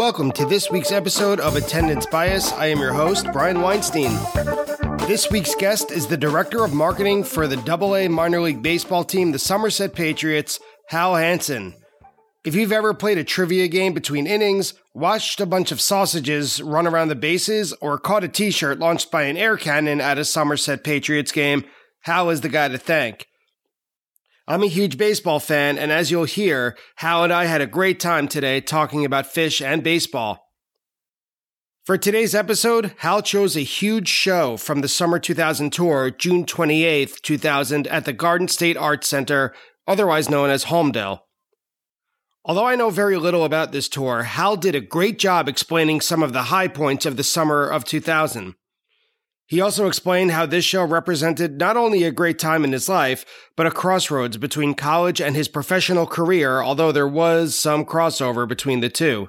welcome 0.00 0.32
to 0.32 0.46
this 0.46 0.70
week's 0.70 0.92
episode 0.92 1.38
of 1.40 1.56
Attendance 1.56 2.06
Bias. 2.06 2.52
I 2.52 2.68
am 2.68 2.78
your 2.78 2.94
host, 2.94 3.30
Brian 3.34 3.60
Weinstein. 3.60 4.18
This 5.06 5.30
week's 5.30 5.54
guest 5.54 5.90
is 5.90 6.06
the 6.06 6.16
Director 6.16 6.64
of 6.64 6.72
Marketing 6.72 7.22
for 7.22 7.46
the 7.46 7.58
AA 7.70 8.08
minor 8.08 8.40
league 8.40 8.62
baseball 8.62 9.04
team, 9.04 9.32
the 9.32 9.38
Somerset 9.38 9.92
Patriots, 9.92 10.58
Hal 10.88 11.16
Hansen. 11.16 11.74
If 12.46 12.54
you've 12.54 12.72
ever 12.72 12.94
played 12.94 13.18
a 13.18 13.24
trivia 13.24 13.68
game 13.68 13.92
between 13.92 14.26
innings, 14.26 14.72
watched 14.94 15.38
a 15.38 15.44
bunch 15.44 15.70
of 15.70 15.82
sausages 15.82 16.62
run 16.62 16.86
around 16.86 17.08
the 17.08 17.14
bases, 17.14 17.74
or 17.82 17.98
caught 17.98 18.24
a 18.24 18.28
t 18.28 18.50
shirt 18.50 18.78
launched 18.78 19.10
by 19.10 19.24
an 19.24 19.36
air 19.36 19.58
cannon 19.58 20.00
at 20.00 20.16
a 20.16 20.24
Somerset 20.24 20.82
Patriots 20.82 21.30
game, 21.30 21.62
Hal 22.04 22.30
is 22.30 22.40
the 22.40 22.48
guy 22.48 22.68
to 22.68 22.78
thank. 22.78 23.26
I'm 24.50 24.64
a 24.64 24.66
huge 24.66 24.98
baseball 24.98 25.38
fan, 25.38 25.78
and 25.78 25.92
as 25.92 26.10
you'll 26.10 26.24
hear, 26.24 26.76
Hal 26.96 27.22
and 27.22 27.32
I 27.32 27.44
had 27.44 27.60
a 27.60 27.68
great 27.68 28.00
time 28.00 28.26
today 28.26 28.60
talking 28.60 29.04
about 29.04 29.32
Phish 29.32 29.64
and 29.64 29.80
baseball. 29.80 30.44
For 31.84 31.96
today's 31.96 32.34
episode, 32.34 32.92
Hal 32.98 33.22
chose 33.22 33.56
a 33.56 33.60
huge 33.60 34.08
show 34.08 34.56
from 34.56 34.80
the 34.80 34.88
Summer 34.88 35.20
2000 35.20 35.72
tour, 35.72 36.10
June 36.10 36.44
28, 36.44 37.20
2000, 37.22 37.86
at 37.86 38.06
the 38.06 38.12
Garden 38.12 38.48
State 38.48 38.76
Arts 38.76 39.06
Center, 39.06 39.54
otherwise 39.86 40.28
known 40.28 40.50
as 40.50 40.64
Holmdel. 40.64 41.20
Although 42.44 42.66
I 42.66 42.74
know 42.74 42.90
very 42.90 43.18
little 43.18 43.44
about 43.44 43.70
this 43.70 43.88
tour, 43.88 44.24
Hal 44.24 44.56
did 44.56 44.74
a 44.74 44.80
great 44.80 45.20
job 45.20 45.48
explaining 45.48 46.00
some 46.00 46.24
of 46.24 46.32
the 46.32 46.42
high 46.50 46.66
points 46.66 47.06
of 47.06 47.16
the 47.16 47.22
summer 47.22 47.68
of 47.68 47.84
2000. 47.84 48.56
He 49.50 49.60
also 49.60 49.88
explained 49.88 50.30
how 50.30 50.46
this 50.46 50.64
show 50.64 50.84
represented 50.84 51.58
not 51.58 51.76
only 51.76 52.04
a 52.04 52.12
great 52.12 52.38
time 52.38 52.62
in 52.62 52.70
his 52.70 52.88
life, 52.88 53.26
but 53.56 53.66
a 53.66 53.72
crossroads 53.72 54.36
between 54.36 54.74
college 54.74 55.20
and 55.20 55.34
his 55.34 55.48
professional 55.48 56.06
career, 56.06 56.62
although 56.62 56.92
there 56.92 57.08
was 57.08 57.58
some 57.58 57.84
crossover 57.84 58.46
between 58.46 58.78
the 58.78 58.88
two. 58.88 59.28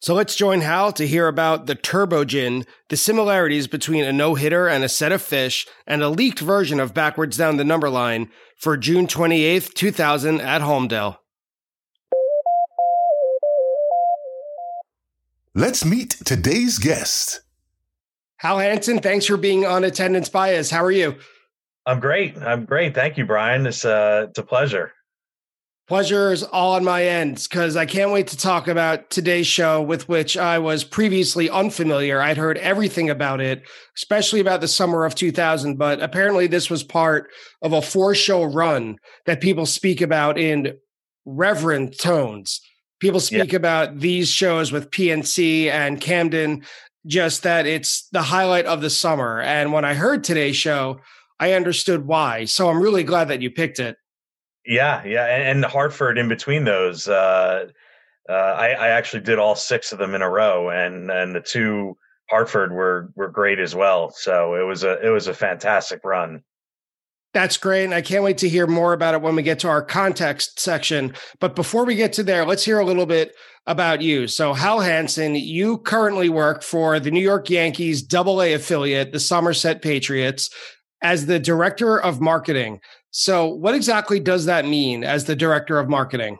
So 0.00 0.14
let's 0.14 0.34
join 0.34 0.62
Hal 0.62 0.90
to 0.94 1.06
hear 1.06 1.28
about 1.28 1.66
the 1.66 1.76
Turbo 1.76 2.24
Gin, 2.24 2.66
the 2.88 2.96
similarities 2.96 3.68
between 3.68 4.02
a 4.02 4.12
no 4.12 4.34
hitter 4.34 4.66
and 4.66 4.82
a 4.82 4.88
set 4.88 5.12
of 5.12 5.22
Phish, 5.22 5.68
and 5.86 6.02
a 6.02 6.08
leaked 6.08 6.40
version 6.40 6.80
of 6.80 6.92
Backwards 6.92 7.36
Down 7.36 7.56
the 7.56 7.62
Number 7.62 7.88
Line 7.88 8.30
for 8.56 8.76
June 8.76 9.06
28th, 9.06 9.74
2000 9.74 10.40
at 10.40 10.60
Holmdel. 10.62 11.18
Let's 15.54 15.84
meet 15.84 16.16
today's 16.24 16.78
guest. 16.78 17.42
Hal 18.40 18.58
Hansen, 18.58 19.00
thanks 19.00 19.26
for 19.26 19.36
being 19.36 19.66
on 19.66 19.84
Attendance 19.84 20.30
Bias. 20.30 20.70
How 20.70 20.82
are 20.82 20.90
you? 20.90 21.14
I'm 21.84 22.00
great. 22.00 22.38
I'm 22.38 22.64
great. 22.64 22.94
Thank 22.94 23.18
you, 23.18 23.26
Brian. 23.26 23.66
It's, 23.66 23.84
uh, 23.84 24.28
it's 24.30 24.38
a 24.38 24.42
pleasure. 24.42 24.92
Pleasure 25.86 26.32
is 26.32 26.42
all 26.42 26.74
on 26.74 26.82
my 26.82 27.04
end 27.04 27.46
because 27.50 27.76
I 27.76 27.84
can't 27.84 28.12
wait 28.12 28.28
to 28.28 28.38
talk 28.38 28.66
about 28.66 29.10
today's 29.10 29.46
show, 29.46 29.82
with 29.82 30.08
which 30.08 30.38
I 30.38 30.58
was 30.58 30.84
previously 30.84 31.50
unfamiliar. 31.50 32.22
I'd 32.22 32.38
heard 32.38 32.56
everything 32.56 33.10
about 33.10 33.42
it, 33.42 33.62
especially 33.98 34.40
about 34.40 34.62
the 34.62 34.68
summer 34.68 35.04
of 35.04 35.14
2000, 35.14 35.76
but 35.76 36.00
apparently 36.00 36.46
this 36.46 36.70
was 36.70 36.82
part 36.82 37.28
of 37.60 37.74
a 37.74 37.82
four 37.82 38.14
show 38.14 38.44
run 38.44 38.96
that 39.26 39.42
people 39.42 39.66
speak 39.66 40.00
about 40.00 40.38
in 40.38 40.78
reverent 41.26 41.98
tones. 41.98 42.62
People 43.00 43.20
speak 43.20 43.52
yeah. 43.52 43.56
about 43.56 43.98
these 43.98 44.30
shows 44.30 44.72
with 44.72 44.90
PNC 44.90 45.70
and 45.70 46.00
Camden, 46.00 46.62
just 47.06 47.42
that 47.42 47.66
it's 47.66 48.08
the 48.08 48.22
highlight 48.22 48.66
of 48.66 48.80
the 48.80 48.90
summer. 48.90 49.40
And 49.40 49.72
when 49.72 49.84
I 49.84 49.94
heard 49.94 50.22
today's 50.22 50.56
show, 50.56 51.00
I 51.38 51.54
understood 51.54 52.06
why. 52.06 52.44
So 52.44 52.68
I'm 52.68 52.82
really 52.82 53.04
glad 53.04 53.28
that 53.28 53.40
you 53.40 53.50
picked 53.50 53.78
it. 53.78 53.96
Yeah, 54.66 55.02
yeah, 55.04 55.26
and, 55.26 55.64
and 55.64 55.64
Hartford 55.64 56.18
in 56.18 56.28
between 56.28 56.64
those. 56.64 57.08
Uh, 57.08 57.68
uh, 58.28 58.32
I, 58.32 58.68
I 58.72 58.88
actually 58.88 59.22
did 59.22 59.38
all 59.38 59.54
six 59.54 59.92
of 59.92 59.98
them 59.98 60.14
in 60.14 60.22
a 60.22 60.30
row, 60.30 60.68
and 60.68 61.10
and 61.10 61.34
the 61.34 61.40
two 61.40 61.96
Hartford 62.28 62.72
were 62.72 63.10
were 63.16 63.28
great 63.28 63.58
as 63.58 63.74
well. 63.74 64.10
So 64.10 64.54
it 64.54 64.64
was 64.64 64.84
a 64.84 65.04
it 65.04 65.08
was 65.08 65.26
a 65.26 65.34
fantastic 65.34 66.00
run. 66.04 66.42
That's 67.32 67.56
great. 67.56 67.84
And 67.84 67.94
I 67.94 68.02
can't 68.02 68.24
wait 68.24 68.38
to 68.38 68.48
hear 68.48 68.66
more 68.66 68.92
about 68.92 69.14
it 69.14 69.22
when 69.22 69.36
we 69.36 69.42
get 69.42 69.60
to 69.60 69.68
our 69.68 69.82
context 69.82 70.58
section. 70.58 71.14
But 71.38 71.54
before 71.54 71.84
we 71.84 71.94
get 71.94 72.12
to 72.14 72.24
there, 72.24 72.44
let's 72.44 72.64
hear 72.64 72.80
a 72.80 72.84
little 72.84 73.06
bit 73.06 73.34
about 73.66 74.02
you. 74.02 74.26
So, 74.26 74.52
Hal 74.52 74.80
Hansen, 74.80 75.36
you 75.36 75.78
currently 75.78 76.28
work 76.28 76.62
for 76.62 76.98
the 76.98 77.10
New 77.10 77.20
York 77.20 77.48
Yankees 77.48 78.02
double 78.02 78.42
A 78.42 78.54
affiliate, 78.54 79.12
the 79.12 79.20
Somerset 79.20 79.80
Patriots, 79.80 80.50
as 81.02 81.26
the 81.26 81.38
director 81.38 82.00
of 82.00 82.20
marketing. 82.20 82.80
So, 83.12 83.46
what 83.46 83.76
exactly 83.76 84.18
does 84.18 84.46
that 84.46 84.66
mean 84.66 85.04
as 85.04 85.26
the 85.26 85.36
director 85.36 85.78
of 85.78 85.88
marketing? 85.88 86.38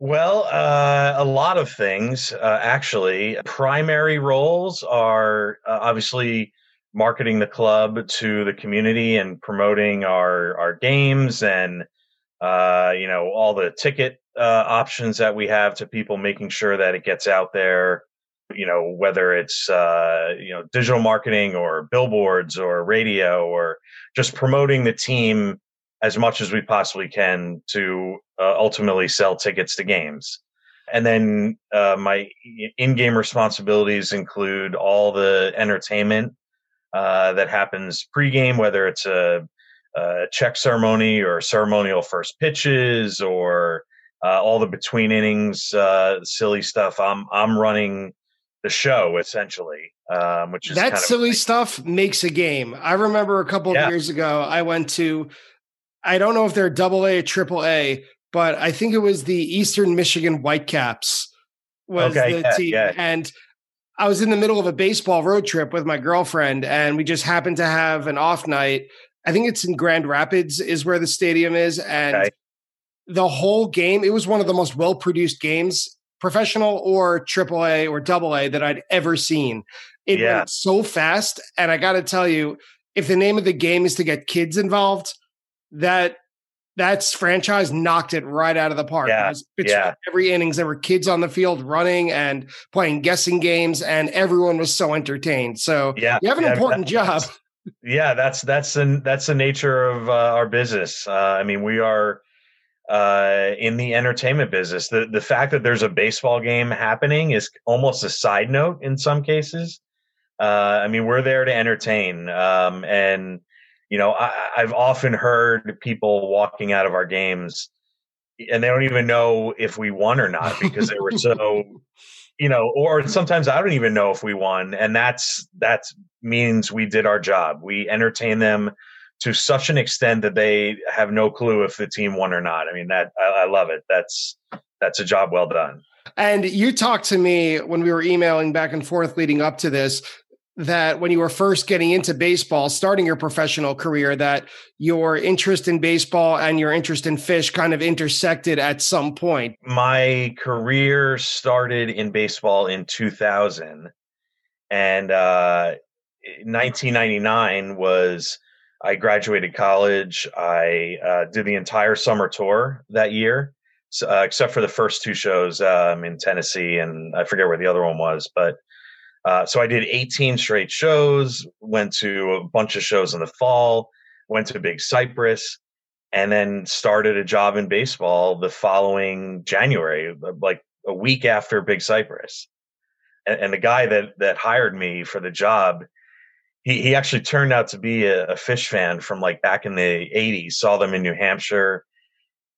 Well, 0.00 0.44
uh, 0.50 1.14
a 1.16 1.24
lot 1.24 1.58
of 1.58 1.70
things, 1.70 2.32
uh, 2.32 2.60
actually. 2.62 3.36
Primary 3.44 4.18
roles 4.18 4.82
are 4.82 5.58
uh, 5.66 5.78
obviously 5.80 6.52
marketing 6.94 7.38
the 7.38 7.46
club 7.46 8.06
to 8.08 8.44
the 8.44 8.52
community 8.52 9.16
and 9.16 9.40
promoting 9.40 10.04
our 10.04 10.58
our 10.58 10.74
games 10.74 11.42
and 11.42 11.84
uh, 12.40 12.92
you 12.96 13.06
know 13.06 13.30
all 13.34 13.54
the 13.54 13.72
ticket 13.78 14.20
uh, 14.38 14.64
options 14.66 15.18
that 15.18 15.34
we 15.34 15.46
have 15.46 15.74
to 15.74 15.86
people, 15.86 16.16
making 16.16 16.48
sure 16.48 16.76
that 16.76 16.94
it 16.94 17.04
gets 17.04 17.26
out 17.26 17.52
there. 17.52 18.02
You 18.54 18.66
know 18.66 18.94
whether 18.98 19.34
it's 19.34 19.68
uh, 19.68 20.34
you 20.38 20.50
know 20.50 20.64
digital 20.72 21.00
marketing 21.00 21.54
or 21.54 21.88
billboards 21.90 22.58
or 22.58 22.84
radio 22.84 23.46
or 23.46 23.78
just 24.16 24.34
promoting 24.34 24.84
the 24.84 24.92
team 24.92 25.60
as 26.02 26.16
much 26.18 26.40
as 26.40 26.50
we 26.50 26.62
possibly 26.62 27.08
can 27.08 27.62
to 27.68 28.16
uh, 28.40 28.54
ultimately 28.56 29.06
sell 29.06 29.36
tickets 29.36 29.76
to 29.76 29.84
games. 29.84 30.40
And 30.92 31.06
then 31.06 31.58
uh, 31.72 31.96
my 31.98 32.28
in-game 32.78 33.16
responsibilities 33.16 34.12
include 34.12 34.74
all 34.74 35.12
the 35.12 35.52
entertainment 35.54 36.34
uh, 36.92 37.32
that 37.34 37.48
happens 37.48 38.06
pregame, 38.16 38.56
whether 38.56 38.86
it's 38.86 39.06
a, 39.06 39.46
a, 39.96 40.24
check 40.32 40.56
ceremony 40.56 41.20
or 41.20 41.40
ceremonial 41.40 42.02
first 42.02 42.38
pitches 42.40 43.20
or 43.20 43.84
uh, 44.24 44.42
all 44.42 44.58
the 44.58 44.66
between 44.66 45.12
innings 45.12 45.72
uh, 45.72 46.18
silly 46.24 46.62
stuff. 46.62 47.00
I'm 47.00 47.26
I'm 47.32 47.58
running 47.58 48.12
the 48.62 48.68
show 48.68 49.16
essentially, 49.18 49.92
um, 50.10 50.52
which 50.52 50.70
is 50.70 50.76
that 50.76 50.98
silly 50.98 51.32
stuff 51.32 51.84
makes 51.84 52.24
a 52.24 52.30
game. 52.30 52.76
I 52.78 52.94
remember 52.94 53.40
a 53.40 53.46
couple 53.46 53.72
yeah. 53.72 53.84
of 53.84 53.90
years 53.90 54.08
ago, 54.08 54.42
I 54.42 54.62
went 54.62 54.90
to. 54.90 55.28
I 56.02 56.18
don't 56.18 56.34
know 56.34 56.46
if 56.46 56.54
they're 56.54 56.70
double 56.70 57.06
A 57.06 57.18
or 57.18 57.22
triple 57.22 57.64
A, 57.64 58.04
but 58.32 58.54
I 58.54 58.72
think 58.72 58.94
it 58.94 58.98
was 58.98 59.24
the 59.24 59.34
Eastern 59.34 59.94
Michigan 59.94 60.40
Whitecaps 60.40 61.32
was 61.86 62.16
okay, 62.16 62.32
the 62.32 62.40
yeah, 62.40 62.56
team, 62.56 62.72
yeah. 62.72 62.92
and 62.96 63.32
I 64.00 64.08
was 64.08 64.22
in 64.22 64.30
the 64.30 64.36
middle 64.36 64.58
of 64.58 64.66
a 64.66 64.72
baseball 64.72 65.22
road 65.22 65.44
trip 65.44 65.74
with 65.74 65.84
my 65.84 65.98
girlfriend, 65.98 66.64
and 66.64 66.96
we 66.96 67.04
just 67.04 67.22
happened 67.22 67.58
to 67.58 67.66
have 67.66 68.06
an 68.06 68.16
off 68.16 68.46
night. 68.46 68.86
I 69.26 69.32
think 69.32 69.46
it's 69.46 69.62
in 69.62 69.76
Grand 69.76 70.06
Rapids, 70.06 70.58
is 70.58 70.86
where 70.86 70.98
the 70.98 71.06
stadium 71.06 71.54
is, 71.54 71.78
and 71.78 72.16
okay. 72.16 72.30
the 73.06 73.28
whole 73.28 73.66
game. 73.66 74.02
It 74.02 74.14
was 74.14 74.26
one 74.26 74.40
of 74.40 74.46
the 74.46 74.54
most 74.54 74.74
well 74.74 74.94
produced 74.94 75.42
games, 75.42 75.98
professional 76.18 76.78
or 76.78 77.26
AAA 77.26 77.90
or 77.90 78.00
Double 78.00 78.34
A, 78.34 78.48
that 78.48 78.62
I'd 78.62 78.82
ever 78.90 79.18
seen. 79.18 79.64
It 80.06 80.18
yeah. 80.18 80.38
went 80.38 80.48
so 80.48 80.82
fast, 80.82 81.38
and 81.58 81.70
I 81.70 81.76
got 81.76 81.92
to 81.92 82.02
tell 82.02 82.26
you, 82.26 82.56
if 82.94 83.06
the 83.06 83.16
name 83.16 83.36
of 83.36 83.44
the 83.44 83.52
game 83.52 83.84
is 83.84 83.96
to 83.96 84.04
get 84.04 84.26
kids 84.26 84.56
involved, 84.56 85.12
that 85.72 86.16
that's 86.80 87.12
franchise 87.12 87.70
knocked 87.70 88.14
it 88.14 88.24
right 88.24 88.56
out 88.56 88.70
of 88.70 88.78
the 88.78 88.84
park. 88.84 89.08
Yeah, 89.08 89.34
yeah. 89.58 89.94
Every 90.08 90.32
innings, 90.32 90.56
there 90.56 90.64
were 90.64 90.76
kids 90.76 91.08
on 91.08 91.20
the 91.20 91.28
field 91.28 91.60
running 91.60 92.10
and 92.10 92.48
playing 92.72 93.02
guessing 93.02 93.38
games, 93.38 93.82
and 93.82 94.08
everyone 94.10 94.56
was 94.56 94.74
so 94.74 94.94
entertained. 94.94 95.60
So 95.60 95.92
yeah, 95.98 96.18
you 96.22 96.30
have 96.30 96.38
an 96.38 96.44
yeah, 96.44 96.52
important 96.52 96.88
job. 96.88 97.22
Yeah, 97.84 98.14
that's 98.14 98.40
that's 98.40 98.72
the 98.72 99.02
that's 99.04 99.26
the 99.26 99.34
nature 99.34 99.84
of 99.84 100.08
uh, 100.08 100.12
our 100.12 100.48
business. 100.48 101.06
Uh, 101.06 101.12
I 101.12 101.44
mean, 101.44 101.62
we 101.62 101.78
are 101.78 102.22
uh, 102.88 103.50
in 103.58 103.76
the 103.76 103.94
entertainment 103.94 104.50
business. 104.50 104.88
The 104.88 105.06
the 105.06 105.20
fact 105.20 105.52
that 105.52 105.62
there's 105.62 105.82
a 105.82 105.88
baseball 105.90 106.40
game 106.40 106.70
happening 106.70 107.32
is 107.32 107.50
almost 107.66 108.02
a 108.02 108.08
side 108.08 108.48
note 108.48 108.82
in 108.82 108.96
some 108.96 109.22
cases. 109.22 109.78
Uh, 110.40 110.80
I 110.82 110.88
mean, 110.88 111.04
we're 111.04 111.20
there 111.20 111.44
to 111.44 111.54
entertain, 111.54 112.30
um, 112.30 112.82
and 112.86 113.40
you 113.90 113.98
know, 113.98 114.12
I, 114.12 114.32
I've 114.56 114.72
often 114.72 115.12
heard 115.12 115.78
people 115.80 116.30
walking 116.30 116.72
out 116.72 116.86
of 116.86 116.94
our 116.94 117.06
games 117.06 117.68
and 118.50 118.62
they 118.62 118.68
don't 118.68 118.84
even 118.84 119.06
know 119.06 119.52
if 119.58 119.76
we 119.76 119.90
won 119.90 120.18
or 120.18 120.28
not 120.28 120.58
because 120.60 120.88
they 120.88 120.98
were 120.98 121.12
so 121.12 121.62
you 122.38 122.48
know 122.48 122.72
or 122.74 123.06
sometimes 123.06 123.48
i 123.48 123.60
don't 123.60 123.72
even 123.72 123.92
know 123.92 124.10
if 124.10 124.22
we 124.22 124.32
won 124.32 124.72
and 124.72 124.96
that's 124.96 125.46
that 125.58 125.82
means 126.22 126.70
we 126.70 126.86
did 126.86 127.06
our 127.06 127.18
job. 127.18 127.60
We 127.62 127.88
entertain 127.88 128.38
them 128.38 128.72
to 129.20 129.32
such 129.32 129.68
an 129.68 129.76
extent 129.76 130.22
that 130.22 130.34
they 130.34 130.78
have 130.92 131.12
no 131.12 131.30
clue 131.30 131.62
if 131.62 131.76
the 131.76 131.86
team 131.86 132.16
won 132.16 132.32
or 132.32 132.40
not. 132.40 132.68
I 132.68 132.72
mean 132.72 132.88
that 132.88 133.12
i, 133.18 133.42
I 133.42 133.46
love 133.46 133.70
it. 133.70 133.84
That's 133.88 134.36
that's 134.80 135.00
a 135.00 135.04
job 135.04 135.30
well 135.32 135.46
done. 135.48 135.82
And 136.16 136.44
you 136.44 136.72
talked 136.72 137.04
to 137.06 137.18
me 137.18 137.58
when 137.58 137.82
we 137.82 137.92
were 137.92 138.02
emailing 138.02 138.52
back 138.52 138.72
and 138.72 138.86
forth 138.86 139.16
leading 139.16 139.42
up 139.42 139.58
to 139.58 139.70
this 139.70 140.02
that 140.60 141.00
when 141.00 141.10
you 141.10 141.18
were 141.18 141.28
first 141.28 141.66
getting 141.66 141.90
into 141.90 142.12
baseball, 142.12 142.68
starting 142.68 143.06
your 143.06 143.16
professional 143.16 143.74
career, 143.74 144.14
that 144.16 144.46
your 144.78 145.16
interest 145.16 145.68
in 145.68 145.78
baseball 145.78 146.38
and 146.38 146.60
your 146.60 146.72
interest 146.72 147.06
in 147.06 147.16
Phish 147.16 147.52
kind 147.52 147.72
of 147.72 147.80
intersected 147.80 148.58
at 148.58 148.82
some 148.82 149.14
point. 149.14 149.56
My 149.62 150.34
career 150.38 151.16
started 151.18 151.88
in 151.90 152.10
baseball 152.10 152.66
in 152.66 152.84
2000, 152.84 153.88
and 154.70 155.10
uh, 155.10 155.74
1999 156.44 157.76
was 157.76 158.38
I 158.82 158.94
graduated 158.96 159.54
college. 159.54 160.28
I 160.36 160.96
uh, 161.04 161.24
did 161.32 161.46
the 161.46 161.54
entire 161.54 161.94
summer 161.94 162.28
tour 162.28 162.84
that 162.90 163.12
year, 163.12 163.54
uh, 164.02 164.22
except 164.24 164.52
for 164.52 164.60
the 164.60 164.68
first 164.68 165.02
two 165.02 165.14
shows 165.14 165.60
um, 165.60 166.04
in 166.04 166.18
Tennessee, 166.18 166.78
and 166.78 167.14
I 167.16 167.24
forget 167.24 167.46
where 167.46 167.58
the 167.58 167.66
other 167.66 167.82
one 167.82 167.98
was, 167.98 168.28
but 168.34 168.56
uh, 169.24 169.44
so 169.44 169.60
I 169.60 169.66
did 169.66 169.84
18 169.84 170.38
straight 170.38 170.70
shows, 170.70 171.46
went 171.60 171.92
to 171.96 172.32
a 172.34 172.44
bunch 172.44 172.76
of 172.76 172.82
shows 172.82 173.14
in 173.14 173.20
the 173.20 173.26
fall, 173.26 173.90
went 174.28 174.46
to 174.48 174.60
Big 174.60 174.80
Cypress, 174.80 175.58
and 176.12 176.32
then 176.32 176.64
started 176.66 177.16
a 177.16 177.24
job 177.24 177.56
in 177.56 177.68
baseball 177.68 178.38
the 178.38 178.48
following 178.48 179.44
January, 179.44 180.14
like 180.40 180.62
a 180.86 180.94
week 180.94 181.24
after 181.24 181.60
Big 181.60 181.82
Cypress. 181.82 182.48
And, 183.26 183.40
and 183.40 183.52
the 183.52 183.58
guy 183.58 183.86
that 183.86 184.18
that 184.18 184.38
hired 184.38 184.74
me 184.74 185.04
for 185.04 185.20
the 185.20 185.30
job, 185.30 185.84
he 186.62 186.80
he 186.80 186.94
actually 186.94 187.22
turned 187.22 187.52
out 187.52 187.68
to 187.68 187.78
be 187.78 188.06
a, 188.06 188.26
a 188.26 188.34
Phish 188.34 188.68
fan 188.68 189.00
from 189.00 189.20
like 189.20 189.42
back 189.42 189.66
in 189.66 189.74
the 189.74 190.10
80s. 190.16 190.52
Saw 190.52 190.78
them 190.78 190.94
in 190.94 191.02
New 191.02 191.14
Hampshire, 191.14 191.84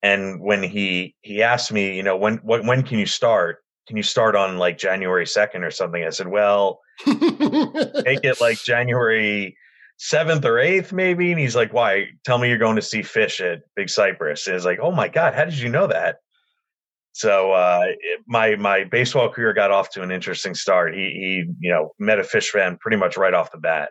and 0.03 0.41
when 0.41 0.63
he 0.63 1.17
he 1.23 1.43
asked 1.43 1.73
me, 1.73 1.97
you 1.97 2.05
know, 2.05 2.17
when 2.17 2.37
when, 2.39 2.67
when 2.69 2.83
can 2.85 3.01
you 3.01 3.07
start? 3.07 3.62
Can 3.89 3.97
you 3.97 4.03
start 4.03 4.37
on 4.37 4.59
like 4.59 4.79
January 4.79 5.25
2nd 5.25 5.67
or 5.67 5.71
something? 5.71 6.05
I 6.05 6.11
said, 6.11 6.29
well, 6.29 6.81
make 7.07 8.25
it 8.25 8.41
like 8.41 8.63
January 8.63 9.57
7th 9.99 10.45
or 10.45 10.55
8th, 10.55 10.93
maybe. 10.93 11.31
And 11.31 11.41
he's 11.41 11.57
like, 11.57 11.73
why? 11.73 12.07
Tell 12.25 12.39
me 12.39 12.49
you're 12.49 12.59
going 12.59 12.77
to 12.77 12.83
see 12.83 13.01
Phish 13.01 13.41
at 13.41 13.63
Big 13.77 13.89
Cypress. 13.89 14.47
And 14.47 14.57
it's 14.57 14.65
like, 14.65 14.79
oh 14.81 14.93
my 14.93 15.09
God, 15.09 15.35
how 15.35 15.45
did 15.45 15.59
you 15.59 15.69
know 15.69 15.87
that? 15.89 16.17
So 17.13 17.53
uh, 17.53 17.85
my 18.27 18.57
my 18.57 18.85
baseball 18.85 19.29
career 19.29 19.53
got 19.53 19.71
off 19.71 19.91
to 19.91 20.03
an 20.03 20.11
interesting 20.11 20.55
start. 20.55 20.95
He 20.95 21.01
he 21.01 21.45
you 21.61 21.71
know 21.71 21.93
met 21.99 22.19
a 22.19 22.23
Phish 22.23 22.49
fan 22.49 22.79
pretty 22.81 22.97
much 22.97 23.17
right 23.17 23.35
off 23.35 23.53
the 23.53 23.59
bat. 23.59 23.91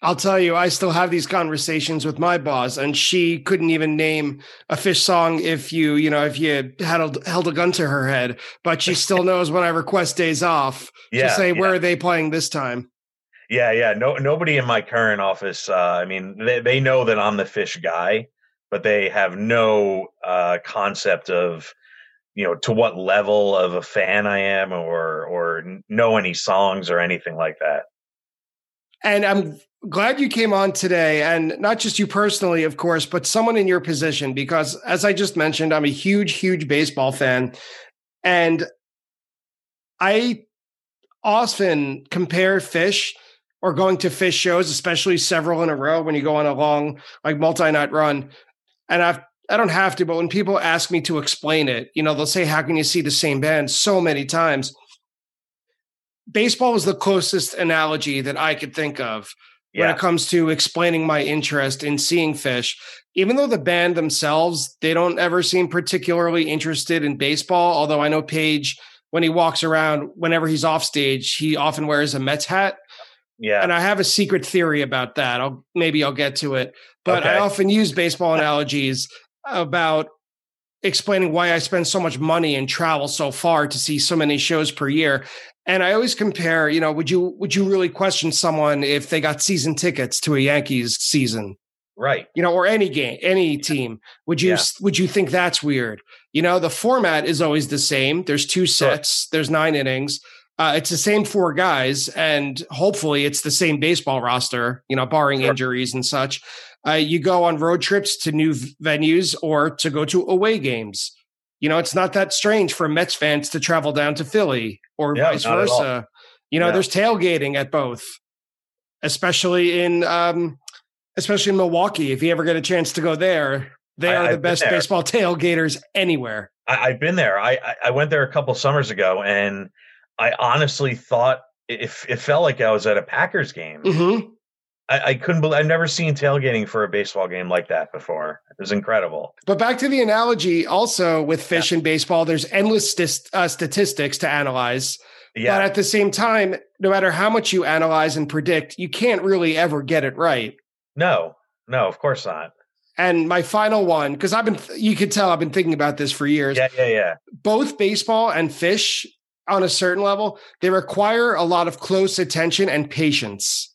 I'll 0.00 0.16
tell 0.16 0.38
you, 0.38 0.56
I 0.56 0.68
still 0.68 0.92
have 0.92 1.10
these 1.10 1.26
conversations 1.26 2.04
with 2.04 2.18
my 2.18 2.38
boss, 2.38 2.76
and 2.76 2.96
she 2.96 3.38
couldn't 3.40 3.70
even 3.70 3.96
name 3.96 4.40
a 4.68 4.76
Phish 4.76 5.00
song 5.00 5.40
if 5.40 5.72
you, 5.72 5.94
you 5.94 6.10
know, 6.10 6.24
if 6.24 6.38
you 6.38 6.72
had 6.80 7.00
a, 7.00 7.12
held 7.26 7.48
a 7.48 7.52
gun 7.52 7.72
to 7.72 7.86
her 7.86 8.08
head. 8.08 8.38
But 8.64 8.80
she 8.80 8.94
still 8.94 9.22
knows 9.24 9.50
when 9.50 9.64
I 9.64 9.68
request 9.68 10.16
days 10.16 10.42
off. 10.42 10.90
Yeah, 11.12 11.28
say, 11.28 11.52
yeah. 11.52 11.60
where 11.60 11.74
are 11.74 11.78
they 11.78 11.96
playing 11.96 12.30
this 12.30 12.48
time? 12.48 12.90
Yeah, 13.50 13.72
yeah. 13.72 13.94
No, 13.94 14.16
nobody 14.16 14.56
in 14.56 14.66
my 14.66 14.82
current 14.82 15.20
office. 15.20 15.68
Uh, 15.68 15.74
I 15.74 16.04
mean, 16.04 16.38
they 16.44 16.60
they 16.60 16.80
know 16.80 17.04
that 17.04 17.18
I'm 17.18 17.36
the 17.36 17.44
Phish 17.44 17.82
guy, 17.82 18.28
but 18.70 18.82
they 18.82 19.08
have 19.08 19.36
no 19.36 20.08
uh, 20.24 20.58
concept 20.64 21.30
of, 21.30 21.72
you 22.34 22.44
know, 22.44 22.54
to 22.56 22.72
what 22.72 22.96
level 22.96 23.56
of 23.56 23.74
a 23.74 23.82
fan 23.82 24.26
I 24.26 24.38
am, 24.38 24.72
or 24.72 25.24
or 25.24 25.80
know 25.88 26.16
any 26.16 26.34
songs 26.34 26.90
or 26.90 27.00
anything 27.00 27.36
like 27.36 27.58
that. 27.60 27.84
And 29.04 29.24
I'm 29.24 29.58
glad 29.88 30.20
you 30.20 30.28
came 30.28 30.52
on 30.52 30.72
today, 30.72 31.22
and 31.22 31.54
not 31.58 31.78
just 31.78 31.98
you 31.98 32.06
personally, 32.06 32.64
of 32.64 32.76
course, 32.76 33.06
but 33.06 33.26
someone 33.26 33.56
in 33.56 33.68
your 33.68 33.80
position, 33.80 34.32
because 34.34 34.74
as 34.82 35.04
I 35.04 35.12
just 35.12 35.36
mentioned, 35.36 35.72
I'm 35.72 35.84
a 35.84 35.88
huge, 35.88 36.32
huge 36.32 36.66
baseball 36.66 37.12
fan. 37.12 37.54
And 38.24 38.64
I 40.00 40.42
often 41.22 42.04
compare 42.10 42.58
Phish 42.58 43.12
or 43.62 43.72
going 43.72 43.98
to 43.98 44.08
Phish 44.08 44.34
shows, 44.34 44.70
especially 44.70 45.18
several 45.18 45.62
in 45.62 45.68
a 45.68 45.76
row 45.76 46.02
when 46.02 46.14
you 46.14 46.22
go 46.22 46.36
on 46.36 46.46
a 46.46 46.54
long, 46.54 47.00
like 47.24 47.38
multi 47.38 47.70
night 47.70 47.92
run. 47.92 48.30
And 48.88 49.02
I've 49.02 49.20
I 49.50 49.56
don't 49.56 49.70
have 49.70 49.96
to, 49.96 50.04
but 50.04 50.16
when 50.16 50.28
people 50.28 50.58
ask 50.58 50.90
me 50.90 51.00
to 51.02 51.18
explain 51.18 51.68
it, 51.68 51.90
you 51.94 52.02
know, 52.02 52.12
they'll 52.12 52.26
say, 52.26 52.44
How 52.44 52.62
can 52.62 52.76
you 52.76 52.84
see 52.84 53.00
the 53.00 53.10
same 53.10 53.40
band 53.40 53.70
so 53.70 54.00
many 54.00 54.24
times? 54.24 54.74
Baseball 56.30 56.72
was 56.72 56.84
the 56.84 56.94
closest 56.94 57.54
analogy 57.54 58.20
that 58.20 58.36
I 58.36 58.54
could 58.54 58.74
think 58.74 59.00
of 59.00 59.34
yeah. 59.72 59.82
when 59.82 59.90
it 59.90 59.98
comes 59.98 60.28
to 60.30 60.50
explaining 60.50 61.06
my 61.06 61.22
interest 61.22 61.82
in 61.82 61.98
seeing 61.98 62.34
Phish. 62.34 62.76
Even 63.14 63.36
though 63.36 63.46
the 63.46 63.58
band 63.58 63.96
themselves, 63.96 64.76
they 64.80 64.94
don't 64.94 65.18
ever 65.18 65.42
seem 65.42 65.68
particularly 65.68 66.48
interested 66.48 67.02
in 67.02 67.16
baseball. 67.16 67.76
Although 67.76 68.00
I 68.00 68.08
know 68.08 68.22
Page, 68.22 68.76
when 69.10 69.22
he 69.22 69.28
walks 69.28 69.62
around, 69.62 70.10
whenever 70.14 70.46
he's 70.46 70.64
off 70.64 70.84
stage, 70.84 71.36
he 71.36 71.56
often 71.56 71.86
wears 71.86 72.14
a 72.14 72.20
Mets 72.20 72.44
hat. 72.44 72.76
Yeah. 73.38 73.62
And 73.62 73.72
I 73.72 73.80
have 73.80 74.00
a 74.00 74.04
secret 74.04 74.44
theory 74.44 74.82
about 74.82 75.14
that. 75.14 75.40
I'll 75.40 75.64
maybe 75.74 76.02
I'll 76.02 76.12
get 76.12 76.36
to 76.36 76.56
it. 76.56 76.74
But 77.04 77.20
okay. 77.20 77.30
I 77.30 77.38
often 77.38 77.68
use 77.68 77.92
baseball 77.92 78.34
analogies 78.34 79.08
about 79.46 80.08
explaining 80.82 81.32
why 81.32 81.52
I 81.52 81.58
spend 81.58 81.86
so 81.86 82.00
much 82.00 82.18
money 82.18 82.54
and 82.54 82.68
travel 82.68 83.08
so 83.08 83.30
far 83.30 83.66
to 83.66 83.78
see 83.78 83.98
so 83.98 84.16
many 84.16 84.38
shows 84.38 84.70
per 84.70 84.88
year. 84.88 85.24
And 85.68 85.82
I 85.82 85.92
always 85.92 86.14
compare, 86.14 86.70
you 86.70 86.80
know, 86.80 86.90
would 86.90 87.10
you 87.10 87.36
would 87.38 87.54
you 87.54 87.62
really 87.62 87.90
question 87.90 88.32
someone 88.32 88.82
if 88.82 89.10
they 89.10 89.20
got 89.20 89.42
season 89.42 89.74
tickets 89.74 90.18
to 90.20 90.34
a 90.34 90.40
Yankees 90.40 90.96
season? 90.98 91.56
Right. 91.94 92.26
You 92.34 92.42
know, 92.42 92.54
or 92.54 92.66
any 92.66 92.88
game, 92.88 93.18
any 93.20 93.58
team. 93.58 94.00
Would 94.26 94.40
you 94.40 94.50
yeah. 94.50 94.62
would 94.80 94.98
you 94.98 95.06
think 95.06 95.30
that's 95.30 95.62
weird? 95.62 96.00
You 96.32 96.40
know, 96.40 96.58
the 96.58 96.70
format 96.70 97.26
is 97.26 97.42
always 97.42 97.68
the 97.68 97.78
same. 97.78 98.24
There's 98.24 98.46
two 98.46 98.66
sets, 98.66 99.24
sure. 99.24 99.28
there's 99.32 99.50
9 99.50 99.74
innings. 99.74 100.20
Uh, 100.58 100.74
it's 100.76 100.90
the 100.90 100.96
same 100.96 101.24
four 101.24 101.52
guys, 101.52 102.08
and 102.08 102.64
hopefully 102.70 103.24
it's 103.24 103.42
the 103.42 103.50
same 103.50 103.78
baseball 103.78 104.20
roster, 104.20 104.82
you 104.88 104.96
know, 104.96 105.06
barring 105.06 105.40
sure. 105.40 105.50
injuries 105.50 105.94
and 105.94 106.04
such. 106.04 106.40
Uh, 106.86 106.92
you 106.92 107.18
go 107.20 107.44
on 107.44 107.58
road 107.58 107.80
trips 107.80 108.16
to 108.16 108.32
new 108.32 108.54
venues 108.82 109.36
or 109.42 109.70
to 109.70 109.90
go 109.90 110.04
to 110.04 110.22
away 110.22 110.58
games. 110.58 111.12
You 111.60 111.68
know, 111.68 111.78
it's 111.78 111.94
not 111.94 112.12
that 112.12 112.32
strange 112.32 112.72
for 112.72 112.88
Mets 112.88 113.14
fans 113.14 113.48
to 113.50 113.60
travel 113.60 113.92
down 113.92 114.14
to 114.16 114.24
Philly 114.24 114.80
or 114.96 115.16
yeah, 115.16 115.30
vice 115.30 115.44
versa. 115.44 116.06
You 116.50 116.60
know, 116.60 116.66
yeah. 116.66 116.72
there's 116.72 116.88
tailgating 116.88 117.56
at 117.56 117.70
both, 117.70 118.04
especially 119.02 119.80
in 119.80 120.04
um, 120.04 120.58
especially 121.16 121.50
in 121.50 121.56
Milwaukee. 121.56 122.12
If 122.12 122.22
you 122.22 122.30
ever 122.30 122.44
get 122.44 122.56
a 122.56 122.60
chance 122.60 122.92
to 122.94 123.00
go 123.00 123.16
there, 123.16 123.72
they 123.98 124.14
are 124.14 124.26
I, 124.26 124.32
the 124.32 124.38
best 124.38 124.62
baseball 124.62 125.02
tailgaters 125.02 125.82
anywhere. 125.94 126.50
I, 126.66 126.90
have 126.90 127.00
been 127.00 127.16
there. 127.16 127.38
I 127.38 127.58
I 127.84 127.90
went 127.90 128.10
there 128.10 128.22
a 128.22 128.32
couple 128.32 128.54
summers 128.54 128.90
ago, 128.90 129.22
and 129.22 129.70
I 130.18 130.32
honestly 130.38 130.94
thought 130.94 131.40
it, 131.68 131.90
it 132.08 132.16
felt 132.18 132.42
like 132.42 132.60
I 132.60 132.70
was 132.70 132.86
at 132.86 132.96
a 132.96 133.02
Packers 133.02 133.52
game. 133.52 133.82
Mm-hmm. 133.82 134.28
I, 134.88 135.00
I, 135.00 135.14
couldn't 135.14 135.42
believe 135.42 135.58
I've 135.58 135.66
never 135.66 135.86
seen 135.86 136.14
tailgating 136.14 136.66
for 136.66 136.82
a 136.84 136.88
baseball 136.88 137.28
game 137.28 137.48
like 137.48 137.68
that 137.68 137.92
before. 137.92 138.40
It 138.50 138.56
was 138.58 138.72
incredible. 138.72 139.34
But 139.46 139.58
back 139.58 139.78
to 139.78 139.88
the 139.88 140.00
analogy, 140.00 140.66
also 140.66 141.22
with 141.22 141.40
Phish 141.40 141.70
yeah. 141.70 141.76
and 141.76 141.84
baseball, 141.84 142.24
there's 142.24 142.46
endless 142.46 142.90
st- 142.90 143.28
uh, 143.32 143.48
statistics 143.48 144.18
to 144.18 144.28
analyze. 144.28 144.98
Yeah. 145.34 145.56
But 145.56 145.64
at 145.64 145.74
the 145.74 145.84
same 145.84 146.10
time, 146.10 146.56
no 146.80 146.90
matter 146.90 147.10
how 147.10 147.30
much 147.30 147.52
you 147.52 147.64
analyze 147.64 148.16
and 148.16 148.28
predict, 148.28 148.78
you 148.78 148.88
can't 148.88 149.22
really 149.22 149.56
ever 149.56 149.82
get 149.82 150.04
it 150.04 150.16
right. 150.16 150.56
No, 150.96 151.36
no, 151.68 151.86
of 151.86 151.98
course 151.98 152.26
not. 152.26 152.52
And 152.96 153.28
my 153.28 153.42
final 153.42 153.86
one, 153.86 154.14
because 154.14 154.32
I've 154.32 154.44
been, 154.44 154.58
you 154.76 154.96
could 154.96 155.12
tell 155.12 155.30
I've 155.30 155.38
been 155.38 155.50
thinking 155.50 155.74
about 155.74 155.98
this 155.98 156.10
for 156.10 156.26
years. 156.26 156.56
Yeah, 156.56 156.68
yeah, 156.76 156.86
yeah. 156.86 157.14
Both 157.32 157.78
baseball 157.78 158.30
and 158.30 158.50
Phish, 158.50 159.06
on 159.46 159.62
a 159.62 159.68
certain 159.68 160.02
level, 160.02 160.38
they 160.60 160.70
require 160.70 161.34
a 161.34 161.44
lot 161.44 161.68
of 161.68 161.78
close 161.78 162.18
attention 162.18 162.68
and 162.68 162.90
patience. 162.90 163.67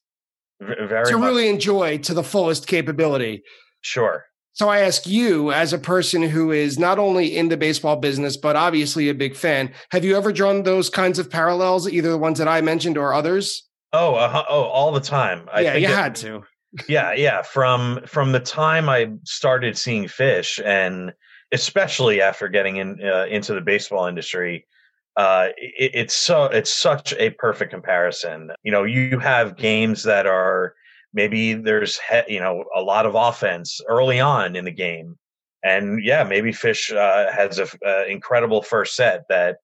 Very 0.64 1.06
to 1.06 1.18
much. 1.18 1.28
really 1.28 1.50
enjoy 1.50 1.98
to 2.00 2.14
the 2.14 2.24
fullest 2.24 2.68
capability. 2.68 3.44
Sure. 3.82 4.26
So 4.56 4.70
I 4.70 4.80
ask 4.82 5.08
you, 5.08 5.52
as 5.52 5.74
a 5.74 5.80
person 5.80 6.22
who 6.22 6.52
is 6.52 6.78
not 6.78 7.00
only 7.00 7.36
in 7.36 7.50
the 7.50 7.58
baseball 7.58 7.96
business, 7.96 8.38
but 8.38 8.56
obviously 8.56 9.10
a 9.10 9.14
big 9.14 9.36
fan, 9.36 9.74
have 9.92 10.06
you 10.06 10.16
ever 10.16 10.32
drawn 10.32 10.62
those 10.62 10.92
kinds 10.92 11.18
of 11.18 11.30
parallels, 11.30 11.90
either 11.90 12.12
the 12.12 12.20
ones 12.20 12.38
that 12.38 12.48
I 12.48 12.62
mentioned 12.62 12.96
or 12.96 13.16
others? 13.16 13.68
Oh, 13.94 14.14
uh, 14.14 14.44
oh, 14.48 14.64
all 14.64 14.92
the 14.92 15.00
time. 15.00 15.50
I 15.52 15.62
yeah, 15.62 15.74
you 15.76 15.88
it, 15.88 15.96
had 15.96 16.16
to. 16.18 16.44
yeah, 16.88 17.14
yeah. 17.14 17.42
From 17.42 18.02
from 18.06 18.32
the 18.32 18.40
time 18.40 18.90
I 18.90 19.12
started 19.24 19.78
seeing 19.78 20.06
Phish, 20.06 20.64
and 20.64 21.14
especially 21.52 22.22
after 22.22 22.48
getting 22.48 22.78
in 22.78 23.00
uh, 23.04 23.26
into 23.26 23.54
the 23.54 23.62
baseball 23.62 24.06
industry, 24.06 24.68
uh, 25.16 25.50
it, 25.58 25.92
it's 25.94 26.16
so 26.16 26.46
it's 26.46 26.74
such 26.74 27.14
a 27.14 27.32
perfect 27.32 27.72
comparison. 27.72 28.52
You 28.64 28.72
know, 28.72 28.84
you 28.84 29.20
have 29.20 29.58
games 29.58 30.04
that 30.04 30.26
are 30.26 30.74
maybe 31.14 31.54
there's 31.54 32.00
he, 32.00 32.36
you 32.36 32.40
know 32.40 32.66
a 32.76 32.82
lot 32.82 33.06
of 33.06 33.16
offense 33.16 33.80
early 33.88 34.20
on 34.20 34.56
in 34.56 34.66
the 34.66 34.72
game, 34.72 35.18
and 35.64 36.04
yeah, 36.04 36.24
maybe 36.24 36.52
Phish 36.52 36.96
uh, 36.96 37.32
has 37.32 37.60
an 37.60 37.68
uh, 37.86 38.06
incredible 38.08 38.64
first 38.64 38.96
set 38.96 39.26
that 39.30 39.58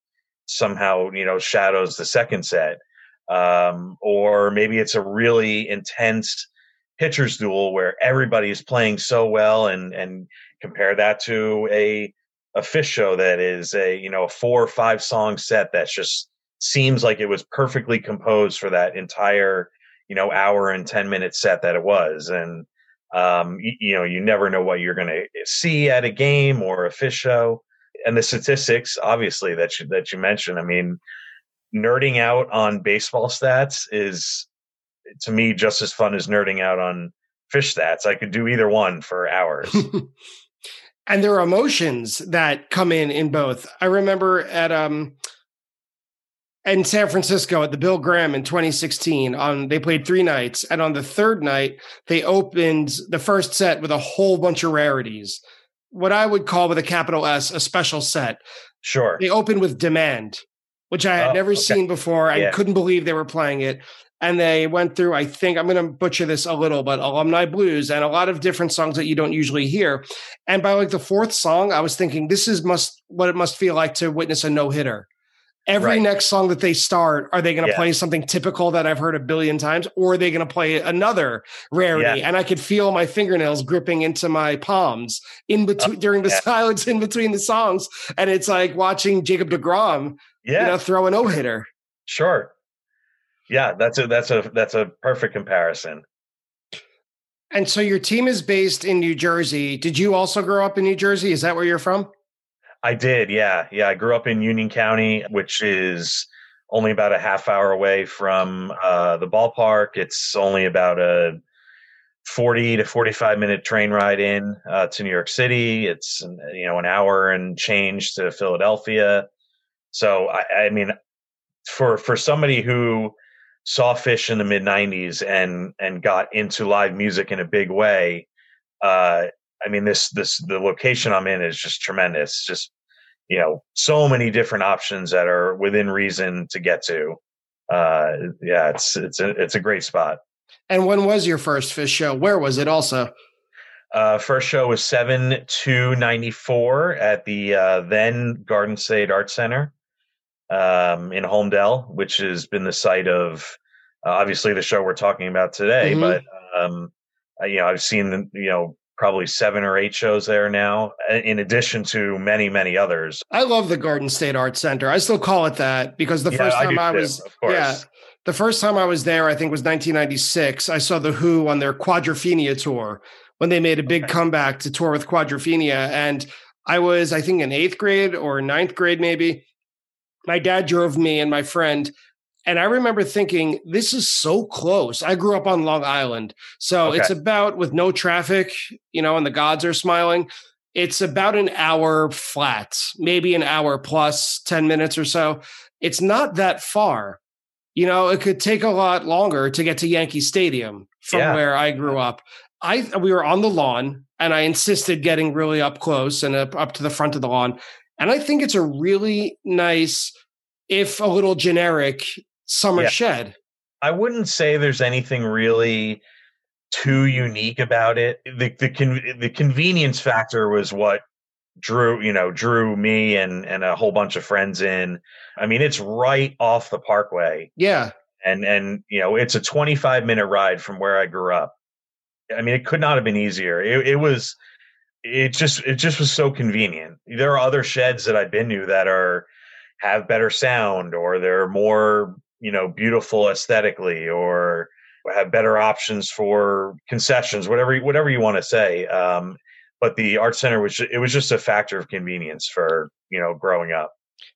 somehow 0.46 1.10
you 1.12 1.26
know 1.26 1.40
shadows 1.40 1.98
the 1.98 2.06
second 2.06 2.44
set, 2.44 2.78
um, 3.30 3.98
or 4.02 4.52
maybe 4.52 4.78
it's 4.78 4.96
a 4.96 5.02
really 5.02 5.68
intense 5.68 6.48
pitchers 7.00 7.38
duel 7.38 7.74
where 7.74 7.96
everybody 8.04 8.52
is 8.52 8.62
playing 8.62 9.00
so 9.00 9.28
well, 9.28 9.68
and 9.68 9.96
and 9.96 10.28
compare 10.62 10.96
that 10.96 11.20
to 11.22 11.68
a 11.72 12.14
a 12.56 12.62
Phish 12.62 12.86
show 12.86 13.16
that 13.16 13.40
is 13.40 13.74
a 13.74 13.98
you 13.98 14.10
know 14.10 14.26
a 14.26 14.30
four 14.30 14.64
or 14.64 14.68
five 14.68 15.04
song 15.04 15.38
set 15.38 15.72
that 15.74 15.88
just 15.88 16.30
seems 16.60 17.04
like 17.04 17.20
it 17.20 17.28
was 17.28 17.46
perfectly 17.52 18.00
composed 18.00 18.60
for 18.60 18.70
that 18.70 18.96
entire 18.96 19.70
you 20.08 20.16
know 20.16 20.32
hour 20.32 20.72
and 20.72 20.88
10 20.88 21.10
minute 21.10 21.36
set 21.36 21.62
that 21.62 21.76
it 21.76 21.84
was. 21.84 22.30
And 22.30 22.66
um, 23.14 23.60
you, 23.60 23.74
you 23.80 23.96
know 23.96 24.04
you 24.04 24.20
never 24.20 24.50
know 24.50 24.64
what 24.64 24.80
you're 24.80 24.96
going 24.96 25.08
to 25.08 25.26
see 25.46 25.90
at 25.90 26.06
a 26.06 26.12
game 26.12 26.62
or 26.62 26.86
a 26.86 26.92
Phish 26.92 27.14
show. 27.14 27.64
And 28.06 28.16
the 28.16 28.24
statistics 28.24 28.98
obviously 29.02 29.56
that 29.56 29.80
you 29.80 29.88
that 29.88 30.14
you 30.14 30.20
mentioned 30.20 30.58
i 30.58 30.64
mean 30.64 31.00
nerding 31.76 32.18
out 32.18 32.50
on 32.52 32.80
baseball 32.80 33.28
stats 33.28 33.84
is 33.92 34.48
to 35.22 35.32
me 35.32 35.54
just 35.54 35.82
as 35.82 35.92
fun 35.92 36.16
as 36.16 36.28
nerding 36.28 36.62
out 36.62 36.80
on 36.80 37.12
Phish 37.54 37.76
stats. 37.76 38.06
I 38.06 38.16
could 38.16 38.32
do 38.32 38.48
either 38.48 38.70
one 38.70 39.02
for 39.02 39.28
hours 39.28 39.76
and 41.10 41.24
there 41.24 41.34
are 41.34 41.44
emotions 41.44 42.20
that 42.20 42.70
come 42.70 42.92
in 42.92 43.10
in 43.12 43.30
both. 43.32 43.68
I 43.82 43.86
remember 43.86 44.42
at 44.42 44.72
um 44.72 45.14
in 46.66 46.84
San 46.84 47.10
Francisco 47.10 47.64
at 47.64 47.72
the 47.72 47.78
Bill 47.78 47.98
Graham 47.98 48.36
in 48.36 48.44
2016 48.44 49.34
on 49.34 49.68
they 49.70 49.80
played 49.80 50.06
three 50.06 50.24
nights 50.24 50.64
and 50.66 50.82
on 50.82 50.94
the 50.94 51.04
third 51.04 51.44
night 51.44 51.78
they 52.08 52.24
opened 52.24 52.94
the 53.10 53.20
first 53.20 53.54
set 53.54 53.82
with 53.82 53.92
a 53.92 53.98
whole 53.98 54.38
bunch 54.38 54.64
of 54.64 54.72
rarities. 54.72 55.42
What 55.90 56.12
I 56.12 56.26
would 56.26 56.46
call 56.46 56.70
with 56.70 56.78
a 56.78 56.84
capital 56.84 57.26
S 57.26 57.52
a 57.52 57.60
special 57.60 58.02
set. 58.02 58.38
Sure. 58.82 59.18
They 59.20 59.30
opened 59.30 59.60
with 59.62 59.78
demand 59.78 60.40
which 60.90 61.06
I 61.06 61.18
had 61.18 61.30
Oh, 61.30 61.34
never 61.34 61.52
okay. 61.52 61.60
seen 61.62 61.86
before. 61.88 62.32
I 62.32 62.50
couldn't 62.50 62.74
believe 62.74 63.06
they 63.06 63.14
were 63.14 63.24
playing 63.26 63.62
it 63.62 63.80
and 64.22 64.40
they 64.40 64.68
went 64.68 64.96
through 64.96 65.14
I 65.14 65.26
think 65.26 65.58
I'm 65.58 65.68
going 65.68 65.84
to 65.86 65.92
butcher 65.92 66.26
this 66.26 66.46
a 66.46 66.54
little 66.54 66.84
but 66.84 67.00
alumni 67.00 67.46
blues 67.46 67.90
and 67.92 68.04
a 68.04 68.08
lot 68.08 68.30
of 68.30 68.40
different 68.40 68.72
songs 68.74 68.96
that 68.96 69.06
you 69.06 69.16
don't 69.16 69.34
usually 69.34 69.68
hear 69.68 70.04
and 70.48 70.62
by 70.64 70.74
like 70.74 70.90
the 70.90 71.00
fourth 71.00 71.32
song 71.32 71.72
I 71.72 71.80
was 71.82 71.96
thinking 71.96 72.28
this 72.28 72.48
is 72.48 72.64
must 72.64 73.02
what 73.08 73.30
it 73.30 73.36
must 73.36 73.58
feel 73.58 73.76
like 73.76 73.94
to 73.96 74.12
witness 74.12 74.44
a 74.44 74.50
no 74.50 74.70
hitter 74.70 75.08
every 75.68 75.92
Right. 75.92 76.02
next 76.02 76.26
song 76.26 76.48
that 76.48 76.62
they 76.62 76.74
start, 76.74 77.30
are 77.32 77.42
they 77.44 77.54
going 77.54 77.66
to 77.66 77.72
Yeah. 77.72 77.76
play 77.78 77.94
something 77.94 78.26
typical 78.26 78.72
that 78.72 78.88
I've 78.88 78.98
heard 78.98 79.14
a 79.14 79.20
billion 79.20 79.60
times, 79.60 79.88
or 79.96 80.14
are 80.14 80.18
they 80.18 80.32
going 80.32 80.48
to 80.48 80.52
play 80.52 80.80
another 80.82 81.44
rarity? 81.72 82.22
Yeah. 82.22 82.28
And 82.28 82.36
I 82.36 82.44
could 82.44 82.60
feel 82.60 82.92
my 82.92 83.06
fingernails 83.06 83.62
gripping 83.62 84.02
into 84.02 84.30
my 84.30 84.56
palms 84.56 85.22
in 85.48 85.64
uh, 85.64 85.66
between 85.68 86.00
during 86.00 86.24
the 86.24 86.30
yeah. 86.30 86.40
silence 86.40 86.88
in 86.88 87.00
between 87.00 87.34
the 87.34 87.40
songs, 87.40 87.88
and 88.18 88.30
it's 88.32 88.48
like 88.48 88.76
watching 88.76 89.24
Jacob 89.24 89.52
deGrom, 89.52 90.16
yeah 90.44 90.62
you 90.62 90.68
know, 90.72 90.78
throw 90.80 91.06
a 91.06 91.12
no 91.12 91.28
hitter. 91.28 91.68
sure 92.06 92.52
yeah 93.50 93.74
that's 93.74 93.98
a 93.98 94.08
that's 94.08 94.32
a 94.32 94.50
that's 94.54 94.74
a 94.74 94.92
perfect 95.02 95.34
comparison 95.34 96.04
And 97.52 97.68
so 97.68 97.82
your 97.82 98.00
team 98.00 98.28
is 98.28 98.42
based 98.44 98.86
in 98.86 99.00
New 99.00 99.16
Jersey. 99.16 99.76
Did 99.76 99.98
you 99.98 100.14
also 100.14 100.42
grow 100.44 100.64
up 100.64 100.78
in 100.78 100.84
New 100.84 100.96
Jersey? 100.96 101.32
Is 101.32 101.42
that 101.42 101.56
where 101.56 101.66
you're 101.66 101.80
from? 101.80 102.12
I 102.84 102.94
did, 102.94 103.30
yeah. 103.30 103.68
Yeah, 103.72 103.88
I 103.90 103.96
grew 103.96 104.16
up 104.16 104.28
in 104.28 104.42
Union 104.42 104.70
County, 104.70 105.26
which 105.32 105.62
is 105.62 106.28
only 106.70 106.92
about 106.92 107.12
a 107.12 107.20
half 107.20 107.50
hour 107.50 107.72
away 107.72 108.06
from 108.06 108.72
uh, 108.84 109.18
the 109.18 109.28
ballpark. 109.28 109.90
It's 109.96 110.36
only 110.36 110.66
about 110.66 111.00
a 111.00 111.42
40 112.28 112.78
to 112.78 112.86
45 112.86 113.40
minute 113.40 113.66
train 113.66 113.90
ride 113.90 114.20
in 114.20 114.56
uh, 114.70 114.88
to 114.88 115.04
New 115.04 115.10
York 115.10 115.28
City. 115.28 115.88
It's, 115.88 116.22
you 116.54 116.68
know, 116.68 116.78
an 116.78 116.86
hour 116.86 117.32
and 117.32 117.58
change 117.58 118.14
to 118.14 118.32
Philadelphia. 118.32 119.28
So, 119.92 120.28
I, 120.30 120.66
I 120.66 120.70
mean, 120.70 120.92
for, 121.68 121.98
for 121.98 122.16
somebody 122.16 122.62
who 122.62 123.12
saw 123.64 123.94
Phish 123.94 124.30
in 124.30 124.38
the 124.38 124.44
mid 124.44 124.64
90s 124.64 125.26
and, 125.26 125.74
and 125.80 126.02
got 126.02 126.34
into 126.34 126.68
live 126.68 126.96
music 126.96 127.32
in 127.32 127.40
a 127.40 127.46
big 127.46 127.70
way, 127.70 128.28
uh, 128.82 129.28
I 129.66 129.70
mean, 129.70 129.86
this 129.86 130.10
this 130.10 130.38
the 130.48 130.60
location 130.60 131.14
I'm 131.14 131.28
in 131.28 131.42
is 131.42 131.58
just 131.58 131.82
tremendous. 131.82 132.46
Just 132.46 132.72
you 133.30 133.38
know, 133.38 133.64
so 133.74 134.08
many 134.08 134.32
different 134.32 134.64
options 134.64 135.12
that 135.12 135.28
are 135.28 135.56
within 135.56 135.90
reason 135.90 136.48
to 136.52 136.60
get 136.60 136.84
to. 136.84 137.16
Uh, 137.72 138.14
yeah, 138.42 138.70
it's 138.70 138.96
it's 138.96 139.20
a 139.20 139.30
it's 139.30 139.56
a 139.56 139.60
great 139.60 139.84
spot. 139.84 140.20
And 140.70 140.86
when 140.86 141.06
was 141.06 141.28
your 141.28 141.38
first 141.38 141.76
Phish 141.76 141.90
show? 141.90 142.16
Where 142.16 142.40
was 142.40 142.58
it 142.58 142.68
also? 142.68 143.12
Uh, 143.94 144.18
first 144.18 144.48
show 144.48 144.68
was 144.68 144.84
seven 144.84 145.44
to 145.48 145.96
ninety 145.96 146.32
four 146.32 146.96
at 146.96 147.26
the 147.26 147.56
uh, 147.56 147.82
then 147.82 148.44
Garden 148.46 148.78
State 148.78 149.12
Art 149.12 149.30
Center 149.30 149.74
um, 150.50 151.12
in 151.12 151.24
Holmdel, 151.24 151.90
which 151.94 152.18
has 152.18 152.48
been 152.48 152.64
the 152.64 152.74
site 152.74 153.08
of 153.08 153.46
uh, 154.06 154.12
obviously 154.12 154.54
the 154.54 154.62
show 154.62 154.82
we're 154.82 154.94
talking 154.94 155.28
about 155.28 155.54
today. 155.54 155.94
Mhm. 155.96 156.00
But 156.02 156.24
um, 156.60 156.92
uh, 157.42 157.46
you 157.46 157.58
know, 157.58 157.68
I've 157.68 157.82
seen 157.82 158.30
you 158.34 158.50
know 158.50 158.76
probably 158.98 159.28
seven 159.28 159.64
or 159.64 159.78
eight 159.78 159.96
shows 159.96 160.26
there 160.26 160.50
now, 160.50 160.92
in 161.10 161.40
addition 161.40 161.84
to 161.86 162.18
many 162.20 162.50
many 162.50 162.76
others. 162.78 163.22
I 163.32 163.44
love 163.44 163.70
the 163.70 163.78
Garden 163.78 164.10
State 164.10 164.36
Art 164.36 164.58
Center. 164.58 164.90
I 164.90 164.98
still 164.98 165.20
call 165.20 165.46
it 165.46 165.56
that 165.56 165.98
because 165.98 166.24
the 166.24 166.32
Yeah, 166.32 166.38
first 166.38 166.58
time 166.58 166.80
I, 166.80 166.92
too, 166.92 166.98
was, 166.98 167.20
of 167.22 167.32
yeah, 167.44 167.76
the 168.26 168.34
first 168.34 168.60
time 168.60 168.78
I 168.78 168.86
was 168.86 169.04
there, 169.06 169.28
I 169.30 169.36
think 169.36 169.52
was 169.52 169.62
1996. 169.64 170.68
I 170.70 170.80
saw 170.80 171.00
the 171.00 171.14
Who 171.14 171.48
on 171.48 171.60
their 171.60 171.74
Quadrophenia 171.74 172.62
tour 172.62 173.02
when 173.38 173.50
they 173.50 173.62
made 173.62 173.80
a 173.80 173.84
big 173.84 174.04
Okay. 174.04 174.12
comeback 174.12 174.60
to 174.60 174.72
tour 174.72 174.92
with 174.92 175.08
Quadrophenia, 175.08 175.90
and 175.92 176.26
I 176.68 176.80
was, 176.80 177.14
I 177.14 177.22
think, 177.22 177.42
in 177.42 177.52
eighth 177.54 177.78
grade 177.78 178.16
or 178.16 178.42
ninth 178.42 178.76
grade, 178.76 179.00
maybe. 179.00 179.46
My 180.30 180.38
dad 180.38 180.68
drove 180.68 180.96
me 180.96 181.20
and 181.20 181.32
my 181.32 181.42
friend. 181.42 181.92
And 182.46 182.60
I 182.60 182.66
remember 182.66 183.04
thinking, 183.04 183.58
this 183.66 183.94
is 183.96 184.08
so 184.08 184.46
close. 184.46 185.02
I 185.02 185.16
grew 185.16 185.36
up 185.36 185.48
on 185.48 185.64
Long 185.64 185.84
Island. 185.84 186.36
So 186.60 186.90
Okay. 186.90 187.00
it's 187.00 187.10
about 187.10 187.58
with 187.58 187.74
no 187.74 187.92
traffic, 187.92 188.54
you 188.94 189.02
know, 189.02 189.18
and 189.18 189.26
the 189.26 189.32
gods 189.32 189.66
are 189.66 189.74
smiling. 189.74 190.30
It's 190.76 191.02
about 191.02 191.36
an 191.36 191.50
hour 191.56 192.12
flat, 192.12 192.80
maybe 193.00 193.34
an 193.34 193.42
hour 193.42 193.80
plus 193.80 194.40
10 194.46 194.68
minutes 194.68 195.00
or 195.00 195.06
so. 195.06 195.42
It's 195.82 196.00
not 196.00 196.36
that 196.36 196.62
far. 196.62 197.20
You 197.74 197.88
know, 197.88 198.10
it 198.10 198.22
could 198.22 198.40
take 198.40 198.62
a 198.62 198.70
lot 198.70 199.08
longer 199.08 199.50
to 199.50 199.64
get 199.64 199.80
to 199.80 199.88
Yankee 199.88 200.22
Stadium 200.22 200.88
from 201.02 201.22
Yeah. 201.22 201.34
where 201.34 201.56
I 201.56 201.72
grew 201.72 201.98
up. 201.98 202.22
I 202.62 202.88
we 203.00 203.12
were 203.12 203.24
on 203.24 203.42
the 203.42 203.50
lawn 203.50 204.06
and 204.20 204.32
I 204.34 204.42
insisted 204.42 205.02
getting 205.02 205.34
really 205.34 205.60
up 205.62 205.80
close 205.80 206.22
and 206.22 206.36
up, 206.36 206.56
up 206.56 206.74
to 206.74 206.84
the 206.84 206.90
front 206.92 207.16
of 207.16 207.22
the 207.22 207.30
lawn. 207.30 207.60
And 208.00 208.10
I 208.10 208.20
think 208.20 208.42
it's 208.42 208.56
a 208.56 208.62
really 208.62 209.38
nice, 209.44 210.12
if 210.70 211.00
a 211.00 211.06
little 211.06 211.36
generic, 211.36 212.04
summer 212.46 212.84
Yeah. 212.84 212.90
shed. 212.90 213.36
I 213.82 213.92
wouldn't 213.92 214.28
say 214.28 214.58
there's 214.58 214.82
anything 214.82 215.24
really 215.24 216.02
too 216.72 217.06
unique 217.06 217.60
about 217.60 217.98
it. 217.98 218.22
The 218.26 218.50
the 218.60 218.70
con- 218.70 219.18
the 219.20 219.30
convenience 219.30 220.00
factor 220.00 220.50
was 220.50 220.72
what 220.74 221.02
drew 221.60 222.02
you 222.02 222.14
know 222.14 222.32
drew 222.32 222.76
me 222.78 223.18
and 223.18 223.46
and 223.46 223.64
a 223.64 223.76
whole 223.76 223.92
bunch 223.92 224.16
of 224.16 224.24
friends 224.26 224.62
in. 224.62 225.00
I 225.38 225.46
mean, 225.46 225.62
it's 225.62 225.80
right 225.80 226.36
off 226.40 226.70
the 226.70 226.80
Parkway, 226.80 227.52
Yeah. 227.56 227.92
and 228.24 228.44
and 228.46 228.84
you 228.90 229.00
know 229.00 229.16
it's 229.16 229.36
a 229.36 229.42
25 229.42 230.06
minute 230.06 230.26
ride 230.28 230.62
from 230.62 230.78
where 230.80 230.98
I 231.00 231.06
grew 231.06 231.34
up. 231.34 231.56
I 232.36 232.42
mean, 232.42 232.56
it 232.56 232.66
could 232.66 232.80
not 232.82 232.96
have 232.98 233.04
been 233.04 233.18
easier. 233.18 233.62
It, 233.62 233.88
it 233.88 233.96
was. 233.98 234.36
It 235.04 235.30
just 235.30 235.64
it 235.66 235.76
just 235.76 236.00
was 236.00 236.12
so 236.12 236.30
convenient. 236.32 236.98
There 237.08 237.32
are 237.34 237.40
other 237.40 237.64
sheds 237.64 238.06
that 238.06 238.16
I've 238.16 238.32
been 238.32 238.50
to 238.50 238.66
that 238.66 238.88
are 238.88 239.26
have 239.80 240.08
better 240.08 240.30
sound 240.30 240.94
or 240.94 241.20
they're 241.20 241.48
more 241.48 242.16
you 242.42 242.52
know 242.52 242.68
beautiful 242.68 243.30
aesthetically 243.30 244.10
or 244.10 244.68
have 245.16 245.32
better 245.32 245.58
options 245.58 246.10
for 246.12 246.76
concessions 246.90 247.48
whatever 247.48 247.78
whatever 247.80 248.10
you 248.10 248.20
want 248.20 248.36
to 248.38 248.44
say 248.44 248.86
um, 248.88 249.38
but 249.80 249.96
the 249.96 250.18
art 250.18 250.36
center 250.36 250.62
was 250.62 250.80
it 250.92 250.98
was 251.00 251.14
just 251.14 251.32
a 251.32 251.38
factor 251.38 251.80
of 251.80 251.88
convenience 251.88 252.48
for 252.48 252.92
you 253.10 253.20
know 253.20 253.34
growing 253.34 253.72
up 253.72 253.94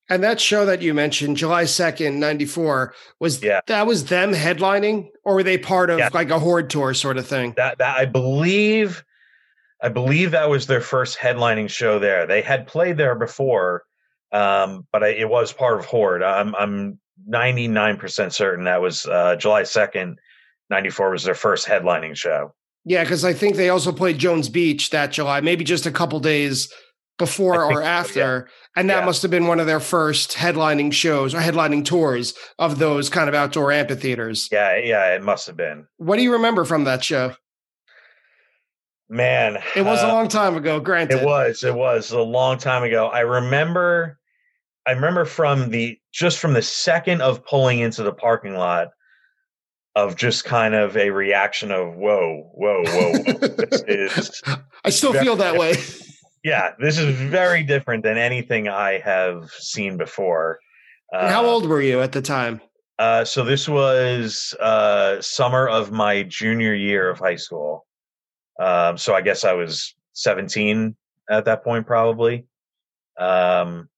And 0.09 0.23
that 0.23 0.39
show 0.39 0.65
that 0.65 0.81
you 0.81 0.93
mentioned, 0.93 1.35
July 1.37 1.63
2nd, 1.65 2.15
94, 2.19 2.93
was 3.19 3.43
Yeah. 3.43 3.59
that 3.67 3.85
was 3.85 4.05
them 4.05 4.31
headlining 4.33 5.09
or 5.25 5.35
were 5.35 5.43
they 5.43 5.57
part 5.57 5.89
of 5.89 5.99
Yeah. 5.99 6.09
like 6.13 6.29
a 6.29 6.39
horde 6.39 6.69
tour 6.69 6.93
sort 6.93 7.17
of 7.17 7.27
thing? 7.27 7.53
that 7.57 7.77
that 7.79 7.97
i 7.97 8.05
believe 8.05 9.03
i 9.83 9.89
believe 9.89 10.31
that 10.31 10.49
was 10.49 10.65
their 10.65 10.81
first 10.81 11.17
headlining 11.19 11.69
show 11.69 11.99
there 11.99 12.25
they 12.25 12.41
had 12.41 12.65
played 12.65 12.97
there 12.97 13.15
before 13.15 13.83
um, 14.31 14.87
but 14.91 15.03
I, 15.03 15.09
it 15.09 15.29
was 15.29 15.53
part 15.53 15.79
of 15.79 15.85
horde 15.85 16.23
i'm 16.23 16.55
i'm 16.55 16.99
99% 17.29 18.33
certain 18.33 18.65
that 18.65 18.81
was 18.81 19.05
uh, 19.05 19.35
july 19.35 19.61
2nd 19.63 20.15
94 20.69 21.11
was 21.11 21.23
their 21.23 21.35
first 21.35 21.67
headlining 21.67 22.15
show 22.15 22.53
Yeah, 22.85 23.03
because 23.03 23.23
I 23.23 23.33
think 23.33 23.55
they 23.55 23.69
also 23.69 23.91
played 23.91 24.17
Jones 24.17 24.49
Beach 24.49 24.89
that 24.89 25.11
July, 25.11 25.39
maybe 25.41 25.63
just 25.63 25.85
a 25.85 25.91
couple 25.91 26.19
days 26.19 26.71
before 27.19 27.63
or 27.63 27.75
so, 27.75 27.79
yeah. 27.81 27.99
after. 27.99 28.49
And 28.75 28.89
that 28.89 28.99
Yeah. 29.01 29.05
must 29.05 29.21
have 29.21 29.29
been 29.31 29.45
one 29.47 29.59
of 29.59 29.67
their 29.67 29.79
first 29.79 30.31
headlining 30.33 30.91
shows 30.91 31.35
or 31.35 31.39
headlining 31.39 31.85
tours 31.85 32.33
of 32.57 32.79
those 32.79 33.09
kind 33.09 33.29
of 33.29 33.35
outdoor 33.35 33.71
amphitheaters. 33.71 34.49
yeah 34.51 34.75
yeah 34.77 35.13
it 35.15 35.21
must 35.21 35.45
have 35.47 35.55
been 35.57 35.85
What 35.97 36.15
do 36.17 36.23
you 36.23 36.33
remember 36.33 36.65
from 36.65 36.85
that 36.85 37.03
show? 37.03 37.35
Man 39.13 39.59
It 39.75 39.83
was 39.83 40.01
a 40.01 40.07
uh, 40.07 40.13
long 40.13 40.27
time 40.27 40.57
ago, 40.57 40.79
granted. 40.79 41.19
It 41.21 41.25
was. 41.25 41.63
It 41.63 41.73
was 41.75 42.11
a 42.11 42.21
long 42.21 42.57
time 42.57 42.83
ago. 42.83 43.07
I 43.07 43.21
remember. 43.21 44.19
I 44.85 44.91
remember 44.91 45.23
from 45.23 45.69
the 45.69 45.97
just 46.11 46.39
from 46.39 46.53
the 46.53 46.61
second 46.61 47.21
of 47.21 47.45
pulling 47.45 47.79
into 47.79 48.03
the 48.03 48.11
parking 48.11 48.55
lot, 48.55 48.89
of 49.95 50.15
just 50.15 50.43
kind 50.43 50.73
of 50.73 50.97
a 50.97 51.09
reaction 51.11 51.71
of 51.71 51.95
whoa, 51.95 52.49
whoa, 52.53 52.83
whoa. 52.83 53.11
whoa. 53.13 53.33
this 53.33 53.83
is 53.87 54.41
I 54.83 54.89
still 54.89 55.13
feel 55.13 55.35
that 55.37 55.57
way. 55.57 55.75
yeah. 56.43 56.71
This 56.79 56.97
is 56.97 57.15
very 57.15 57.63
different 57.63 58.03
than 58.03 58.17
anything 58.17 58.67
I 58.67 58.99
have 58.99 59.51
seen 59.51 59.97
before. 59.97 60.59
And 61.11 61.29
How 61.29 61.45
Uh, 61.45 61.49
old 61.49 61.67
were 61.67 61.81
you 61.81 62.01
at 62.01 62.11
the 62.11 62.21
time? 62.21 62.59
Uh, 62.99 63.23
so 63.23 63.43
this 63.43 63.69
was 63.69 64.53
uh, 64.59 65.21
summer 65.21 65.67
of 65.67 65.91
my 65.91 66.23
junior 66.23 66.73
year 66.73 67.09
of 67.09 67.19
high 67.19 67.35
school. 67.35 67.85
Um, 68.59 68.97
so 68.97 69.13
I 69.13 69.21
guess 69.21 69.43
I 69.43 69.53
was 69.53 69.95
17 70.13 70.95
at 71.29 71.45
that 71.45 71.63
point, 71.63 71.87
probably. 71.87 72.45
Um, 73.17 73.89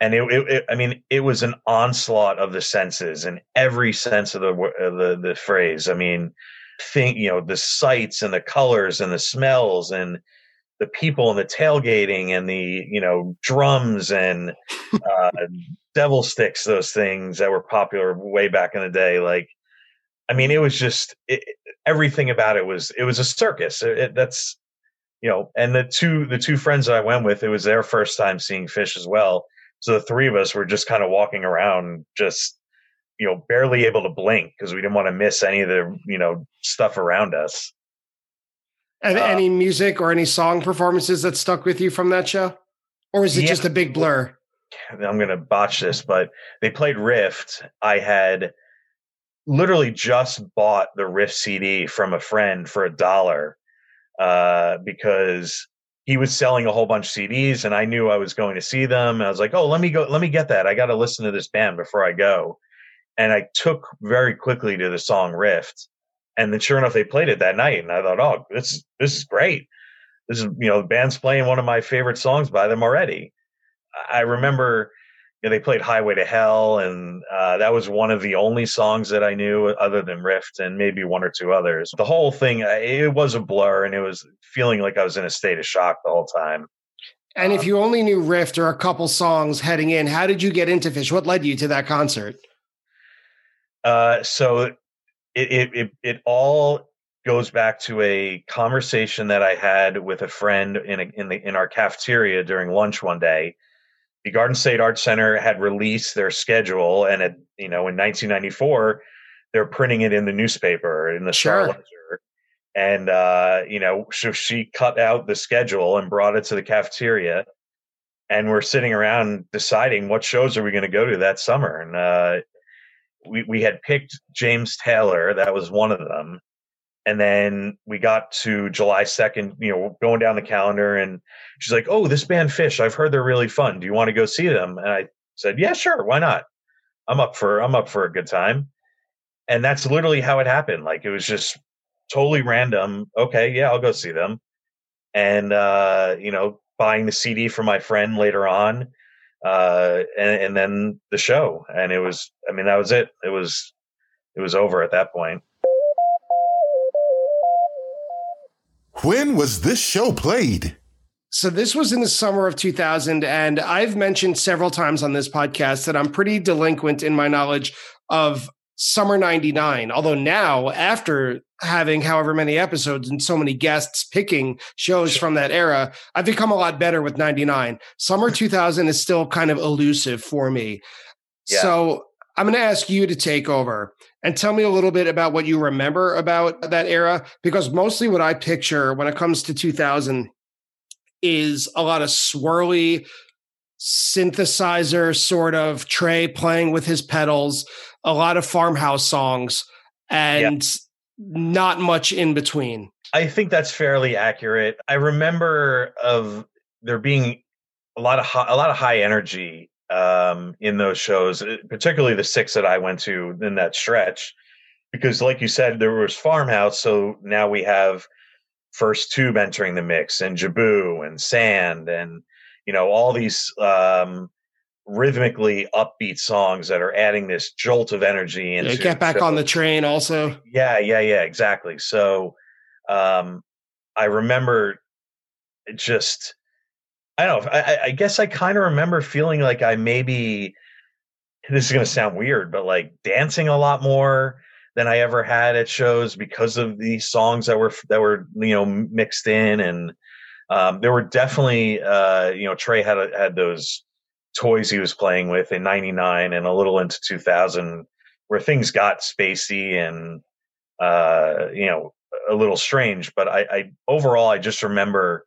and 0.00 0.14
it, 0.14 0.22
it, 0.32 0.48
it, 0.48 0.64
I 0.68 0.74
mean, 0.74 1.02
it 1.10 1.20
was 1.20 1.42
an 1.42 1.54
onslaught 1.66 2.38
of 2.38 2.52
the 2.52 2.60
senses 2.60 3.24
in 3.24 3.40
every 3.54 3.92
sense 3.92 4.34
of 4.34 4.40
the 4.40 4.48
of 4.48 4.96
the 4.96 5.16
the 5.22 5.34
phrase. 5.36 5.88
I 5.88 5.94
mean, 5.94 6.32
think 6.80 7.16
you 7.16 7.28
know 7.28 7.40
the 7.40 7.56
sights 7.56 8.22
and 8.22 8.34
the 8.34 8.40
colors 8.40 9.00
and 9.00 9.12
the 9.12 9.18
smells 9.18 9.92
and 9.92 10.18
the 10.80 10.88
people 10.88 11.30
and 11.30 11.38
the 11.38 11.44
tailgating 11.44 12.30
and 12.30 12.48
the 12.48 12.84
you 12.90 13.00
know 13.00 13.36
drums 13.42 14.10
and 14.10 14.52
uh, 14.92 15.30
devil 15.94 16.24
sticks, 16.24 16.64
those 16.64 16.90
things 16.90 17.38
that 17.38 17.50
were 17.50 17.62
popular 17.62 18.18
way 18.18 18.48
back 18.48 18.74
in 18.74 18.80
the 18.80 18.90
day. 18.90 19.20
Like, 19.20 19.48
I 20.28 20.34
mean, 20.34 20.50
it 20.50 20.60
was 20.60 20.78
just 20.78 21.14
it, 21.28 21.42
everything 21.86 22.30
about 22.30 22.56
it 22.56 22.66
was 22.66 22.90
it 22.96 23.04
was 23.04 23.18
a 23.18 23.24
circus. 23.24 23.82
It, 23.82 24.14
that's 24.14 24.56
you 25.20 25.28
know, 25.30 25.50
and 25.56 25.74
the 25.74 25.84
two 25.84 26.26
the 26.26 26.38
two 26.38 26.56
friends 26.56 26.86
that 26.86 26.96
I 26.96 27.00
went 27.00 27.24
with, 27.24 27.42
it 27.42 27.48
was 27.48 27.64
their 27.64 27.82
first 27.82 28.16
time 28.16 28.38
seeing 28.38 28.66
Phish 28.66 28.96
as 28.96 29.06
well. 29.06 29.44
So 29.80 29.92
the 29.92 30.00
three 30.00 30.28
of 30.28 30.36
us 30.36 30.54
were 30.54 30.64
just 30.64 30.86
kind 30.86 31.02
of 31.02 31.10
walking 31.10 31.44
around, 31.44 32.04
just 32.16 32.58
you 33.18 33.26
know, 33.26 33.44
barely 33.48 33.84
able 33.84 34.02
to 34.02 34.08
blink 34.08 34.52
because 34.58 34.74
we 34.74 34.80
didn't 34.80 34.94
want 34.94 35.06
to 35.06 35.12
miss 35.12 35.42
any 35.42 35.60
of 35.60 35.68
the 35.68 35.96
you 36.06 36.18
know 36.18 36.46
stuff 36.62 36.96
around 36.96 37.34
us. 37.34 37.72
And 39.02 39.18
uh, 39.18 39.24
any 39.24 39.48
music 39.48 40.00
or 40.00 40.12
any 40.12 40.24
song 40.24 40.60
performances 40.60 41.22
that 41.22 41.36
stuck 41.36 41.64
with 41.64 41.80
you 41.80 41.90
from 41.90 42.10
that 42.10 42.28
show, 42.28 42.56
or 43.12 43.24
is 43.24 43.36
it 43.36 43.42
yeah, 43.42 43.48
just 43.48 43.64
a 43.64 43.70
big 43.70 43.92
blur? 43.92 44.36
I'm 44.90 45.18
going 45.18 45.28
to 45.28 45.36
botch 45.36 45.80
this, 45.80 46.02
but 46.02 46.30
they 46.60 46.70
played 46.70 46.96
Rift. 46.96 47.62
I 47.82 47.98
had 47.98 48.52
literally 49.46 49.90
just 49.90 50.42
bought 50.54 50.88
the 50.96 51.06
Rift 51.06 51.34
CD 51.34 51.86
from 51.86 52.14
a 52.14 52.20
friend 52.20 52.68
for 52.68 52.84
a 52.84 52.94
dollar 52.94 53.56
uh, 54.18 54.78
because 54.84 55.66
he 56.04 56.16
was 56.16 56.36
selling 56.36 56.66
a 56.66 56.72
whole 56.72 56.86
bunch 56.86 57.06
of 57.06 57.12
CDs 57.12 57.64
and 57.64 57.74
I 57.74 57.84
knew 57.84 58.08
I 58.08 58.16
was 58.16 58.34
going 58.34 58.56
to 58.56 58.60
see 58.60 58.86
them. 58.86 59.16
And 59.16 59.24
I 59.24 59.30
was 59.30 59.40
like, 59.40 59.54
oh, 59.54 59.66
let 59.66 59.80
me 59.80 59.90
go, 59.90 60.06
let 60.08 60.20
me 60.20 60.28
get 60.28 60.48
that. 60.48 60.66
I 60.66 60.74
got 60.74 60.86
to 60.86 60.96
listen 60.96 61.24
to 61.24 61.30
this 61.30 61.48
band 61.48 61.76
before 61.76 62.04
I 62.04 62.12
go. 62.12 62.58
And 63.18 63.32
I 63.32 63.46
took 63.54 63.86
very 64.00 64.34
quickly 64.34 64.76
to 64.76 64.88
the 64.88 64.98
song 64.98 65.32
Rift. 65.32 65.88
And 66.36 66.52
then 66.52 66.60
sure 66.60 66.78
enough, 66.78 66.94
they 66.94 67.04
played 67.04 67.28
it 67.28 67.40
that 67.40 67.56
night. 67.56 67.80
And 67.80 67.92
I 67.92 68.02
thought, 68.02 68.20
oh, 68.20 68.46
this, 68.50 68.82
this 68.98 69.16
is 69.16 69.24
great. 69.24 69.68
This 70.28 70.38
is, 70.38 70.44
you 70.58 70.68
know, 70.68 70.80
the 70.80 70.88
band's 70.88 71.18
playing 71.18 71.46
one 71.46 71.58
of 71.58 71.64
my 71.64 71.80
favorite 71.80 72.18
songs 72.18 72.48
by 72.48 72.68
them 72.68 72.82
already. 72.82 73.32
I 74.10 74.20
remember 74.20 74.92
know, 75.48 75.56
they 75.56 75.60
played 75.60 75.80
Highway 75.80 76.14
to 76.14 76.24
Hell, 76.24 76.78
and 76.78 77.22
uh, 77.30 77.58
that 77.58 77.72
was 77.72 77.88
one 77.88 78.10
of 78.10 78.22
the 78.22 78.36
only 78.36 78.64
songs 78.64 79.08
that 79.08 79.24
I 79.24 79.34
knew 79.34 79.68
other 79.68 80.00
than 80.00 80.22
Rift 80.22 80.60
and 80.60 80.78
maybe 80.78 81.02
one 81.02 81.24
or 81.24 81.30
two 81.30 81.52
others. 81.52 81.92
The 81.96 82.04
whole 82.04 82.30
thing, 82.30 82.60
it 82.60 83.12
was 83.12 83.34
a 83.34 83.40
blur, 83.40 83.84
and 83.84 83.94
it 83.94 84.00
was 84.00 84.26
feeling 84.42 84.80
like 84.80 84.96
I 84.96 85.04
was 85.04 85.16
in 85.16 85.24
a 85.24 85.30
state 85.30 85.58
of 85.58 85.66
shock 85.66 85.98
the 86.04 86.10
whole 86.10 86.26
time. 86.26 86.66
And 87.34 87.52
um, 87.52 87.58
if 87.58 87.64
you 87.64 87.78
only 87.78 88.02
knew 88.02 88.20
Rift 88.20 88.56
or 88.56 88.68
a 88.68 88.76
couple 88.76 89.08
songs 89.08 89.60
heading 89.60 89.90
in, 89.90 90.06
how 90.06 90.26
did 90.26 90.42
you 90.42 90.52
get 90.52 90.68
into 90.68 90.90
Phish? 90.90 91.10
What 91.10 91.26
led 91.26 91.44
you 91.44 91.56
to 91.56 91.68
that 91.68 91.86
concert? 91.86 92.36
Uh, 93.82 94.22
so 94.22 94.62
it, 94.62 94.76
it 95.34 95.74
it 95.74 95.92
it 96.02 96.22
all 96.24 96.88
goes 97.26 97.50
back 97.50 97.80
to 97.80 98.00
a 98.00 98.44
conversation 98.48 99.28
that 99.28 99.42
I 99.42 99.54
had 99.54 99.98
with 99.98 100.22
a 100.22 100.28
friend 100.28 100.76
in 100.76 101.00
a, 101.00 101.10
in 101.14 101.28
the 101.28 101.36
in 101.36 101.56
our 101.56 101.66
cafeteria 101.66 102.44
during 102.44 102.70
lunch 102.70 103.02
one 103.02 103.18
day 103.18 103.56
the 104.24 104.30
Garden 104.30 104.54
State 104.54 104.80
Arts 104.80 105.02
Center 105.02 105.36
had 105.36 105.60
released 105.60 106.14
their 106.14 106.30
schedule, 106.30 107.06
and 107.06 107.22
it, 107.22 107.34
you 107.58 107.68
know, 107.68 107.88
in 107.88 107.96
1994, 107.96 109.02
they're 109.52 109.66
printing 109.66 110.02
it 110.02 110.12
in 110.12 110.24
the 110.24 110.32
newspaper 110.32 111.14
in 111.14 111.24
the 111.24 111.32
Star 111.32 111.66
Ledger. 111.68 112.20
And 112.74 113.10
uh, 113.10 113.62
you 113.68 113.80
know, 113.80 114.06
so 114.12 114.32
she 114.32 114.70
cut 114.72 114.98
out 114.98 115.26
the 115.26 115.34
schedule 115.34 115.98
and 115.98 116.08
brought 116.08 116.36
it 116.36 116.44
to 116.44 116.54
the 116.54 116.62
cafeteria, 116.62 117.44
and 118.30 118.48
we're 118.48 118.62
sitting 118.62 118.92
around 118.92 119.44
deciding 119.52 120.08
what 120.08 120.24
shows 120.24 120.56
are 120.56 120.62
we 120.62 120.70
going 120.70 120.82
to 120.82 120.88
go 120.88 121.04
to 121.04 121.18
that 121.18 121.38
summer. 121.38 121.80
And 121.80 121.96
uh, 121.96 122.40
we 123.28 123.44
we 123.46 123.62
had 123.62 123.82
picked 123.82 124.18
James 124.32 124.76
Taylor, 124.76 125.34
that 125.34 125.52
was 125.52 125.70
one 125.70 125.92
of 125.92 125.98
them, 125.98 126.40
and 127.06 127.20
then 127.20 127.76
we 127.86 127.98
got 127.98 128.30
to 128.32 128.70
July 128.70 129.04
2nd, 129.04 129.56
you 129.58 129.72
know, 129.72 129.96
going 130.00 130.20
down 130.20 130.36
the 130.36 130.42
calendar 130.42 130.96
and 130.96 131.20
she's 131.58 131.72
like, 131.72 131.86
"Oh, 131.88 132.06
this 132.06 132.24
band 132.24 132.50
Phish, 132.50 132.80
I've 132.80 132.94
heard 132.94 133.12
they're 133.12 133.24
really 133.24 133.48
fun. 133.48 133.80
Do 133.80 133.86
you 133.86 133.92
want 133.92 134.08
to 134.08 134.12
go 134.12 134.26
see 134.26 134.48
them?" 134.48 134.78
And 134.78 134.88
I 134.88 135.08
said, 135.36 135.58
"Yeah, 135.58 135.72
sure. 135.72 136.04
Why 136.04 136.18
not? 136.18 136.44
I'm 137.08 137.20
up 137.20 137.36
for 137.36 137.60
I'm 137.60 137.74
up 137.74 137.88
for 137.88 138.04
a 138.04 138.12
good 138.12 138.26
time." 138.26 138.68
And 139.48 139.64
that's 139.64 139.86
literally 139.86 140.20
how 140.20 140.38
it 140.38 140.46
happened. 140.46 140.84
Like 140.84 141.04
it 141.04 141.10
was 141.10 141.26
just 141.26 141.58
totally 142.12 142.42
random. 142.42 143.10
Okay, 143.16 143.50
yeah, 143.52 143.70
I'll 143.70 143.80
go 143.80 143.92
see 143.92 144.12
them. 144.12 144.40
And 145.14 145.52
uh, 145.52 146.16
you 146.20 146.30
know, 146.30 146.60
buying 146.78 147.06
the 147.06 147.12
CD 147.12 147.48
for 147.48 147.62
my 147.62 147.78
friend 147.78 148.16
later 148.16 148.46
on 148.48 148.88
uh 149.44 150.02
and, 150.16 150.42
and 150.42 150.56
then 150.56 151.00
the 151.10 151.18
show 151.18 151.66
and 151.74 151.90
it 151.90 151.98
was 151.98 152.30
I 152.48 152.52
mean 152.52 152.66
that 152.66 152.76
was 152.76 152.92
it. 152.92 153.10
It 153.24 153.28
was 153.28 153.72
it 154.36 154.40
was 154.40 154.54
over 154.54 154.82
at 154.82 154.92
that 154.92 155.12
point. 155.12 155.42
When 159.00 159.36
was 159.36 159.62
this 159.62 159.80
show 159.80 160.12
played? 160.12 160.76
So 161.30 161.48
this 161.48 161.74
was 161.74 161.92
in 161.92 162.02
the 162.02 162.08
summer 162.08 162.46
of 162.46 162.56
2000 162.56 163.24
and 163.24 163.58
I've 163.58 163.96
mentioned 163.96 164.36
several 164.36 164.70
times 164.70 165.02
on 165.02 165.14
this 165.14 165.30
podcast 165.30 165.86
that 165.86 165.96
I'm 165.96 166.10
pretty 166.10 166.38
delinquent 166.38 167.02
in 167.02 167.16
my 167.16 167.26
knowledge 167.26 167.72
of 168.10 168.50
summer 168.76 169.16
99 169.16 169.90
although 169.90 170.14
now 170.14 170.70
after 170.70 171.40
having 171.60 172.02
however 172.02 172.34
many 172.34 172.58
episodes 172.58 173.08
and 173.08 173.22
so 173.22 173.36
many 173.36 173.54
guests 173.54 174.04
picking 174.04 174.58
shows 174.76 175.16
from 175.16 175.34
that 175.34 175.50
era 175.50 175.92
I've 176.14 176.24
become 176.24 176.50
a 176.50 176.56
lot 176.56 176.80
better 176.80 177.00
with 177.00 177.16
99 177.16 177.78
summer 177.98 178.30
2000 178.30 178.88
is 178.88 179.00
still 179.00 179.26
kind 179.26 179.50
of 179.50 179.58
elusive 179.58 180.22
for 180.22 180.50
me 180.50 180.80
yeah. 181.48 181.62
so 181.62 182.04
I'm 182.36 182.46
going 182.46 182.54
to 182.54 182.60
ask 182.60 182.88
you 182.88 183.06
to 183.06 183.14
take 183.14 183.48
over 183.48 183.94
and 184.22 184.36
tell 184.36 184.52
me 184.52 184.62
a 184.62 184.70
little 184.70 184.90
bit 184.90 185.06
about 185.06 185.32
what 185.32 185.46
you 185.46 185.58
remember 185.58 186.14
about 186.14 186.70
that 186.70 186.86
era 186.86 187.26
because 187.42 187.70
mostly 187.70 188.08
what 188.08 188.20
I 188.20 188.34
picture 188.34 188.94
when 188.94 189.06
it 189.06 189.16
comes 189.16 189.42
to 189.44 189.54
2000 189.54 190.30
is 191.20 191.68
a 191.76 191.82
lot 191.82 192.02
of 192.02 192.08
swirly 192.08 193.06
synthesizer 193.78 195.14
sort 195.14 195.54
of 195.54 195.86
Trey 195.86 196.28
playing 196.28 196.70
with 196.70 196.86
his 196.86 197.02
pedals, 197.02 197.66
a 198.04 198.14
lot 198.14 198.36
of 198.36 198.46
farmhouse 198.46 199.04
songs 199.04 199.64
and 200.08 200.62
yep. 200.62 200.72
not 201.18 201.80
much 201.80 202.12
in 202.12 202.32
between. 202.32 202.90
I 203.12 203.26
think 203.26 203.50
that's 203.50 203.70
fairly 203.70 204.16
accurate. 204.16 204.76
I 204.88 204.94
remember 204.94 205.92
of 206.02 206.46
there 206.82 206.98
being 206.98 207.42
a 207.98 208.00
lot 208.00 208.18
of 208.18 208.24
high, 208.24 208.46
a 208.48 208.56
lot 208.56 208.70
of 208.70 208.76
high 208.76 209.02
energy 209.02 209.70
um, 209.92 210.54
in 210.60 210.78
those 210.78 210.98
shows, 210.98 211.42
uh, 211.42 211.56
particularly 211.68 212.14
the 212.14 212.24
six 212.24 212.54
that 212.54 212.66
I 212.66 212.78
went 212.78 213.00
to 213.00 213.36
in 213.42 213.54
that 213.56 213.76
stretch, 213.76 214.34
because 214.90 215.22
like 215.22 215.40
you 215.40 215.48
said, 215.48 215.78
there 215.78 215.94
was 215.94 216.14
Farmhouse, 216.14 216.78
so 216.78 217.16
now 217.22 217.48
we 217.48 217.62
have 217.62 218.06
First 218.72 219.12
Tube 219.12 219.36
entering 219.36 219.74
the 219.74 219.82
mix, 219.82 220.20
and 220.20 220.36
Jibboo, 220.36 221.06
and 221.06 221.20
Sand, 221.20 221.88
and 221.88 222.22
you 222.66 222.72
know 222.72 222.88
all 222.88 223.12
these 223.12 223.52
um, 223.58 224.30
rhythmically 224.86 225.68
upbeat 225.74 226.18
songs 226.18 226.68
that 226.68 226.82
are 226.82 226.94
adding 226.94 227.28
this 227.28 227.52
jolt 227.52 227.92
of 227.92 228.02
energy 228.02 228.56
and 228.56 228.66
yeah, 228.66 228.74
get 228.76 229.00
back 229.00 229.22
on 229.22 229.34
the 229.34 229.44
train 229.44 229.84
also. 229.84 230.36
Yeah 230.44 230.78
yeah 230.78 231.00
yeah 231.00 231.22
exactly. 231.22 231.78
So 231.78 232.34
um 232.88 233.42
i 233.96 234.04
remember 234.04 234.82
just 235.76 236.34
I 237.18 237.26
don't 237.26 237.44
know. 237.44 237.50
I, 237.50 237.78
I 237.84 237.90
guess 237.90 238.18
I 238.18 238.26
kind 238.26 238.56
of 238.56 238.64
remember 238.64 239.00
feeling 239.00 239.40
like 239.40 239.62
I 239.62 239.76
maybe 239.76 240.54
this 241.48 241.66
is 241.66 241.72
going 241.72 241.84
to 241.84 241.90
sound 241.90 242.16
weird, 242.16 242.52
but 242.52 242.64
like 242.64 242.94
dancing 243.04 243.48
a 243.48 243.58
lot 243.58 243.82
more 243.82 244.42
than 244.74 244.86
I 244.88 244.98
ever 244.98 245.22
had 245.22 245.56
at 245.56 245.68
shows 245.68 246.16
because 246.16 246.56
of 246.56 246.78
these 246.78 247.08
songs 247.08 247.46
that 247.46 247.58
were 247.58 247.72
that 247.88 248.00
were 248.00 248.28
you 248.34 248.54
know 248.54 248.64
mixed 248.64 249.26
in, 249.26 249.60
and 249.60 249.92
um, 250.48 250.80
there 250.80 250.92
were 250.92 251.02
definitely 251.02 251.82
uh, 251.82 252.30
you 252.30 252.44
know 252.44 252.54
Trey 252.54 252.82
had 252.82 252.96
had 253.12 253.36
those 253.36 253.84
toys 254.38 254.70
he 254.70 254.78
was 254.78 254.94
playing 254.94 255.28
with 255.28 255.52
in 255.52 255.62
'99 255.62 256.32
and 256.32 256.46
a 256.46 256.52
little 256.52 256.78
into 256.78 256.98
2000 257.06 257.86
where 258.28 258.40
things 258.40 258.70
got 258.70 259.00
spacey 259.00 259.74
and 259.74 260.22
uh, 260.80 261.48
you 261.52 261.66
know 261.66 261.92
a 262.30 262.34
little 262.34 262.56
strange. 262.56 263.14
But 263.14 263.28
I, 263.28 263.40
I 263.50 263.72
overall 263.86 264.30
I 264.30 264.38
just 264.38 264.62
remember 264.62 265.26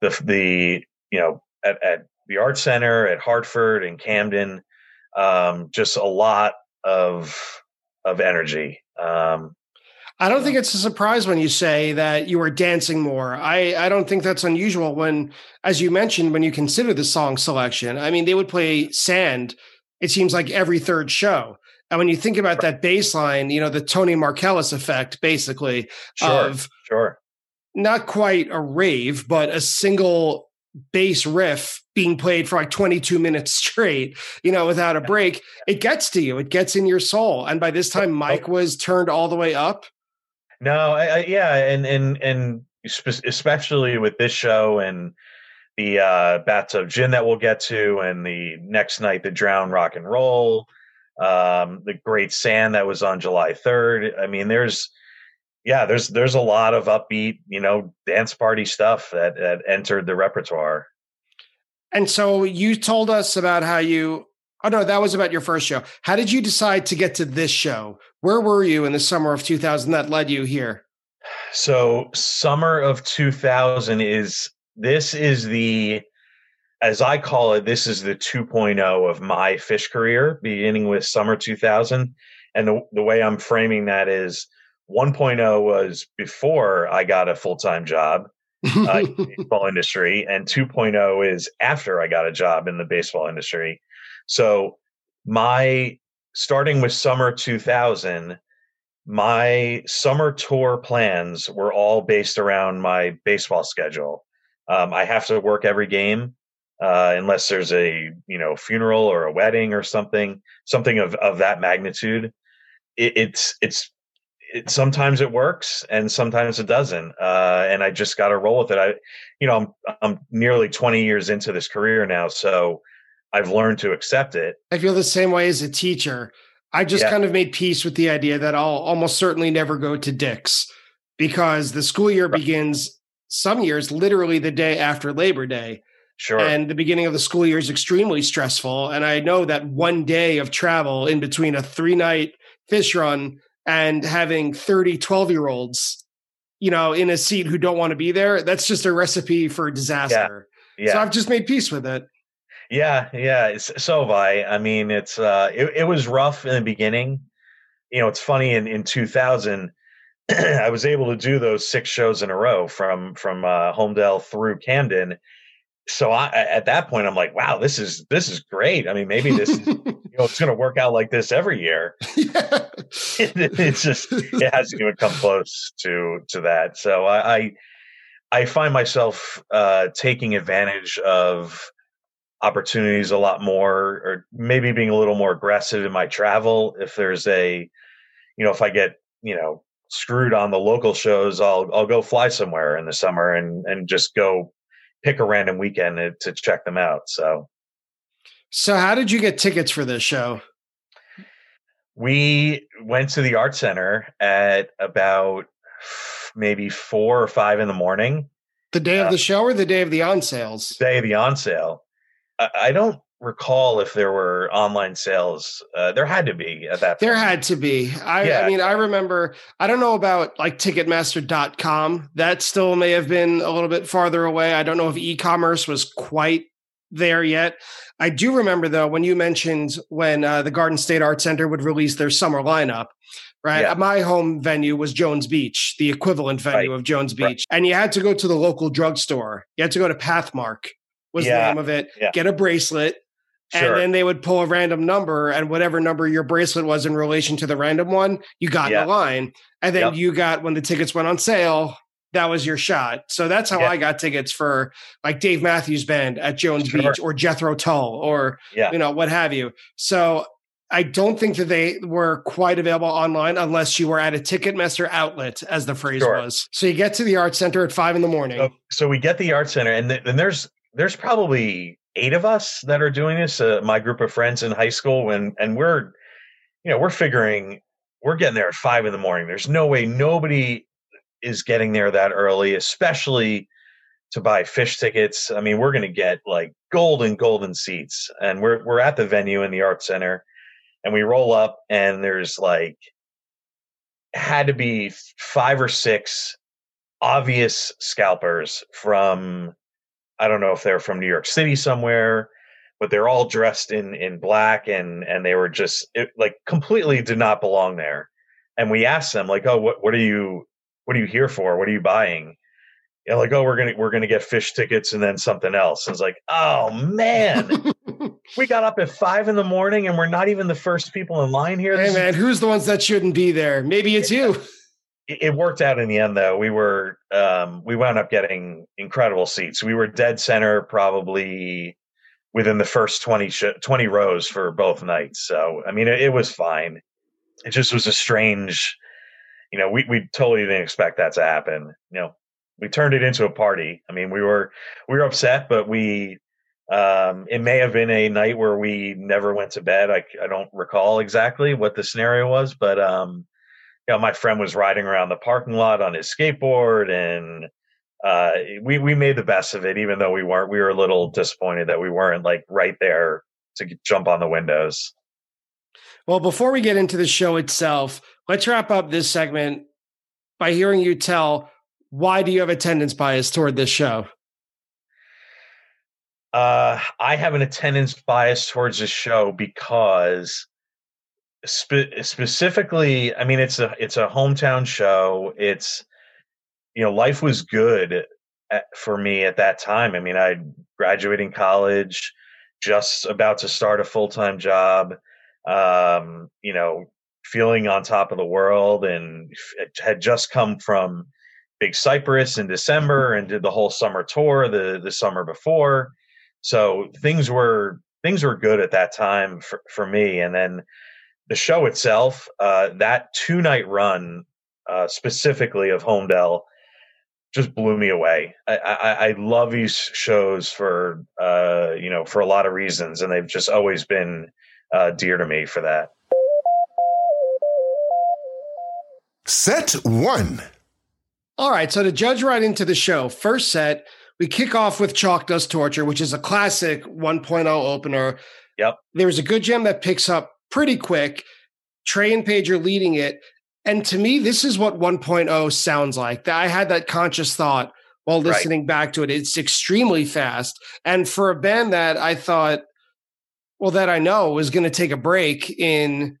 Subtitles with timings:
[0.00, 4.62] the the you know at, at the art center at Hartford and Camden,
[5.16, 7.36] um, just a lot of
[8.04, 8.80] of energy.
[9.00, 9.54] Um,
[10.22, 13.36] I don't think it's a surprise when you say that you were dancing more.
[13.36, 15.32] I, I don't think that's unusual when,
[15.64, 17.96] as you mentioned, when you consider the song selection.
[17.96, 19.54] I mean, they would play Sand,
[20.00, 21.56] it seems like every third show.
[21.90, 26.30] And when you think about that baseline, you know, the Tony Markellis effect, basically, Sure.
[26.30, 27.18] of Sure.
[27.74, 30.50] Not quite a rave, but a single
[30.92, 35.80] bass riff being played for like 22 minutes straight, you know, without a break, it
[35.80, 36.38] gets to you.
[36.38, 37.46] It gets in your soul.
[37.46, 39.86] And by this time, Mike was turned all the way up.
[40.60, 45.14] No, I, I, yeah, and and and especially with this show and
[45.78, 49.96] the uh, Bathtub Gin that we'll get to, and the next night the drown rock
[49.96, 50.66] and roll,
[51.18, 54.12] um, the great sand that was on July third.
[54.20, 54.90] I mean, there's
[55.64, 60.06] yeah, there's there's a lot of upbeat, you know, dance party stuff that that entered
[60.06, 60.86] the repertoire.
[61.92, 64.26] And so you told us about how you,
[64.62, 65.82] oh no, that was about your first show.
[66.02, 67.98] How did you decide to get to this show?
[68.20, 70.84] Where were you in the summer of 2000 that led you here?
[71.52, 76.02] So summer of 2000 is this is the
[76.82, 81.36] as I call it, this is the 2.0 of my Phish career, beginning with summer
[81.36, 82.14] 2000.
[82.54, 84.46] And the, the way I'm framing that is
[84.90, 88.28] 1.0 was before I got a full time job
[88.76, 92.84] uh, in the baseball industry, and 2.0 is after I got a job in the
[92.84, 93.80] baseball industry.
[94.26, 94.78] So
[95.24, 95.98] my
[96.34, 98.38] starting with summer 2000,
[99.06, 104.24] my summer tour plans were all based around my baseball schedule.
[104.68, 106.34] Um, I have to work every game
[106.80, 111.38] uh, unless there's a you know funeral or a wedding or something, something of of
[111.38, 112.32] that magnitude.
[112.96, 113.90] It, it's it's
[114.52, 118.58] it, sometimes it works and sometimes it doesn't, uh, and I just got to roll
[118.58, 118.78] with it.
[118.78, 118.94] I,
[119.40, 122.80] you know, I'm I'm nearly 20 years into this career now, so
[123.32, 124.56] I've learned to accept it.
[124.70, 126.32] I feel the same way as a teacher.
[126.72, 127.10] I just Yeah.
[127.10, 130.66] kind of made peace with the idea that I'll almost certainly never go to Dick's
[131.18, 132.40] because the school year Right.
[132.40, 135.82] begins some years literally the day after Labor Day.
[136.16, 136.38] Sure.
[136.40, 138.90] And the beginning of the school year is extremely stressful.
[138.90, 142.34] And I know that one day of travel in between a three night
[142.70, 146.04] Phish run and having 30 12 year olds,
[146.58, 149.48] you know, in a seat who don't want to be there, that's just a recipe
[149.48, 150.48] for disaster.
[150.78, 150.92] yeah.
[150.92, 152.06] So I've just made peace with it.
[152.70, 153.58] Yeah, yeah.
[153.58, 154.44] So have I.
[154.44, 157.20] I mean, it's uh, it, it was rough in the beginning.
[157.90, 159.72] You know, it's funny in in 2000,
[160.30, 164.22] I was able to do those six shows in a row from from uh, Holmdel
[164.22, 165.18] through Camden.
[165.88, 168.88] So I, at that point, I'm like, wow, this is this is great.
[168.88, 169.74] I mean, maybe this is, you
[170.18, 171.96] know it's going to work out like this every year.
[172.16, 172.68] yeah.
[173.18, 176.76] it's just it hasn't even come close to to that.
[176.76, 177.52] So I I,
[178.32, 181.70] I find myself uh, taking advantage of
[182.42, 186.74] opportunities a lot more, or maybe being a little more aggressive in my travel.
[186.80, 187.68] If there's a,
[188.36, 192.02] you know, if I get you know screwed on the local shows, I'll I'll go
[192.02, 194.52] fly somewhere in the summer and and just go
[195.02, 197.02] pick a random weekend to, to check them out.
[197.08, 197.48] So
[198.50, 200.40] So, how did you get tickets for this show?
[201.96, 205.46] we went to the art center at about
[206.34, 208.28] maybe four or five in the morning
[208.72, 210.68] The day Uh, of the show or the day of the on sales?
[210.78, 211.82] day of the on sale
[212.38, 216.80] I, I don't recall if there were online sales uh, there had to be at
[216.80, 217.00] that Point.
[217.00, 217.92] There had to be.
[218.04, 218.40] I, Yeah.
[218.40, 222.10] I mean, I remember, I don't know about like Ticketmaster.com.
[222.14, 224.54] That still may have been a little bit farther away.
[224.54, 226.44] I don't know if e commerce was quite
[226.90, 227.56] there yet.
[227.98, 231.62] I do remember, though, when you mentioned when uh, the Garden State Art Center would
[231.62, 232.86] release their summer lineup.
[233.42, 233.62] Right.
[233.62, 233.74] Yeah.
[233.74, 236.76] My home venue was Jones Beach, the equivalent venue Right.
[236.78, 237.44] of Jones Beach.
[237.50, 237.56] Right.
[237.56, 239.46] And you had to go to the local drugstore.
[239.56, 240.66] You had to go to Pathmark,
[241.14, 242.10] was the name of it, Yeah.
[242.12, 242.96] get a bracelet,
[243.52, 243.72] Sure.
[243.72, 246.94] and then they would pull a random number, and whatever number your bracelet was in
[246.94, 248.82] relation to the random one, you got Yeah.
[248.82, 249.32] in the line.
[249.62, 249.94] And then Yep.
[249.94, 251.76] you got when the tickets went on sale,
[252.12, 253.04] that was your shot.
[253.08, 253.70] So that's how Yeah.
[253.70, 254.72] I got tickets for
[255.04, 256.80] like Dave Matthews Band at Jones Sure.
[256.80, 258.72] Beach or Jethro Tull or Yeah.
[258.72, 259.52] you know what have you.
[259.76, 260.26] So
[260.72, 264.88] I don't think that they were quite available online unless you were at a Ticketmaster
[264.92, 266.20] outlet, as the phrase Sure.
[266.22, 266.48] was.
[266.52, 268.38] So you get to the art center at five in the morning.
[268.38, 272.24] so, so we get the art center and, th- and there's there's probably eight of
[272.24, 275.56] us that are doing this uh, my group of friends in high school and and
[275.56, 275.92] we're
[276.64, 277.60] you know we're figuring
[278.02, 279.26] we're getting there at five in the morning.
[279.26, 280.66] There's no way nobody
[281.22, 283.48] is getting there that early especially
[284.12, 285.30] to buy Phish tickets.
[285.30, 289.06] I mean we're going to get like golden golden seats and we're we're at the
[289.06, 290.24] venue in the art center
[290.84, 292.78] and we roll up and there's like
[294.14, 296.36] had to be five or six
[297.00, 299.54] obvious scalpers from
[300.20, 302.28] I don't know if they're from New York City somewhere,
[302.78, 307.02] but they're all dressed in in black and and they were just it, like completely
[307.02, 308.10] did not belong there.
[308.56, 310.46] And we asked them like, "Oh, what what are you
[310.84, 311.58] what are you here for?
[311.58, 312.36] What are you buying?"
[313.06, 315.54] And like, "Oh, we're going to we're going to get Phish tickets and then something
[315.54, 317.72] else." And it's like, "Oh, man."
[318.36, 321.24] we got up at five in the morning and we're not even the first people
[321.24, 321.80] in line here.
[321.80, 323.62] Hey man, who's the ones that shouldn't be there?
[323.62, 324.40] Maybe it's you.
[325.20, 326.38] It worked out in the end, though.
[326.38, 329.62] We were um, we wound up getting incredible seats.
[329.62, 331.76] We were dead center, probably
[332.32, 335.26] within the first 20, sh- 20 rows for both nights.
[335.26, 336.80] So I mean, it, it was fine.
[337.44, 338.76] It just was a strange,
[339.52, 341.74] you know, we we totally didn't expect that to happen.
[341.90, 342.14] You know,
[342.58, 343.82] we turned it into a party.
[343.88, 344.52] I mean, we were
[344.88, 346.18] we were upset, but we
[346.70, 349.90] um, it may have been a night where we never went to bed.
[349.90, 353.26] I, I don't recall exactly what the scenario was, but um,
[353.88, 357.46] you know, my friend was riding around the parking lot on his skateboard, and
[358.04, 360.50] uh, we we made the best of it, even though we weren't.
[360.50, 363.24] We were a little disappointed that we weren't like right there
[363.56, 364.92] to jump on the windows.
[366.06, 369.64] Well, before we get into the show itself, let's wrap up this segment
[370.38, 371.50] by hearing you tell
[371.90, 374.06] why do you have attendance bias toward this show?
[376.32, 380.46] Uh, I have an attendance bias towards this show because
[381.44, 385.34] spe- specifically, I mean, it's a it's a hometown show.
[385.36, 385.84] It's
[386.74, 388.04] you know, life was good
[388.50, 389.94] at, for me at that time.
[389.94, 390.36] I mean, I
[390.78, 392.12] graduating college,
[392.62, 394.94] just about to start a full time job.
[395.48, 396.86] Um, you know,
[397.24, 399.32] feeling on top of the world, and
[399.82, 401.06] had just come from
[401.58, 405.92] Big Cypress in December and did the whole summer tour the the summer before
[406.42, 410.20] so things were things were good at that time for, for me.
[410.20, 410.62] And then
[411.30, 414.24] the show itself, uh, that two night run
[414.68, 416.42] uh, specifically of Holmdel
[417.32, 418.34] just blew me away.
[418.48, 423.00] I, I, I love these shows for uh, you know for a lot of reasons,
[423.00, 424.30] and they've just always been
[424.74, 425.90] uh, dear to me for that.
[429.26, 430.42] Set one.
[431.38, 433.86] All right, so to judge right into the show, first set
[434.18, 438.18] we kick off with Chalk Dust Torture, which is a classic 1.0 opener.
[438.58, 438.76] Yep.
[438.92, 441.24] There's a good jam that picks up pretty quick.
[441.86, 443.20] Trey and Page are leading it.
[443.64, 446.28] And to me, this is what 1.0 sounds like.
[446.28, 447.72] I had that conscious thought
[448.04, 448.66] while listening right.
[448.66, 449.10] back to it.
[449.10, 450.58] It's extremely fast.
[450.84, 452.62] And for a band that I thought,
[453.58, 456.16] well, that I know was going to take a break in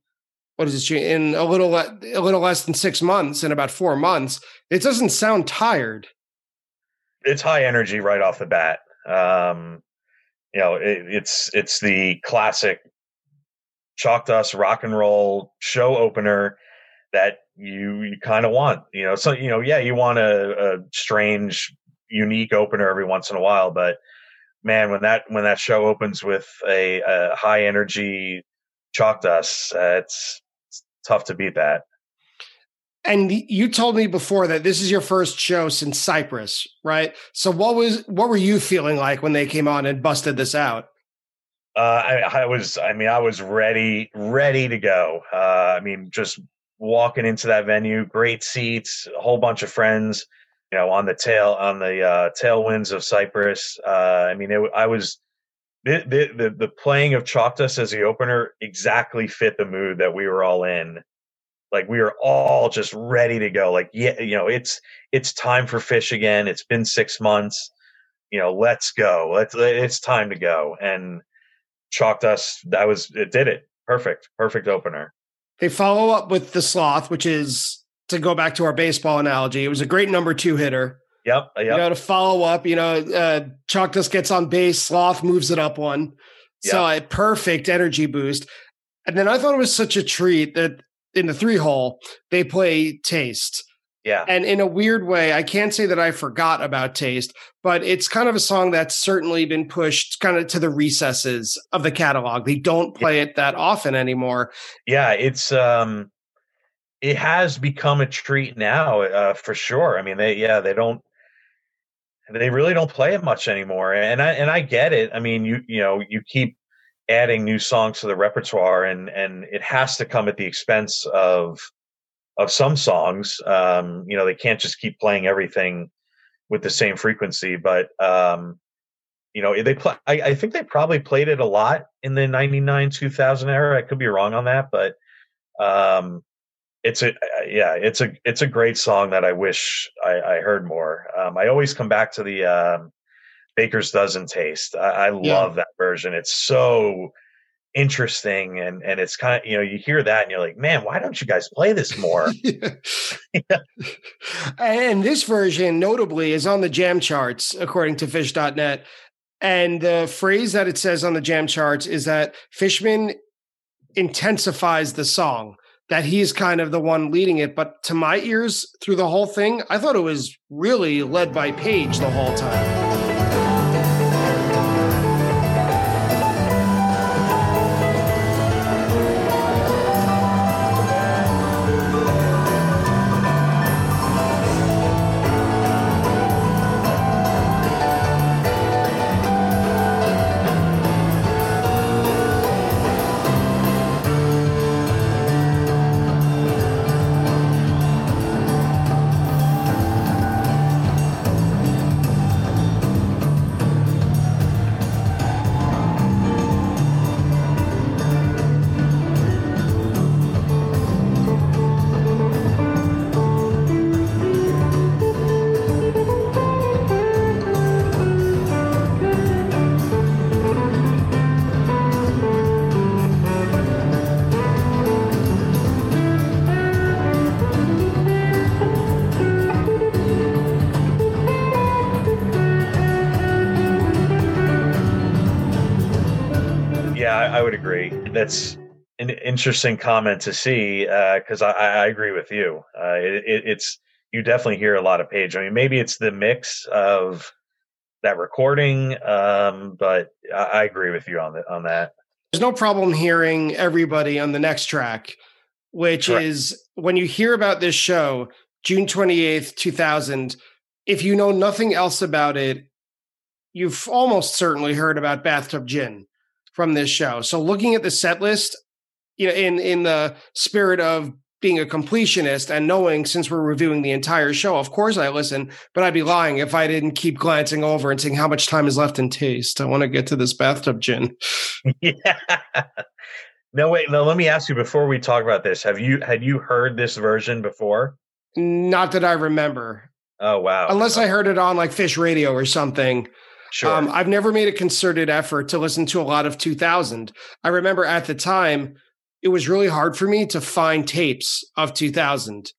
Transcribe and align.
what 0.56 0.68
is 0.68 0.90
it 0.90 1.02
in 1.02 1.34
a 1.34 1.44
little 1.44 1.74
a 1.74 2.20
little 2.20 2.40
less 2.40 2.66
than 2.66 2.74
six 2.74 3.00
months, 3.00 3.42
in 3.42 3.50
about 3.50 3.70
four 3.70 3.96
months, 3.96 4.40
it 4.68 4.82
doesn't 4.82 5.08
sound 5.08 5.46
tired 5.46 6.06
it's 7.22 7.42
high 7.42 7.64
energy 7.64 8.00
right 8.00 8.20
off 8.20 8.38
the 8.38 8.46
bat. 8.46 8.80
Um, 9.06 9.82
you 10.54 10.60
know, 10.60 10.74
it, 10.74 11.04
it's 11.08 11.50
it's 11.52 11.80
the 11.80 12.20
classic 12.24 12.80
chalk 14.00 14.24
dust 14.24 14.54
rock 14.54 14.82
and 14.82 14.96
roll 14.96 15.52
show 15.58 15.96
opener 15.96 16.56
that 17.12 17.40
you 17.56 18.02
you 18.02 18.16
kind 18.22 18.46
of 18.46 18.52
want. 18.52 18.82
You 18.94 19.04
know, 19.04 19.14
so 19.14 19.32
you 19.32 19.48
know, 19.48 19.60
yeah, 19.60 19.78
you 19.78 19.94
want 19.94 20.18
a, 20.18 20.74
a 20.74 20.78
strange, 20.92 21.74
unique 22.08 22.52
opener 22.52 22.88
every 22.88 23.04
once 23.04 23.30
in 23.30 23.36
a 23.36 23.40
while, 23.40 23.70
but 23.70 23.98
man, 24.64 24.90
when 24.90 25.02
that 25.02 25.24
when 25.28 25.44
that 25.44 25.58
show 25.58 25.86
opens 25.86 26.24
with 26.24 26.48
a, 26.66 27.02
a 27.06 27.36
high 27.36 27.66
energy 27.66 28.42
chalk 28.92 29.20
dust, 29.20 29.74
uh, 29.74 29.98
it's, 29.98 30.40
it's 30.68 30.82
tough 31.06 31.24
to 31.24 31.34
beat 31.34 31.54
that. 31.54 31.82
And 33.04 33.32
you 33.32 33.70
told 33.70 33.96
me 33.96 34.06
before 34.06 34.46
that 34.46 34.62
this 34.62 34.80
is 34.82 34.90
your 34.90 35.00
first 35.00 35.38
show 35.38 35.70
since 35.70 35.98
Cypress, 35.98 36.66
right? 36.84 37.14
So 37.32 37.50
what 37.50 37.74
was 37.74 38.06
what 38.06 38.28
were 38.28 38.36
you 38.36 38.60
feeling 38.60 38.96
like 38.96 39.22
when 39.22 39.32
they 39.32 39.46
came 39.46 39.68
on 39.68 39.86
and 39.86 40.02
busted 40.02 40.36
this 40.36 40.54
out? 40.54 40.89
Uh, 41.76 42.02
I, 42.04 42.42
I, 42.42 42.46
was, 42.46 42.78
I 42.78 42.92
mean, 42.92 43.08
I 43.08 43.18
was 43.18 43.40
ready, 43.40 44.10
ready 44.14 44.68
to 44.68 44.78
go. 44.78 45.22
Uh, 45.32 45.76
I 45.78 45.80
mean, 45.80 46.08
just 46.10 46.40
walking 46.78 47.26
into 47.26 47.46
that 47.46 47.66
venue, 47.66 48.04
great 48.06 48.42
seats, 48.42 49.06
a 49.16 49.20
whole 49.20 49.38
bunch 49.38 49.62
of 49.62 49.70
friends, 49.70 50.26
you 50.72 50.78
know, 50.78 50.90
on 50.90 51.06
the 51.06 51.14
tail, 51.14 51.56
on 51.60 51.78
the 51.78 52.02
uh, 52.02 52.30
tailwinds 52.40 52.92
of 52.92 53.04
Cypress. 53.04 53.78
Uh, 53.86 54.28
I 54.30 54.34
mean, 54.34 54.50
it, 54.50 54.60
I 54.74 54.86
was, 54.86 55.20
the, 55.84 56.02
the, 56.36 56.50
the, 56.50 56.68
playing 56.68 57.14
of 57.14 57.24
Dust 57.24 57.78
as 57.78 57.90
the 57.90 58.02
opener 58.02 58.54
exactly 58.60 59.26
fit 59.26 59.56
the 59.56 59.64
mood 59.64 59.98
that 59.98 60.14
we 60.14 60.26
were 60.26 60.44
all 60.44 60.64
in. 60.64 61.02
Like 61.72 61.88
we 61.88 62.00
are 62.00 62.14
all 62.22 62.68
just 62.68 62.92
ready 62.92 63.38
to 63.38 63.50
go. 63.50 63.72
Like 63.72 63.90
yeah 63.92 64.20
you 64.20 64.36
know 64.36 64.48
it's 64.48 64.80
it's 65.12 65.32
time 65.32 65.66
for 65.66 65.78
Phish 65.78 66.12
again. 66.12 66.48
It's 66.48 66.64
been 66.64 66.84
six 66.84 67.20
months. 67.20 67.70
You 68.30 68.40
know 68.40 68.52
let's 68.52 68.92
go. 68.92 69.30
Let's 69.32 69.54
it's 69.54 70.00
time 70.00 70.30
to 70.30 70.38
go. 70.38 70.76
And 70.80 71.22
Chalk 71.90 72.20
Dust 72.20 72.70
that 72.70 72.86
was 72.86 73.10
it 73.14 73.32
did 73.32 73.48
it 73.48 73.68
perfect 73.86 74.28
perfect 74.38 74.68
opener 74.68 75.12
they 75.58 75.68
follow 75.68 76.10
up 76.10 76.30
with 76.30 76.52
the 76.52 76.62
sloth 76.62 77.10
which 77.10 77.26
is 77.26 77.84
to 78.08 78.18
go 78.18 78.34
back 78.34 78.54
to 78.54 78.64
our 78.64 78.72
baseball 78.72 79.18
analogy 79.18 79.64
it 79.64 79.68
was 79.68 79.80
a 79.80 79.86
great 79.86 80.08
number 80.08 80.34
two 80.34 80.56
hitter 80.56 81.00
Yep. 81.26 81.52
yep. 81.56 81.64
You 81.64 81.76
know, 81.76 81.88
to 81.90 81.94
follow 81.94 82.42
up, 82.42 82.66
you 82.66 82.76
know, 82.76 82.94
uh, 82.94 83.40
Dust 83.68 84.10
gets 84.10 84.30
on 84.30 84.48
base, 84.48 84.80
Sloth 84.80 85.22
moves 85.22 85.50
it 85.50 85.58
up 85.58 85.78
one. 85.78 86.12
Yep. 86.64 86.72
So 86.72 86.86
a 86.86 87.00
perfect 87.00 87.68
energy 87.68 88.06
boost. 88.06 88.46
And 89.06 89.16
then 89.16 89.28
I 89.28 89.38
thought 89.38 89.54
it 89.54 89.58
was 89.58 89.74
such 89.74 89.96
a 89.96 90.02
treat 90.02 90.54
that 90.54 90.82
in 91.14 91.26
the 91.26 91.34
three 91.34 91.56
hole, 91.56 91.98
they 92.30 92.44
play 92.44 92.98
Taste. 92.98 93.64
Yeah. 94.04 94.24
And 94.26 94.46
in 94.46 94.60
a 94.60 94.66
weird 94.66 95.06
way, 95.06 95.34
I 95.34 95.42
can't 95.42 95.74
say 95.74 95.84
that 95.86 95.98
I 95.98 96.10
forgot 96.10 96.62
about 96.62 96.94
Taste, 96.94 97.34
but 97.62 97.84
it's 97.84 98.08
kind 98.08 98.30
of 98.30 98.34
a 98.34 98.40
song 98.40 98.70
that's 98.70 98.96
certainly 98.96 99.44
been 99.44 99.68
pushed 99.68 100.20
kind 100.20 100.38
of 100.38 100.46
to 100.48 100.58
the 100.58 100.70
recesses 100.70 101.60
of 101.72 101.82
the 101.82 101.90
catalog. 101.90 102.46
They 102.46 102.56
don't 102.56 102.94
play 102.94 103.16
yeah. 103.16 103.24
it 103.24 103.36
that 103.36 103.54
often 103.54 103.94
anymore. 103.94 104.52
Yeah, 104.86 105.12
it's 105.12 105.52
um 105.52 106.10
it 107.02 107.16
has 107.16 107.58
become 107.58 108.00
a 108.00 108.06
treat 108.06 108.56
now, 108.56 109.02
uh, 109.02 109.34
for 109.34 109.54
sure. 109.54 109.98
I 109.98 110.02
mean, 110.02 110.16
they 110.16 110.34
yeah, 110.34 110.60
they 110.60 110.72
don't 110.72 111.02
they 112.32 112.48
really 112.48 112.74
don't 112.74 112.90
play 112.90 113.14
it 113.14 113.22
much 113.22 113.48
anymore. 113.48 113.92
And 113.92 114.22
I 114.22 114.32
and 114.32 114.50
I 114.50 114.60
get 114.60 114.94
it. 114.94 115.10
I 115.12 115.20
mean, 115.20 115.44
you 115.44 115.60
you 115.68 115.80
know, 115.80 116.02
you 116.08 116.22
keep 116.26 116.56
adding 117.10 117.44
new 117.44 117.58
songs 117.58 118.00
to 118.00 118.06
the 118.06 118.16
repertoire 118.16 118.84
and 118.84 119.10
and 119.10 119.44
it 119.52 119.62
has 119.62 119.96
to 119.98 120.06
come 120.06 120.26
at 120.28 120.38
the 120.38 120.46
expense 120.46 121.04
of 121.12 121.58
of 122.40 122.50
some 122.50 122.74
songs 122.74 123.38
um 123.46 124.04
you 124.08 124.16
know 124.16 124.24
they 124.24 124.34
can't 124.34 124.58
just 124.58 124.80
keep 124.80 124.98
playing 124.98 125.26
everything 125.26 125.90
with 126.48 126.62
the 126.62 126.70
same 126.70 126.96
frequency 126.96 127.54
but 127.54 127.90
um 128.02 128.58
you 129.34 129.42
know 129.42 129.62
they 129.62 129.74
play 129.74 129.94
I, 130.06 130.12
I 130.14 130.34
think 130.34 130.54
they 130.54 130.62
probably 130.62 130.98
played 130.98 131.28
it 131.28 131.38
a 131.38 131.44
lot 131.44 131.86
in 132.02 132.14
the 132.14 132.26
99 132.26 132.90
2000 132.90 133.50
era 133.50 133.78
i 133.78 133.82
could 133.82 133.98
be 133.98 134.06
wrong 134.06 134.32
on 134.32 134.44
that 134.46 134.70
but 134.72 134.94
um 135.60 136.24
it's 136.82 137.02
a 137.02 137.12
yeah 137.46 137.74
it's 137.74 138.00
a 138.00 138.12
it's 138.24 138.40
a 138.40 138.46
great 138.46 138.78
song 138.78 139.10
that 139.10 139.24
i 139.24 139.32
wish 139.32 139.90
i, 140.02 140.20
I 140.20 140.40
heard 140.40 140.66
more 140.66 141.06
um 141.18 141.36
i 141.36 141.48
always 141.48 141.74
come 141.74 141.90
back 141.90 142.10
to 142.12 142.22
the 142.22 142.46
um 142.46 142.92
Baker's 143.56 143.90
Dozen 143.90 144.26
Taste. 144.26 144.74
I, 144.74 144.88
I 144.88 145.06
yeah. 145.08 145.34
love 145.34 145.56
that 145.56 145.68
version. 145.76 146.14
It's 146.14 146.32
so 146.32 147.12
interesting 147.74 148.58
and 148.58 148.82
and 148.82 148.98
it's 148.98 149.16
kind 149.16 149.40
of 149.40 149.46
you 149.48 149.56
know 149.56 149.62
you 149.62 149.78
hear 149.78 150.02
that 150.02 150.22
and 150.22 150.30
you're 150.32 150.40
like 150.40 150.56
man 150.56 150.82
why 150.82 150.98
don't 150.98 151.20
you 151.20 151.26
guys 151.26 151.48
play 151.54 151.72
this 151.72 151.96
more 151.96 152.32
yeah. 152.42 153.58
and 154.58 155.04
this 155.04 155.22
version 155.22 155.78
notably 155.78 156.32
is 156.32 156.48
on 156.48 156.62
the 156.62 156.68
jam 156.68 156.98
charts 156.98 157.54
according 157.54 157.94
to 157.94 158.08
phish.net 158.08 158.84
And 159.40 159.80
the 159.80 160.12
phrase 160.12 160.52
that 160.52 160.68
it 160.68 160.76
says 160.78 161.04
on 161.04 161.14
the 161.14 161.20
jam 161.20 161.46
charts 161.46 161.86
is 161.86 162.04
that 162.04 162.34
Fishman 162.50 163.14
intensifies 163.96 164.92
the 164.94 165.04
song, 165.04 165.56
that 165.88 166.04
he's 166.04 166.32
kind 166.32 166.60
of 166.60 166.70
the 166.70 166.80
one 166.80 167.10
leading 167.10 167.38
it. 167.38 167.56
But 167.56 167.82
to 167.84 167.94
my 167.94 168.18
ears, 168.18 168.66
through 168.80 168.96
the 168.96 169.08
whole 169.08 169.26
thing, 169.26 169.62
I 169.70 169.78
thought 169.78 169.96
it 169.96 170.00
was 170.00 170.36
really 170.50 171.02
led 171.02 171.32
by 171.32 171.52
Page 171.52 171.98
the 171.98 172.10
whole 172.10 172.34
time. 172.36 172.79
That's 238.30 238.56
an 239.00 239.10
interesting 239.10 239.76
comment 239.76 240.20
to 240.22 240.32
see 240.32 240.84
because 240.84 241.42
uh, 241.42 241.46
I, 241.46 241.66
I, 241.66 241.86
agree 241.86 242.12
with 242.12 242.30
you. 242.30 242.62
Uh, 242.78 242.94
it, 242.94 243.24
it, 243.26 243.42
it's 243.46 243.78
you 244.12 244.22
definitely 244.22 244.58
hear 244.58 244.76
a 244.76 244.82
lot 244.82 245.00
of 245.00 245.10
Page. 245.10 245.34
I 245.34 245.42
mean, 245.42 245.54
maybe 245.54 245.80
it's 245.80 245.96
the 245.96 246.12
mix 246.12 246.64
of 246.66 247.32
that 248.04 248.18
recording, 248.18 248.96
um, 249.02 249.76
but 249.78 250.10
I, 250.32 250.42
I, 250.44 250.64
agree 250.64 250.90
with 250.90 251.08
you 251.08 251.18
on 251.18 251.32
the, 251.32 251.42
on 251.52 251.64
that. 251.64 251.94
There's 252.30 252.40
no 252.40 252.52
problem 252.52 252.92
hearing 252.92 253.56
everybody 253.56 254.20
on 254.20 254.30
the 254.30 254.38
next 254.38 254.66
track, 254.66 255.14
which 255.72 256.06
Correct. 256.06 256.24
is 256.24 256.62
when 256.76 256.96
you 256.96 257.06
hear 257.06 257.34
about 257.34 257.60
this 257.60 257.74
show, 257.74 258.28
June 258.62 258.86
28th, 258.86 259.56
2000. 259.56 260.36
If 260.86 261.02
you 261.02 261.16
know 261.16 261.32
nothing 261.32 261.74
else 261.74 262.00
about 262.00 262.36
it, 262.36 262.66
you've 263.52 263.88
almost 263.88 264.36
certainly 264.36 264.74
heard 264.74 264.98
about 264.98 265.24
Bathtub 265.24 265.66
Gin 265.66 266.06
from 266.52 266.74
this 266.74 266.90
show. 266.90 267.20
So 267.20 267.40
looking 267.40 267.74
at 267.74 267.82
the 267.82 267.90
set 267.90 268.20
list, 268.20 268.56
you 269.16 269.28
know, 269.28 269.34
in 269.34 269.58
in 269.58 269.82
the 269.82 270.14
spirit 270.34 270.80
of 270.80 271.12
being 271.40 271.58
a 271.58 271.64
completionist 271.64 272.50
and 272.50 272.66
knowing 272.66 273.06
since 273.06 273.30
we're 273.30 273.40
reviewing 273.40 273.82
the 273.82 273.92
entire 273.92 274.32
show, 274.32 274.56
of 274.56 274.70
course 274.70 274.98
I 274.98 275.08
listen, 275.08 275.50
but 275.74 275.84
I'd 275.84 275.94
be 275.94 276.02
lying 276.02 276.38
if 276.38 276.54
I 276.54 276.66
didn't 276.66 276.92
keep 276.92 277.18
glancing 277.18 277.64
over 277.64 277.90
and 277.90 278.00
seeing 278.00 278.14
how 278.14 278.28
much 278.28 278.46
time 278.46 278.66
is 278.66 278.76
left 278.76 278.98
in 278.98 279.08
taste. 279.08 279.60
I 279.60 279.64
want 279.64 279.80
to 279.82 279.88
get 279.88 280.06
to 280.08 280.16
this 280.16 280.34
bathtub 280.34 280.80
gin. 280.80 281.16
yeah. 281.80 281.94
No, 283.52 283.68
wait, 283.68 283.90
no, 283.90 284.04
let 284.04 284.16
me 284.16 284.28
ask 284.28 284.48
you 284.48 284.54
before 284.54 284.86
we 284.86 284.98
talk 284.98 285.24
about 285.24 285.42
this. 285.42 285.62
Have 285.62 285.80
you 285.80 286.00
had 286.00 286.22
you 286.22 286.38
heard 286.38 286.76
this 286.76 286.96
version 286.96 287.42
before? 287.42 287.96
Not 288.36 288.92
that 288.92 289.04
I 289.04 289.12
remember. 289.12 289.90
Oh 290.20 290.38
wow. 290.38 290.68
Unless 290.68 290.96
I 290.96 291.06
heard 291.06 291.26
it 291.26 291.38
on 291.38 291.56
like 291.56 291.70
Phish 291.70 291.98
Radio 291.98 292.32
or 292.32 292.44
something. 292.44 293.08
Sure. 293.52 293.74
Um, 293.74 293.88
I've 293.90 294.08
never 294.08 294.32
made 294.32 294.48
a 294.48 294.52
concerted 294.52 295.10
effort 295.10 295.48
to 295.48 295.58
listen 295.58 295.86
to 295.86 296.00
a 296.00 296.02
lot 296.02 296.26
of 296.26 296.38
2000. 296.38 297.12
I 297.42 297.48
remember 297.48 297.84
at 297.84 298.04
the 298.04 298.14
time, 298.14 298.76
it 299.22 299.28
was 299.28 299.48
really 299.48 299.68
hard 299.68 299.96
for 299.96 300.06
me 300.06 300.26
to 300.26 300.40
find 300.40 300.86
tapes 300.86 301.44
of 301.56 301.74
2000. 301.74 302.52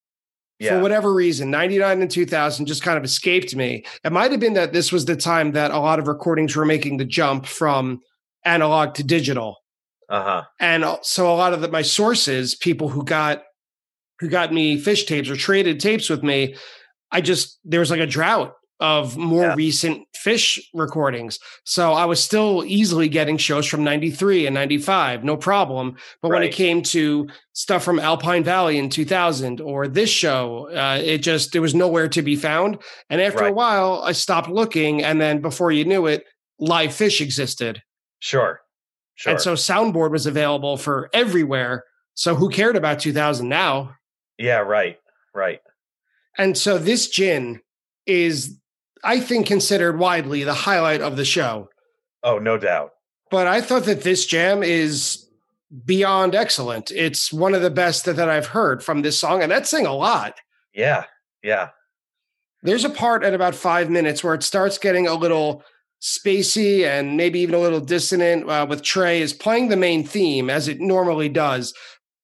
Yeah. 0.60 0.76
For 0.76 0.82
whatever 0.82 1.12
reason, 1.12 1.50
99 1.50 2.02
and 2.02 2.12
2000 2.12 2.68
just 2.68 2.84
kind 2.84 2.98
of 2.98 3.04
escaped 3.04 3.56
me. 3.56 3.84
It 4.04 4.12
might 4.12 4.30
have 4.30 4.40
been 4.40 4.54
that 4.54 4.74
this 4.74 4.92
was 4.92 5.06
the 5.06 5.16
time 5.16 5.54
that 5.54 5.72
a 5.72 5.80
lot 5.80 5.98
of 5.98 6.08
recordings 6.08 6.56
were 6.56 6.66
making 6.66 6.98
the 6.98 7.06
jump 7.06 7.48
from 7.48 8.00
analog 8.46 8.94
to 8.96 9.04
digital. 9.04 9.58
Uh-huh. 10.08 10.44
And 10.60 10.86
so 11.02 11.34
a 11.34 11.36
lot 11.36 11.54
of 11.54 11.62
the, 11.62 11.70
my 11.70 11.82
sources, 11.82 12.54
people 12.54 12.90
who 12.90 13.04
got 13.04 13.44
who 14.20 14.30
got 14.30 14.54
me 14.54 14.80
Phish 14.80 15.08
tapes 15.08 15.30
or 15.30 15.36
traded 15.36 15.80
tapes 15.80 16.12
with 16.12 16.22
me, 16.22 16.56
I 17.12 17.22
just 17.22 17.58
there 17.64 17.80
was 17.80 17.90
like 17.90 18.00
a 18.00 18.06
drought 18.06 18.54
of 18.82 19.16
more 19.16 19.46
yeah. 19.46 19.56
recent 19.56 20.08
Phish 20.26 20.60
recordings. 20.74 21.40
So 21.64 21.94
I 21.94 22.06
was 22.06 22.22
still 22.22 22.64
easily 22.66 23.08
getting 23.08 23.38
shows 23.38 23.68
from 23.68 23.84
93 23.84 24.48
and 24.48 24.56
95, 24.56 25.24
no 25.24 25.38
problem. 25.38 25.96
But 26.22 26.32
right. 26.32 26.40
when 26.40 26.48
it 26.48 26.54
came 26.54 26.82
to 26.84 27.30
stuff 27.54 27.84
from 27.84 28.00
Alpine 28.00 28.44
Valley 28.44 28.80
in 28.80 28.90
2000 28.90 29.62
or 29.62 29.88
this 29.88 30.10
show, 30.10 30.68
uh, 30.76 31.00
it 31.02 31.20
just, 31.20 31.54
there 31.54 31.62
was 31.62 31.76
nowhere 31.76 32.10
to 32.10 32.24
be 32.24 32.36
found. 32.36 32.80
And 33.10 33.22
after 33.22 33.42
right. 33.42 33.52
a 33.52 33.54
while, 33.54 34.02
I 34.04 34.14
stopped 34.14 34.50
looking. 34.50 35.04
And 35.04 35.22
then 35.22 35.42
before 35.42 35.72
you 35.72 35.86
knew 35.86 36.08
it, 36.08 36.26
LivePhish 36.60 37.22
existed. 37.22 37.84
Sure. 38.20 38.62
Sure. 39.14 39.34
And 39.34 39.42
so 39.42 39.54
Soundboard 39.54 40.10
was 40.10 40.26
available 40.26 40.76
for 40.78 41.10
everywhere. 41.14 41.84
So 42.16 42.34
who 42.34 42.50
cared 42.50 42.76
about 42.76 43.00
2000 43.00 43.48
now? 43.48 43.96
Yeah, 44.40 44.58
right. 44.58 44.98
Right. 45.36 45.60
And 46.38 46.58
so 46.58 46.80
this 46.80 47.10
gin 47.10 47.62
is 48.08 48.58
I 49.04 49.20
think, 49.20 49.48
considered 49.48 49.98
widely 49.98 50.44
the 50.44 50.54
highlight 50.54 51.02
of 51.02 51.18
the 51.18 51.26
show. 51.26 51.70
Oh, 52.24 52.38
no 52.38 52.58
doubt. 52.58 52.92
But 53.30 53.48
I 53.48 53.62
thought 53.62 53.86
that 53.86 54.02
this 54.02 54.26
jam 54.26 54.62
is 54.62 55.28
beyond 55.86 56.36
excellent. 56.36 56.92
It's 56.92 57.32
one 57.32 57.56
of 57.56 57.62
the 57.62 57.70
best 57.70 58.06
that, 58.06 58.18
that 58.18 58.30
I've 58.30 58.48
heard 58.48 58.84
from 58.84 59.02
this 59.02 59.20
song, 59.20 59.42
and 59.42 59.52
that's 59.52 59.70
saying 59.70 59.86
a 59.86 59.94
lot. 59.94 60.36
Yeah, 60.74 61.06
yeah. 61.44 61.70
There's 62.64 62.86
a 62.86 62.90
part 62.90 63.24
at 63.24 63.34
about 63.34 63.56
five 63.56 63.90
minutes 63.90 64.24
where 64.24 64.36
it 64.36 64.44
starts 64.44 64.78
getting 64.78 65.08
a 65.08 65.16
little 65.16 65.64
spacey 66.02 66.84
and 66.86 67.16
maybe 67.16 67.40
even 67.40 67.56
a 67.56 67.60
little 67.60 67.80
dissonant 67.80 68.50
uh, 68.50 68.66
with 68.68 68.82
Trey 68.82 69.22
is 69.22 69.34
playing 69.34 69.70
the 69.70 69.78
main 69.78 70.04
theme 70.04 70.50
as 70.50 70.68
it 70.68 70.80
normally 70.80 71.30
does. 71.30 71.74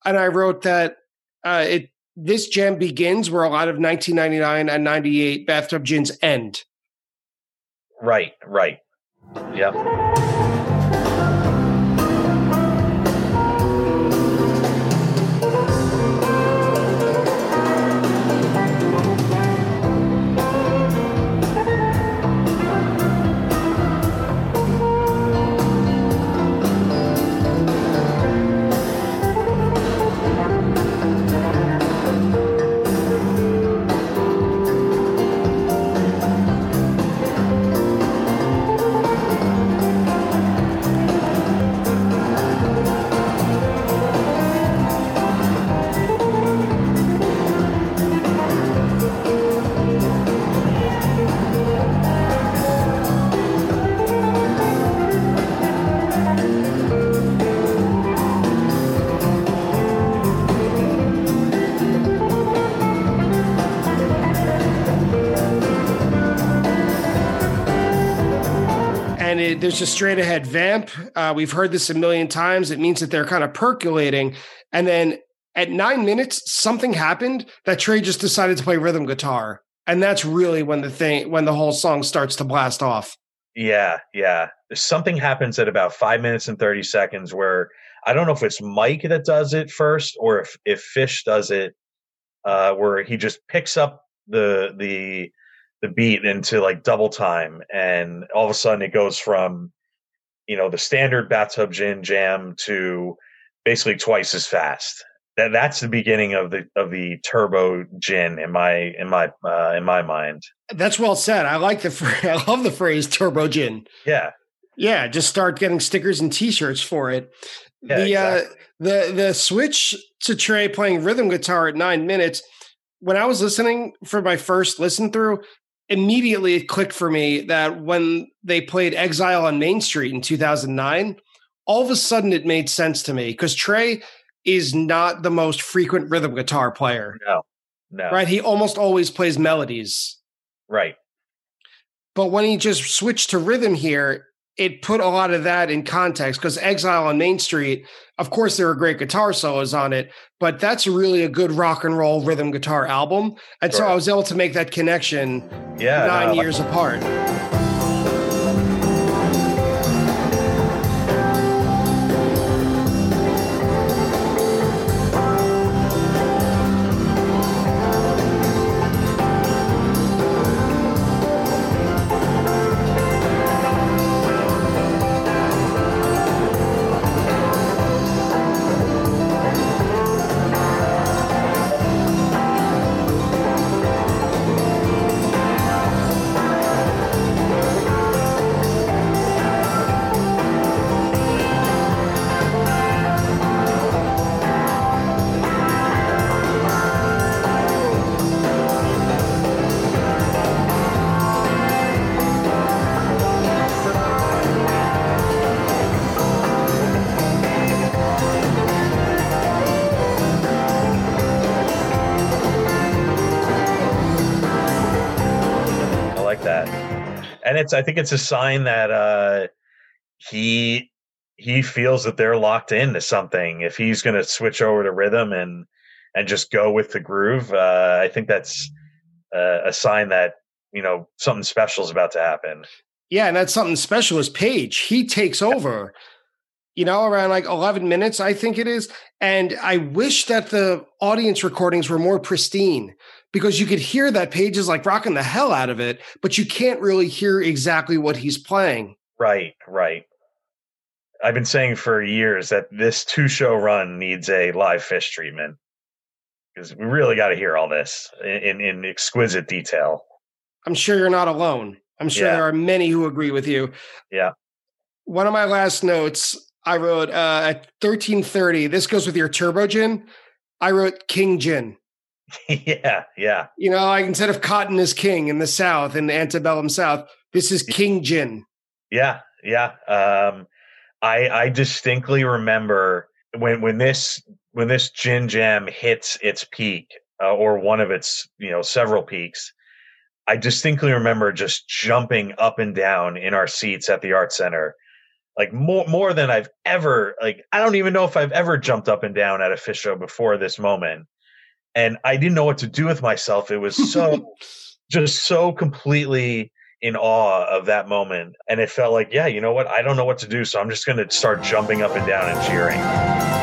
And 0.04 0.16
I 0.16 0.26
wrote 0.26 0.62
that 0.62 0.96
uh, 1.44 1.64
it 1.66 1.90
this 2.20 2.48
jam 2.48 2.78
begins 2.78 3.30
where 3.30 3.44
a 3.44 3.48
lot 3.48 3.68
of 3.68 3.78
1999 3.78 4.68
and 4.68 4.82
98 4.82 5.46
bathtub 5.46 5.84
gins 5.84 6.10
end. 6.20 6.64
Right, 8.00 8.32
right. 8.46 8.78
Yep. 9.54 10.47
There's 69.60 69.80
a 69.80 69.86
straight 69.86 70.18
ahead 70.18 70.46
vamp. 70.46 70.90
Uh, 71.16 71.32
we've 71.34 71.52
heard 71.52 71.72
this 71.72 71.90
a 71.90 71.94
million 71.94 72.28
times. 72.28 72.70
It 72.70 72.78
means 72.78 73.00
that 73.00 73.10
they're 73.10 73.24
kind 73.24 73.42
of 73.44 73.52
percolating. 73.52 74.34
And 74.72 74.86
then 74.86 75.18
at 75.54 75.70
nine 75.70 76.04
minutes, 76.04 76.52
something 76.52 76.92
happened 76.92 77.46
that 77.64 77.78
Trey 77.78 78.00
just 78.00 78.20
decided 78.20 78.56
to 78.58 78.64
play 78.64 78.76
rhythm 78.76 79.06
guitar. 79.06 79.62
And 79.86 80.02
that's 80.02 80.24
really 80.24 80.62
when 80.62 80.82
the 80.82 80.90
thing, 80.90 81.30
when 81.30 81.44
the 81.44 81.54
whole 81.54 81.72
song 81.72 82.02
starts 82.02 82.36
to 82.36 82.44
blast 82.44 82.82
off. 82.82 83.16
Yeah, 83.56 83.98
yeah. 84.14 84.50
Something 84.74 85.16
happens 85.16 85.58
at 85.58 85.66
about 85.66 85.94
five 85.94 86.20
minutes 86.20 86.46
and 86.46 86.58
30 86.58 86.82
seconds 86.82 87.34
where 87.34 87.70
I 88.06 88.12
don't 88.12 88.26
know 88.26 88.32
if 88.32 88.42
it's 88.42 88.60
Mike 88.60 89.02
that 89.02 89.24
does 89.24 89.54
it 89.54 89.70
first 89.70 90.16
or 90.20 90.40
if, 90.40 90.56
if 90.64 90.80
Fish 90.80 91.24
does 91.24 91.50
it, 91.50 91.74
uh, 92.44 92.74
where 92.74 93.02
he 93.02 93.16
just 93.16 93.40
picks 93.48 93.76
up 93.76 94.04
the 94.28 94.74
the 94.78 95.32
the 95.82 95.88
beat 95.88 96.24
into 96.24 96.60
like 96.60 96.82
double 96.82 97.08
time 97.08 97.62
and 97.72 98.24
all 98.34 98.44
of 98.44 98.50
a 98.50 98.54
sudden 98.54 98.82
it 98.82 98.92
goes 98.92 99.18
from 99.18 99.72
you 100.46 100.56
know 100.56 100.68
the 100.68 100.78
standard 100.78 101.28
bathtub 101.28 101.72
gin 101.72 102.02
jam 102.02 102.54
to 102.58 103.16
basically 103.64 103.96
twice 103.96 104.34
as 104.34 104.46
fast 104.46 105.04
that 105.38 105.52
that's 105.52 105.80
the 105.80 105.88
beginning 105.88 106.34
of 106.34 106.50
the 106.50 106.68
of 106.76 106.90
the 106.90 107.16
turbo 107.18 107.86
gin 107.98 108.38
in 108.40 108.50
my 108.50 108.92
in 108.98 109.08
my 109.08 109.32
uh, 109.44 109.72
in 109.76 109.84
my 109.84 110.02
mind. 110.02 110.42
That's 110.74 110.98
well 110.98 111.14
said. 111.14 111.46
I 111.46 111.56
like 111.56 111.80
the 111.80 112.18
I 112.24 112.44
love 112.50 112.64
the 112.64 112.72
phrase 112.72 113.06
turbo 113.06 113.48
gin. 113.48 113.86
Yeah. 114.04 114.32
Yeah, 114.76 115.08
just 115.08 115.28
start 115.28 115.58
getting 115.58 115.80
stickers 115.80 116.20
and 116.20 116.32
t-shirts 116.32 116.80
for 116.80 117.10
it. 117.10 117.32
Yeah, 117.82 117.96
the 117.96 118.16
uh, 118.16 118.34
exactly. 118.34 118.50
uh 118.50 118.54
the 118.80 119.12
the 119.12 119.34
switch 119.34 119.94
to 120.22 120.36
Trey 120.36 120.68
playing 120.68 121.02
rhythm 121.04 121.28
guitar 121.28 121.68
at 121.68 121.76
9 121.76 122.06
minutes 122.06 122.42
when 123.00 123.16
I 123.16 123.26
was 123.26 123.40
listening 123.40 123.92
for 124.04 124.20
my 124.20 124.36
first 124.36 124.78
listen 124.80 125.10
through 125.12 125.40
immediately 125.88 126.54
it 126.54 126.68
clicked 126.68 126.92
for 126.92 127.10
me 127.10 127.40
that 127.42 127.80
when 127.80 128.28
they 128.44 128.60
played 128.60 128.94
Exile 128.94 129.46
on 129.46 129.58
Main 129.58 129.80
Street 129.80 130.12
in 130.12 130.20
2009 130.20 131.16
all 131.68 131.84
of 131.84 131.90
a 131.90 131.96
sudden 131.96 132.32
it 132.32 132.46
made 132.46 132.68
sense 132.68 133.02
to 133.04 133.14
me 133.14 133.26
because 133.30 133.54
Trey 133.54 134.02
is 134.44 134.74
not 134.74 135.22
the 135.22 135.30
most 135.30 135.60
frequent 135.60 136.10
rhythm 136.10 136.34
guitar 136.34 136.72
player. 136.72 137.18
No, 137.26 137.42
no. 137.90 138.10
Right? 138.10 138.26
He 138.26 138.40
almost 138.40 138.78
always 138.78 139.10
plays 139.10 139.38
melodies. 139.38 140.16
Right. 140.66 140.96
But 142.14 142.26
when 142.26 142.44
he 142.44 142.56
just 142.56 142.84
switched 142.84 143.30
to 143.30 143.38
rhythm 143.38 143.74
here, 143.74 144.27
it 144.58 144.82
put 144.82 145.00
a 145.00 145.06
lot 145.06 145.32
of 145.32 145.44
that 145.44 145.70
in 145.70 145.84
context 145.84 146.40
because 146.40 146.58
Exile 146.58 147.06
on 147.06 147.16
Main 147.16 147.38
Street, 147.38 147.86
of 148.18 148.30
course, 148.30 148.56
there 148.56 148.68
are 148.68 148.74
great 148.74 148.98
guitar 148.98 149.32
solos 149.32 149.72
on 149.72 149.92
it, 149.92 150.10
but 150.40 150.58
that's 150.58 150.86
really 150.86 151.22
a 151.22 151.28
good 151.28 151.52
rock 151.52 151.84
and 151.84 151.96
roll 151.96 152.22
rhythm 152.22 152.50
guitar 152.50 152.84
album. 152.86 153.36
And 153.62 153.72
sure. 153.72 153.80
so 153.80 153.86
I 153.86 153.94
was 153.94 154.08
able 154.08 154.24
to 154.24 154.34
make 154.34 154.54
that 154.54 154.72
connection 154.72 155.48
yeah, 155.78 156.06
nine 156.06 156.36
no, 156.36 156.42
years 156.42 156.58
apart. 156.58 157.00
It's 217.68 217.74
I 217.74 217.82
think 217.82 217.98
it's 217.98 218.12
a 218.12 218.18
sign 218.18 218.64
that 218.64 218.90
uh, 218.90 219.48
he 220.16 220.90
he 221.36 221.62
feels 221.62 222.04
that 222.04 222.16
they're 222.16 222.36
locked 222.36 222.72
into 222.72 223.00
something. 223.00 223.60
If 223.60 223.76
he's 223.76 224.02
going 224.02 224.16
to 224.16 224.24
switch 224.24 224.62
over 224.62 224.82
to 224.82 224.92
rhythm 224.92 225.32
and 225.32 225.66
and 226.14 226.26
just 226.26 226.50
go 226.50 226.72
with 226.72 226.92
the 226.92 227.00
groove, 227.00 227.52
uh, 227.52 228.00
I 228.02 228.08
think 228.08 228.26
that's 228.26 228.70
uh, 229.34 229.60
a 229.66 229.72
sign 229.72 230.08
that 230.08 230.34
you 230.72 230.82
know 230.82 231.08
something 231.16 231.42
special 231.42 231.84
is 231.84 231.90
about 231.90 232.12
to 232.12 232.20
happen. 232.20 232.64
Yeah, 233.10 233.26
and 233.26 233.36
that's 233.36 233.52
something 233.52 233.76
special 233.76 234.18
is 234.18 234.28
Page. 234.28 234.78
He 234.78 235.06
takes 235.06 235.42
over. 235.42 235.92
You 236.78 236.84
know, 236.84 237.06
around 237.06 237.30
like 237.30 237.44
11 237.44 237.88
minutes, 237.88 238.20
I 238.20 238.32
think 238.32 238.56
it 238.56 238.68
is. 238.68 238.88
And 239.20 239.58
I 239.60 239.78
wish 239.78 240.26
that 240.26 240.50
the 240.50 240.86
audience 241.00 241.42
recordings 241.42 241.90
were 241.90 241.98
more 241.98 242.20
pristine 242.20 242.94
because 243.32 243.58
you 243.58 243.66
could 243.66 243.80
hear 243.80 244.12
that 244.12 244.30
Page 244.30 244.56
is 244.56 244.68
like 244.68 244.86
rocking 244.86 245.14
the 245.14 245.24
hell 245.24 245.52
out 245.52 245.70
of 245.70 245.80
it, 245.80 246.00
but 246.22 246.38
you 246.38 246.46
can't 246.46 246.80
really 246.80 247.08
hear 247.08 247.40
exactly 247.40 247.98
what 247.98 248.16
he's 248.16 248.38
playing. 248.38 248.94
Right, 249.18 249.56
right. 249.66 250.04
I've 251.20 251.34
been 251.34 251.44
saying 251.44 251.74
for 251.74 252.00
years 252.00 252.50
that 252.50 252.68
this 252.70 253.04
two 253.04 253.26
show 253.26 253.56
run 253.56 253.98
needs 253.98 254.28
a 254.28 254.52
LivePhish 254.52 255.10
treatment 255.10 255.56
because 256.54 256.76
we 256.76 256.84
really 256.84 257.16
got 257.16 257.30
to 257.30 257.36
hear 257.36 257.56
all 257.56 257.68
this 257.68 258.08
in, 258.22 258.60
in, 258.60 258.84
exquisite 258.84 259.48
detail. 259.48 260.04
I'm 260.64 260.74
sure 260.74 260.96
you're 260.96 261.10
not 261.10 261.26
alone. 261.26 261.78
I'm 261.98 262.08
sure 262.08 262.28
yeah. 262.28 262.36
there 262.36 262.44
are 262.46 262.52
many 262.52 262.88
who 262.88 263.06
agree 263.06 263.32
with 263.32 263.48
you. 263.48 263.72
Yeah. 264.12 264.34
One 265.06 265.26
of 265.26 265.32
my 265.32 265.44
last 265.44 265.82
notes 265.82 266.44
I 266.68 266.76
wrote 266.76 267.08
uh, 267.08 267.40
at 267.44 267.56
1330. 267.80 268.66
This 268.66 268.86
goes 268.86 269.06
with 269.06 269.16
your 269.16 269.30
turbo 269.30 269.66
gin. 269.66 270.04
I 270.60 270.72
wrote 270.72 271.08
King 271.08 271.38
Gin. 271.38 271.78
yeah, 272.48 273.04
yeah. 273.16 273.46
You 273.56 273.70
know, 273.70 273.86
like 273.86 274.04
instead 274.04 274.28
of 274.28 274.42
cotton 274.42 274.78
is 274.78 274.92
king 274.92 275.28
in 275.28 275.38
the 275.38 275.46
South, 275.46 275.96
in 275.96 276.08
the 276.08 276.12
antebellum 276.12 276.68
South, 276.68 277.08
this 277.32 277.50
is 277.50 277.62
King 277.62 278.02
Gin. 278.02 278.44
Yeah, 278.90 279.20
yeah. 279.42 279.72
Um, 279.88 280.46
I 281.00 281.30
I 281.30 281.48
distinctly 281.48 282.24
remember 282.24 283.08
when 283.38 283.62
when 283.62 283.78
this 283.78 284.22
when 284.52 284.68
this 284.68 284.90
gin 284.90 285.26
jam 285.26 285.68
hits 285.68 286.18
its 286.22 286.46
peak 286.52 286.90
uh, 287.22 287.34
or 287.34 287.58
one 287.58 287.80
of 287.80 287.90
its 287.90 288.28
you 288.36 288.50
know 288.50 288.60
several 288.60 289.02
peaks. 289.02 289.54
I 290.26 290.36
distinctly 290.36 290.92
remember 290.92 291.32
just 291.32 291.66
jumping 291.66 292.34
up 292.36 292.58
and 292.58 292.74
down 292.74 293.16
in 293.16 293.32
our 293.32 293.46
seats 293.46 293.88
at 293.88 294.02
the 294.02 294.12
art 294.12 294.34
center 294.34 294.74
like 295.38 295.52
more 295.52 295.86
more 295.86 296.12
than 296.12 296.30
I've 296.30 296.48
ever 296.66 297.14
like 297.22 297.44
I 297.52 297.60
don't 297.60 297.76
even 297.76 297.92
know 297.92 298.04
if 298.04 298.16
I've 298.16 298.32
ever 298.32 298.58
jumped 298.58 298.88
up 298.88 299.04
and 299.04 299.14
down 299.14 299.40
at 299.40 299.52
a 299.52 299.54
Phish 299.54 299.76
show 299.76 299.96
before 299.96 300.36
this 300.36 300.58
moment 300.58 301.06
and 301.74 301.96
I 302.04 302.16
didn't 302.16 302.34
know 302.34 302.44
what 302.44 302.58
to 302.58 302.66
do 302.66 302.86
with 302.86 303.02
myself. 303.02 303.50
It 303.50 303.58
was 303.58 303.76
so 303.92 304.34
just 304.90 305.24
so 305.24 305.52
completely 305.52 306.50
in 306.80 306.96
awe 306.96 307.44
of 307.46 307.66
that 307.66 307.88
moment. 307.88 308.34
And 308.48 308.60
it 308.60 308.70
felt 308.70 308.92
like, 308.92 309.12
yeah, 309.12 309.26
you 309.26 309.40
know 309.40 309.52
what? 309.52 309.66
I 309.68 309.82
don't 309.82 309.96
know 309.96 310.04
what 310.04 310.18
to 310.18 310.28
do. 310.28 310.44
So 310.44 310.60
I'm 310.60 310.70
just 310.70 310.86
going 310.86 310.98
to 310.98 311.10
start 311.14 311.42
jumping 311.42 311.82
up 311.82 311.94
and 311.94 312.06
down 312.06 312.28
and 312.28 312.46
cheering. 312.46 313.37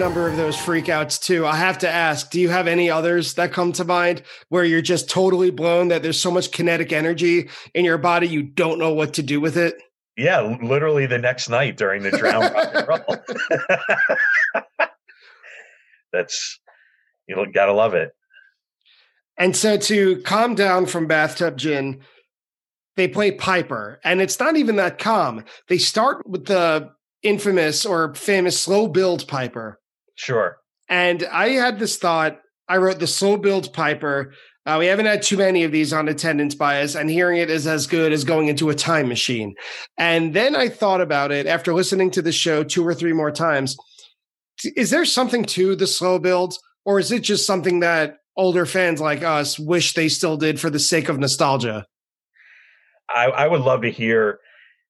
Those 0.00 0.56
freakouts 0.56 1.20
too. 1.20 1.46
I 1.46 1.56
have 1.56 1.76
to 1.78 1.88
ask, 1.88 2.30
do 2.30 2.40
you 2.40 2.48
have 2.48 2.66
any 2.66 2.88
others 2.88 3.34
that 3.34 3.52
come 3.52 3.70
to 3.72 3.84
mind 3.84 4.22
where 4.48 4.64
you're 4.64 4.80
just 4.80 5.10
totally 5.10 5.50
blown 5.50 5.88
that 5.88 6.02
there's 6.02 6.18
so 6.18 6.30
much 6.30 6.52
kinetic 6.52 6.90
energy 6.90 7.50
in 7.74 7.84
your 7.84 7.98
body 7.98 8.26
you 8.26 8.42
don't 8.42 8.78
know 8.78 8.94
what 8.94 9.12
to 9.14 9.22
do 9.22 9.42
with 9.42 9.58
it? 9.58 9.74
Yeah, 10.16 10.56
literally 10.62 11.04
the 11.04 11.18
next 11.18 11.50
night 11.50 11.76
during 11.76 12.02
the 12.02 12.12
Drowned 12.12 12.54
rock 12.54 12.70
and 12.74 12.88
roll. 12.88 14.64
That's 16.14 16.58
you 17.26 17.46
gotta 17.52 17.74
love 17.74 17.92
it. 17.92 18.12
And 19.36 19.54
so 19.54 19.76
to 19.76 20.22
calm 20.22 20.54
down 20.54 20.86
from 20.86 21.08
bathtub 21.08 21.58
gin, 21.58 22.00
they 22.96 23.06
play 23.06 23.32
Piper, 23.32 24.00
and 24.02 24.22
it's 24.22 24.40
not 24.40 24.56
even 24.56 24.76
that 24.76 24.98
calm. 24.98 25.44
They 25.68 25.76
start 25.76 26.26
with 26.26 26.46
the 26.46 26.90
infamous 27.22 27.84
or 27.84 28.14
famous 28.14 28.58
slow 28.58 28.88
build 28.88 29.28
Piper. 29.28 29.76
Sure. 30.20 30.58
And 30.90 31.24
I 31.32 31.50
had 31.50 31.78
this 31.78 31.96
thought. 31.96 32.40
I 32.68 32.76
wrote 32.76 32.98
the 32.98 33.06
slow 33.06 33.38
build 33.38 33.72
Piper. 33.72 34.34
Uh, 34.66 34.76
we 34.78 34.86
haven't 34.86 35.06
had 35.06 35.22
too 35.22 35.38
many 35.38 35.64
of 35.64 35.72
these 35.72 35.94
on 35.94 36.08
attendance 36.08 36.54
bias, 36.54 36.94
and 36.94 37.08
hearing 37.08 37.38
it 37.38 37.48
is 37.48 37.66
as 37.66 37.86
good 37.86 38.12
as 38.12 38.22
going 38.22 38.48
into 38.48 38.68
a 38.68 38.74
time 38.74 39.08
machine. 39.08 39.54
And 39.96 40.34
then 40.34 40.54
I 40.54 40.68
thought 40.68 41.00
about 41.00 41.32
it 41.32 41.46
after 41.46 41.72
listening 41.72 42.10
to 42.10 42.22
the 42.22 42.32
show 42.32 42.62
two 42.62 42.86
or 42.86 42.94
three 42.94 43.14
more 43.14 43.30
times. 43.30 43.78
Is 44.76 44.90
there 44.90 45.06
something 45.06 45.46
to 45.46 45.74
the 45.74 45.86
slow 45.86 46.18
builds, 46.18 46.60
or 46.84 46.98
is 46.98 47.10
it 47.10 47.22
just 47.22 47.46
something 47.46 47.80
that 47.80 48.18
older 48.36 48.66
fans 48.66 49.00
like 49.00 49.22
us 49.22 49.58
wish 49.58 49.94
they 49.94 50.10
still 50.10 50.36
did 50.36 50.60
for 50.60 50.68
the 50.68 50.78
sake 50.78 51.08
of 51.08 51.18
nostalgia? 51.18 51.86
I, 53.08 53.24
I 53.24 53.46
would 53.48 53.62
love 53.62 53.82
to 53.82 53.90
hear. 53.90 54.40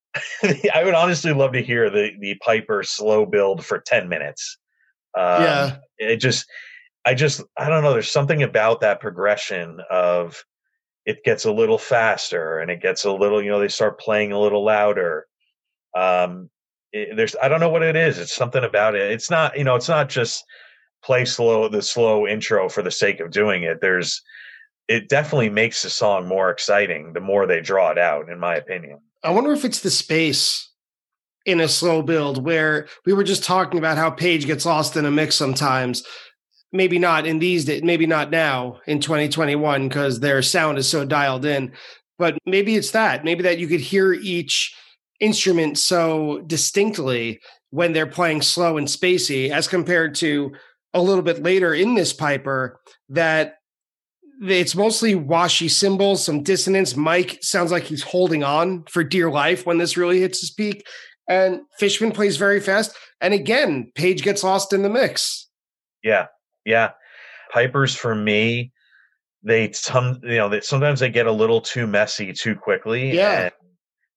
I 0.42 0.82
would 0.82 0.94
honestly 0.94 1.32
love 1.32 1.52
to 1.52 1.62
hear 1.62 1.88
the 1.88 2.10
the 2.18 2.34
Piper 2.44 2.82
slow 2.82 3.26
build 3.26 3.64
for 3.64 3.78
ten 3.78 4.08
minutes. 4.08 4.58
Um, 5.18 5.42
yeah, 5.42 5.76
it 5.98 6.16
just, 6.16 6.46
I 7.04 7.14
just, 7.14 7.42
I 7.56 7.68
don't 7.68 7.82
know. 7.82 7.92
There's 7.92 8.10
something 8.10 8.42
about 8.42 8.80
that 8.80 9.00
progression 9.00 9.80
of 9.90 10.44
it 11.06 11.24
gets 11.24 11.44
a 11.44 11.52
little 11.52 11.78
faster 11.78 12.58
and 12.58 12.70
it 12.70 12.82
gets 12.82 13.04
a 13.04 13.12
little, 13.12 13.42
you 13.42 13.50
know, 13.50 13.58
they 13.58 13.68
start 13.68 13.98
playing 13.98 14.32
a 14.32 14.38
little 14.38 14.64
louder. 14.64 15.26
Um, 15.96 16.50
it, 16.92 17.16
there's, 17.16 17.34
I 17.42 17.48
don't 17.48 17.60
know 17.60 17.70
what 17.70 17.82
it 17.82 17.96
is. 17.96 18.18
It's 18.18 18.34
something 18.34 18.62
about 18.62 18.94
it. 18.94 19.10
It's 19.10 19.30
not, 19.30 19.56
you 19.56 19.64
know, 19.64 19.74
it's 19.76 19.88
not 19.88 20.08
just 20.08 20.44
play 21.02 21.24
slow 21.24 21.68
the 21.68 21.82
slow 21.82 22.26
intro 22.26 22.68
for 22.68 22.82
the 22.82 22.90
sake 22.90 23.20
of 23.20 23.30
doing 23.30 23.62
it. 23.62 23.80
There's, 23.80 24.22
it 24.88 25.08
definitely 25.08 25.50
makes 25.50 25.82
the 25.82 25.90
song 25.90 26.28
more 26.28 26.50
exciting 26.50 27.12
the 27.12 27.20
more 27.20 27.46
they 27.46 27.60
draw 27.60 27.90
it 27.90 27.98
out, 27.98 28.28
in 28.28 28.38
my 28.38 28.56
opinion. 28.56 28.98
I 29.22 29.30
wonder 29.30 29.52
if 29.52 29.64
it's 29.64 29.80
the 29.80 29.90
space 29.90 30.69
in 31.46 31.60
a 31.60 31.68
slow 31.68 32.02
build 32.02 32.44
where 32.44 32.86
we 33.06 33.12
were 33.12 33.24
just 33.24 33.44
talking 33.44 33.78
about 33.78 33.98
how 33.98 34.10
Page 34.10 34.46
gets 34.46 34.66
lost 34.66 34.96
in 34.96 35.06
a 35.06 35.10
mix 35.10 35.34
sometimes. 35.34 36.02
Maybe 36.72 36.98
not 36.98 37.26
in 37.26 37.38
these 37.38 37.64
days, 37.64 37.82
maybe 37.82 38.06
not 38.06 38.30
now 38.30 38.78
in 38.86 39.00
2021 39.00 39.88
because 39.88 40.20
their 40.20 40.42
sound 40.42 40.78
is 40.78 40.88
so 40.88 41.04
dialed 41.04 41.44
in. 41.44 41.72
But 42.18 42.38
maybe 42.46 42.76
it's 42.76 42.92
that. 42.92 43.24
Maybe 43.24 43.42
that 43.42 43.58
you 43.58 43.66
could 43.66 43.80
hear 43.80 44.12
each 44.12 44.74
instrument 45.20 45.78
so 45.78 46.42
distinctly 46.46 47.40
when 47.70 47.92
they're 47.92 48.06
playing 48.06 48.42
slow 48.42 48.76
and 48.76 48.86
spacey 48.86 49.50
as 49.50 49.68
compared 49.68 50.14
to 50.16 50.52
a 50.92 51.00
little 51.00 51.22
bit 51.22 51.42
later 51.42 51.72
in 51.74 51.94
this 51.94 52.12
Piper 52.12 52.80
that 53.08 53.54
it's 54.42 54.74
mostly 54.74 55.14
washy 55.14 55.68
cymbals, 55.68 56.24
some 56.24 56.42
dissonance. 56.42 56.96
Mike 56.96 57.38
sounds 57.42 57.70
like 57.70 57.84
he's 57.84 58.02
holding 58.02 58.42
on 58.42 58.84
for 58.88 59.04
dear 59.04 59.30
life 59.30 59.66
when 59.66 59.78
this 59.78 59.96
really 59.96 60.20
hits 60.20 60.40
his 60.40 60.50
peak. 60.50 60.86
And 61.30 61.60
Fishman 61.78 62.10
plays 62.10 62.36
very 62.36 62.58
fast. 62.58 62.96
And 63.20 63.32
again, 63.32 63.92
Page 63.94 64.22
gets 64.22 64.42
lost 64.42 64.72
in 64.72 64.82
the 64.82 64.88
mix. 64.88 65.48
Yeah. 66.02 66.26
Yeah. 66.64 66.90
Pipers 67.52 67.94
for 67.94 68.16
me, 68.16 68.72
they 69.44 69.70
some 69.70 70.18
you 70.24 70.36
know, 70.36 70.48
they, 70.48 70.60
sometimes 70.60 70.98
they 70.98 71.08
get 71.08 71.28
a 71.28 71.32
little 71.32 71.60
too 71.60 71.86
messy 71.86 72.32
too 72.32 72.56
quickly. 72.56 73.12
Yeah. 73.12 73.50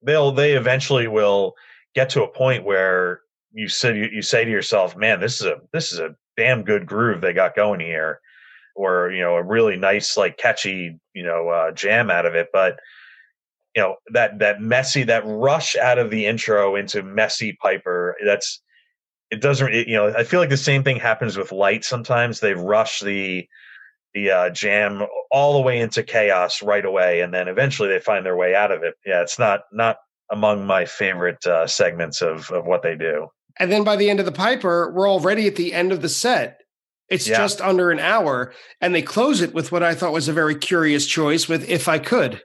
they'll 0.02 0.32
they 0.32 0.54
eventually 0.54 1.08
will 1.08 1.54
get 1.94 2.10
to 2.10 2.24
a 2.24 2.28
point 2.28 2.66
where 2.66 3.22
you 3.54 3.70
said 3.70 3.96
you, 3.96 4.10
you 4.12 4.24
say 4.24 4.44
to 4.44 4.52
yourself, 4.52 4.98
man, 4.98 5.20
this 5.20 5.40
is 5.40 5.46
a 5.46 5.58
this 5.72 5.94
is 5.94 6.00
a 6.00 6.16
damn 6.36 6.64
good 6.64 6.88
groove 6.88 7.22
they 7.22 7.32
got 7.32 7.56
going 7.56 7.80
here 7.80 8.20
or 8.76 9.12
you 9.12 9.22
know 9.22 9.36
a 9.36 9.44
really 9.44 9.78
nice 9.78 10.18
like 10.18 10.38
catchy 10.38 11.00
you 11.14 11.24
know 11.24 11.50
uh, 11.50 11.72
jam 11.72 12.10
out 12.10 12.26
of 12.26 12.34
it 12.34 12.48
but 12.52 12.80
you 13.76 13.82
know 13.82 13.96
that 14.12 14.40
that 14.40 14.62
messy 14.62 15.04
that 15.04 15.24
rush 15.26 15.76
out 15.76 15.98
of 15.98 16.10
the 16.10 16.26
intro 16.26 16.76
into 16.76 17.04
messy 17.04 17.54
piper 17.62 18.16
that's 18.26 18.62
it 19.32 19.42
doesn't 19.42 19.74
it, 19.74 19.88
you 19.88 19.96
know 19.96 20.14
i 20.16 20.24
feel 20.24 20.40
like 20.40 20.50
the 20.50 20.58
same 20.58 20.84
thing 20.84 20.98
happens 20.98 21.38
with 21.38 21.52
light 21.52 21.84
sometimes 21.84 22.40
they 22.40 22.54
rush 22.54 23.00
the 23.02 23.48
the 24.14 24.30
uh, 24.30 24.50
jam 24.52 25.02
all 25.32 25.54
the 25.54 25.62
way 25.62 25.80
into 25.80 26.04
chaos 26.04 26.62
right 26.62 26.86
away 26.86 27.22
and 27.22 27.34
then 27.34 27.48
eventually 27.48 27.90
they 27.90 28.00
find 28.00 28.26
their 28.26 28.38
way 28.38 28.54
out 28.54 28.72
of 28.72 28.84
it 28.84 28.94
yeah 29.06 29.22
it's 29.22 29.40
not 29.40 29.62
not 29.72 29.98
among 30.32 30.66
my 30.66 30.86
favorite 30.86 31.46
uh, 31.48 31.66
segments 31.66 32.22
of 32.22 32.50
of 32.52 32.66
what 32.66 32.84
they 32.84 32.96
do 32.96 33.28
and 33.60 33.72
then 33.72 33.84
by 33.84 33.96
the 33.96 34.10
end 34.10 34.20
of 34.20 34.26
the 34.26 34.32
piper 34.32 34.92
we're 34.94 35.10
already 35.10 35.48
at 35.48 35.56
the 35.56 35.74
end 35.74 35.92
of 35.92 36.02
the 36.02 36.10
set 36.10 36.60
it's 37.10 37.28
yeah. 37.28 37.38
just 37.38 37.62
under 37.62 37.92
an 37.92 38.00
hour, 38.00 38.54
and 38.82 38.96
they 38.96 39.02
close 39.02 39.42
it 39.42 39.54
with 39.54 39.72
what 39.72 39.84
I 39.84 39.94
thought 39.94 40.14
was 40.14 40.28
a 40.28 40.34
very 40.34 40.56
curious 40.56 41.06
choice 41.06 41.48
with 41.48 41.70
"If 41.70 41.88
I 41.88 42.00
Could." 42.00 42.42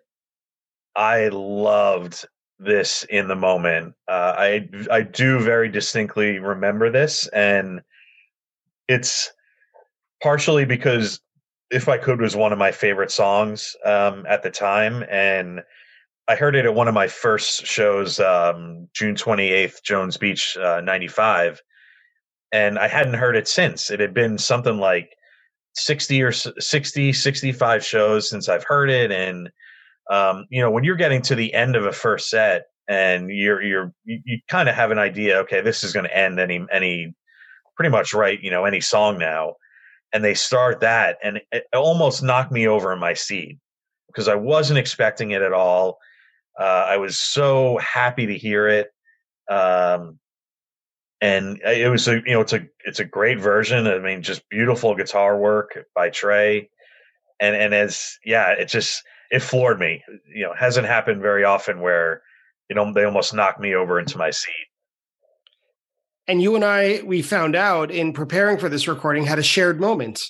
I 0.98 1.28
loved 1.28 2.26
this 2.58 3.04
in 3.08 3.28
the 3.28 3.36
moment. 3.36 3.94
Uh, 4.08 4.34
I 4.36 4.68
I 4.90 5.02
do 5.02 5.40
very 5.40 5.68
distinctly 5.68 6.40
remember 6.40 6.90
this, 6.90 7.26
and 7.28 7.80
it's 8.88 9.32
partially 10.22 10.64
because 10.64 11.20
"If 11.70 11.88
I 11.88 11.98
Could" 11.98 12.20
was 12.20 12.36
one 12.36 12.52
of 12.52 12.58
my 12.58 12.72
favorite 12.72 13.12
songs 13.12 13.76
um, 13.84 14.26
at 14.28 14.42
the 14.42 14.50
time, 14.50 15.04
and 15.10 15.62
I 16.28 16.34
heard 16.36 16.56
it 16.56 16.66
at 16.66 16.74
one 16.74 16.88
of 16.88 16.94
my 16.94 17.08
first 17.08 17.64
shows, 17.66 18.20
um, 18.20 18.88
June 18.92 19.14
twenty 19.14 19.50
eighth, 19.52 19.82
Jones 19.84 20.16
Beach, 20.16 20.56
uh, 20.56 20.80
ninety 20.82 21.08
five 21.08 21.62
and 22.52 22.78
I 22.78 22.88
hadn't 22.88 23.14
heard 23.14 23.36
it 23.36 23.48
since. 23.48 23.90
It 23.90 24.00
had 24.00 24.14
been 24.14 24.38
something 24.38 24.78
like 24.78 25.16
60 25.74 26.22
or 26.22 26.32
60, 26.32 27.12
65 27.12 27.84
shows 27.84 28.30
since 28.30 28.48
I've 28.48 28.64
heard 28.64 28.90
it. 28.90 29.12
And, 29.12 29.50
um, 30.10 30.46
you 30.50 30.60
know, 30.60 30.70
when 30.70 30.84
you're 30.84 30.96
getting 30.96 31.22
to 31.22 31.34
the 31.34 31.52
end 31.54 31.76
of 31.76 31.84
a 31.84 31.92
first 31.92 32.30
set 32.30 32.66
and 32.88 33.30
you're, 33.30 33.62
you're, 33.62 33.92
you, 34.04 34.20
you 34.24 34.38
kind 34.48 34.68
of 34.68 34.74
have 34.74 34.90
an 34.90 34.98
idea, 34.98 35.38
okay, 35.38 35.60
this 35.60 35.84
is 35.84 35.92
going 35.92 36.06
to 36.06 36.16
end 36.16 36.40
any, 36.40 36.64
any, 36.72 37.14
pretty 37.76 37.90
much 37.90 38.14
right, 38.14 38.40
you 38.42 38.50
know, 38.50 38.64
any 38.64 38.80
song 38.80 39.18
now. 39.18 39.54
And 40.12 40.24
they 40.24 40.34
start 40.34 40.80
that 40.80 41.18
and 41.22 41.40
it 41.52 41.64
almost 41.74 42.22
knocked 42.22 42.50
me 42.50 42.66
over 42.66 42.92
in 42.92 42.98
my 42.98 43.12
seat 43.12 43.58
because 44.06 44.26
I 44.26 44.34
wasn't 44.34 44.78
expecting 44.78 45.32
it 45.32 45.42
at 45.42 45.52
all. 45.52 45.98
Uh, 46.58 46.86
I 46.88 46.96
was 46.96 47.18
so 47.18 47.78
happy 47.78 48.26
to 48.26 48.36
hear 48.36 48.68
it. 48.68 48.88
Um, 49.50 50.18
and 51.20 51.60
it 51.62 51.90
was 51.90 52.06
a 52.06 52.16
you 52.26 52.32
know 52.32 52.40
it's 52.40 52.52
a 52.52 52.66
it's 52.84 53.00
a 53.00 53.04
great 53.04 53.40
version. 53.40 53.86
I 53.86 53.98
mean, 53.98 54.22
just 54.22 54.48
beautiful 54.50 54.94
guitar 54.94 55.36
work 55.36 55.78
by 55.94 56.10
Trey, 56.10 56.70
and 57.40 57.56
and 57.56 57.74
as 57.74 58.18
yeah, 58.24 58.50
it 58.52 58.68
just 58.68 59.02
it 59.30 59.40
floored 59.40 59.78
me. 59.78 60.02
You 60.34 60.44
know, 60.44 60.54
hasn't 60.58 60.86
happened 60.86 61.22
very 61.22 61.44
often 61.44 61.80
where 61.80 62.22
you 62.68 62.76
know 62.76 62.92
they 62.92 63.04
almost 63.04 63.34
knocked 63.34 63.60
me 63.60 63.74
over 63.74 63.98
into 63.98 64.18
my 64.18 64.30
seat. 64.30 64.52
And 66.26 66.42
you 66.42 66.54
and 66.54 66.64
I, 66.64 67.00
we 67.04 67.22
found 67.22 67.56
out 67.56 67.90
in 67.90 68.12
preparing 68.12 68.58
for 68.58 68.68
this 68.68 68.86
recording, 68.86 69.24
had 69.24 69.38
a 69.38 69.42
shared 69.42 69.80
moment. 69.80 70.22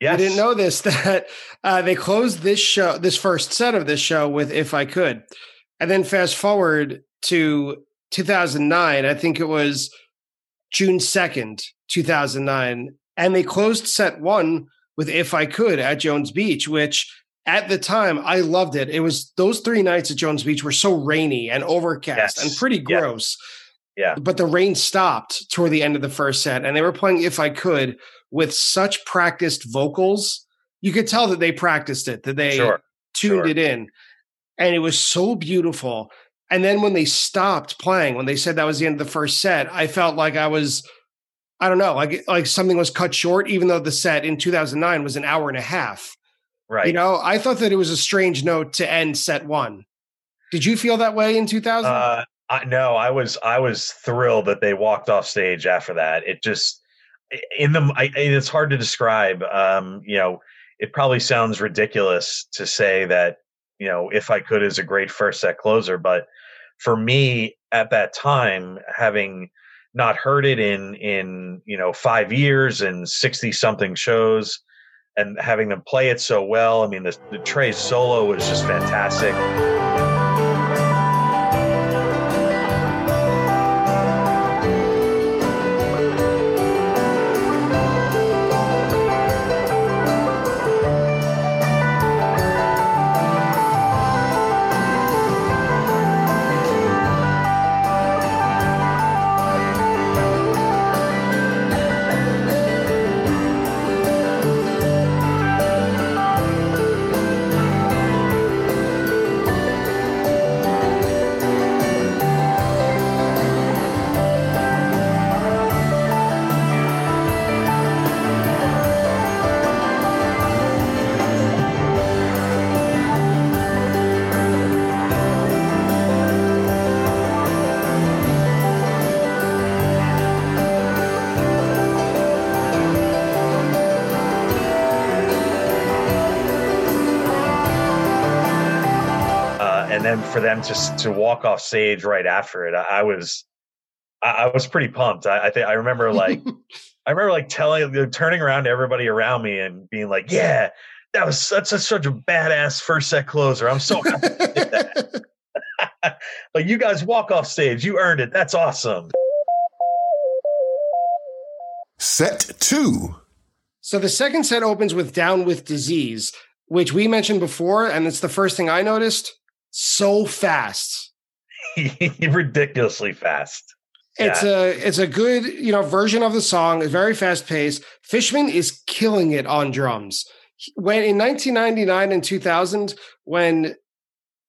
Yes. 0.00 0.14
I 0.14 0.16
didn't 0.16 0.36
know 0.36 0.52
this 0.52 0.80
that 0.82 1.26
uh, 1.62 1.82
they 1.82 1.94
closed 1.94 2.40
this 2.40 2.58
show, 2.58 2.98
this 2.98 3.16
first 3.16 3.52
set 3.52 3.74
of 3.74 3.86
this 3.86 4.00
show 4.00 4.28
with 4.28 4.50
"If 4.50 4.74
I 4.74 4.84
Could," 4.84 5.22
and 5.80 5.90
then 5.90 6.04
fast 6.04 6.36
forward 6.36 7.02
to 7.22 7.84
2009. 8.10 9.04
I 9.04 9.14
think 9.14 9.40
it 9.40 9.48
was 9.48 9.90
June 10.72 10.98
2nd, 10.98 11.62
2009. 11.88 12.94
And 13.16 13.34
they 13.34 13.42
closed 13.42 13.86
set 13.86 14.20
one 14.20 14.66
with 14.96 15.08
If 15.08 15.34
I 15.34 15.46
Could 15.46 15.78
at 15.78 16.00
Jones 16.00 16.30
Beach, 16.30 16.66
which 16.66 17.10
at 17.46 17.68
the 17.68 17.78
time 17.78 18.20
I 18.24 18.40
loved 18.40 18.76
it. 18.76 18.88
It 18.88 19.00
was 19.00 19.32
those 19.36 19.60
three 19.60 19.82
nights 19.82 20.10
at 20.10 20.16
Jones 20.16 20.42
Beach 20.42 20.62
were 20.62 20.72
so 20.72 20.94
rainy 20.94 21.50
and 21.50 21.64
overcast 21.64 22.36
yes. 22.36 22.44
and 22.44 22.56
pretty 22.56 22.78
gross. 22.78 23.36
Yeah. 23.96 24.14
But 24.20 24.36
the 24.36 24.46
rain 24.46 24.74
stopped 24.74 25.50
toward 25.50 25.70
the 25.70 25.82
end 25.82 25.96
of 25.96 26.02
the 26.02 26.08
first 26.08 26.42
set 26.42 26.64
and 26.64 26.76
they 26.76 26.82
were 26.82 26.92
playing 26.92 27.22
If 27.22 27.38
I 27.38 27.50
Could 27.50 27.98
with 28.30 28.54
such 28.54 29.04
practiced 29.04 29.70
vocals. 29.70 30.46
You 30.80 30.92
could 30.92 31.06
tell 31.06 31.28
that 31.28 31.38
they 31.38 31.52
practiced 31.52 32.08
it, 32.08 32.24
that 32.24 32.36
they 32.36 32.56
sure. 32.56 32.80
tuned 33.14 33.44
sure. 33.44 33.46
it 33.46 33.58
in. 33.58 33.88
And 34.58 34.74
it 34.74 34.80
was 34.80 34.98
so 34.98 35.36
beautiful. 35.36 36.10
And 36.50 36.64
then 36.64 36.82
when 36.82 36.92
they 36.92 37.04
stopped 37.04 37.78
playing, 37.78 38.14
when 38.14 38.26
they 38.26 38.36
said 38.36 38.56
that 38.56 38.64
was 38.64 38.78
the 38.78 38.86
end 38.86 39.00
of 39.00 39.06
the 39.06 39.12
first 39.12 39.40
set, 39.40 39.72
I 39.72 39.86
felt 39.86 40.16
like 40.16 40.36
I 40.36 40.48
was, 40.48 40.86
I 41.60 41.68
don't 41.68 41.78
know, 41.78 41.94
like 41.94 42.24
like 42.26 42.46
something 42.46 42.76
was 42.76 42.90
cut 42.90 43.14
short, 43.14 43.48
even 43.48 43.68
though 43.68 43.78
the 43.78 43.92
set 43.92 44.24
in 44.24 44.36
2009 44.36 45.02
was 45.04 45.16
an 45.16 45.24
hour 45.24 45.48
and 45.48 45.56
a 45.56 45.62
half. 45.62 46.14
Right. 46.72 46.86
You 46.86 46.94
know, 46.94 47.20
I 47.22 47.36
thought 47.36 47.58
that 47.58 47.70
it 47.70 47.76
was 47.76 47.90
a 47.90 47.98
strange 47.98 48.44
note 48.44 48.72
to 48.74 48.90
end 48.90 49.18
set 49.18 49.44
one. 49.44 49.84
Did 50.50 50.64
you 50.64 50.78
feel 50.78 50.96
that 50.96 51.14
way 51.14 51.36
in 51.36 51.44
2000? 51.44 51.84
Uh, 51.84 52.24
I, 52.48 52.64
no, 52.64 52.96
I 52.96 53.10
was 53.10 53.36
I 53.44 53.58
was 53.58 53.90
thrilled 53.90 54.46
that 54.46 54.62
they 54.62 54.72
walked 54.72 55.10
off 55.10 55.26
stage 55.26 55.66
after 55.66 55.92
that. 55.92 56.26
It 56.26 56.42
just 56.42 56.80
in 57.58 57.72
the 57.72 57.92
I, 57.94 58.10
it's 58.14 58.48
hard 58.48 58.70
to 58.70 58.78
describe. 58.78 59.42
Um, 59.52 60.00
you 60.06 60.16
know, 60.16 60.40
it 60.78 60.94
probably 60.94 61.20
sounds 61.20 61.60
ridiculous 61.60 62.46
to 62.52 62.66
say 62.66 63.04
that 63.04 63.36
you 63.78 63.86
know 63.86 64.08
if 64.08 64.30
I 64.30 64.40
could 64.40 64.62
is 64.62 64.78
a 64.78 64.82
great 64.82 65.10
first 65.10 65.42
set 65.42 65.58
closer, 65.58 65.98
but 65.98 66.24
for 66.78 66.96
me 66.96 67.54
at 67.70 67.90
that 67.90 68.14
time, 68.14 68.78
having 68.96 69.50
not 69.92 70.16
heard 70.16 70.46
it 70.46 70.58
in 70.58 70.94
in 70.94 71.60
you 71.66 71.76
know 71.76 71.92
five 71.92 72.32
years 72.32 72.80
and 72.80 73.06
sixty 73.06 73.52
something 73.52 73.94
shows, 73.94 74.58
and 75.16 75.38
having 75.40 75.68
them 75.68 75.82
play 75.86 76.10
it 76.10 76.20
so 76.20 76.42
well. 76.42 76.82
I 76.82 76.86
mean, 76.86 77.02
the, 77.02 77.16
the 77.30 77.38
Trey's 77.38 77.76
solo 77.76 78.26
was 78.26 78.46
just 78.48 78.64
fantastic. 78.66 79.34
For 140.32 140.40
them 140.40 140.62
to 140.62 140.96
to 140.98 141.12
walk 141.12 141.44
off 141.44 141.60
stage 141.60 142.04
right 142.04 142.26
after 142.26 142.66
it, 142.66 142.74
I, 142.74 143.00
I 143.00 143.02
was 143.02 143.44
I, 144.22 144.30
I, 144.30 144.52
was 144.52 144.66
pretty 144.66 144.88
pumped. 144.88 145.26
I, 145.26 145.46
I 145.46 145.50
think 145.50 145.66
I 145.66 145.74
remember 145.74 146.12
like 146.12 146.40
I 147.06 147.10
remember 147.10 147.32
like 147.32 147.48
telling 147.48 148.10
turning 148.10 148.40
around 148.40 148.64
to 148.64 148.70
everybody 148.70 149.08
around 149.08 149.42
me 149.42 149.58
and 149.58 149.88
being 149.90 150.08
like, 150.08 150.30
"Yeah, 150.30 150.70
that 151.12 151.26
was 151.26 151.38
such 151.38 151.72
a, 151.72 151.78
such 151.78 152.06
a 152.06 152.12
badass 152.12 152.80
first 152.80 153.10
set 153.10 153.26
closer. 153.26 153.68
I'm 153.68 153.80
so 153.80 154.02
happy." 154.02 154.28
like 156.54 156.66
you 156.66 156.78
guys 156.78 157.04
walk 157.04 157.30
off 157.30 157.46
stage, 157.46 157.84
you 157.84 157.98
earned 157.98 158.20
it. 158.20 158.32
That's 158.32 158.54
awesome. 158.54 159.10
Set 161.98 162.50
two. 162.58 163.16
So 163.80 163.98
the 163.98 164.08
second 164.08 164.44
set 164.44 164.62
opens 164.62 164.94
with 164.94 165.12
Down 165.12 165.44
with 165.44 165.64
Disease, 165.64 166.32
which 166.66 166.92
we 166.92 167.08
mentioned 167.08 167.40
before, 167.40 167.86
and 167.86 168.06
it's 168.06 168.20
the 168.20 168.28
first 168.28 168.56
thing 168.56 168.68
I 168.68 168.82
noticed 168.82 169.32
so 169.72 170.24
fast. 170.24 171.12
ridiculously 172.20 173.12
fast. 173.12 173.74
It's 174.18 174.42
yeah. 174.42 174.50
a 174.50 174.68
it's 174.68 174.98
a 174.98 175.06
good 175.06 175.44
you 175.44 175.72
know 175.72 175.82
version 175.82 176.22
of 176.22 176.34
the 176.34 176.42
song. 176.42 176.82
It's 176.82 176.92
very 176.92 177.14
fast 177.14 177.46
paced. 177.46 177.82
Fishman 178.02 178.48
is 178.48 178.82
killing 178.86 179.32
it 179.32 179.46
on 179.46 179.70
drums. 179.70 180.26
When 180.76 181.02
in 181.02 181.18
1999 181.18 182.12
and 182.12 182.22
2000, 182.22 182.94
when 183.24 183.74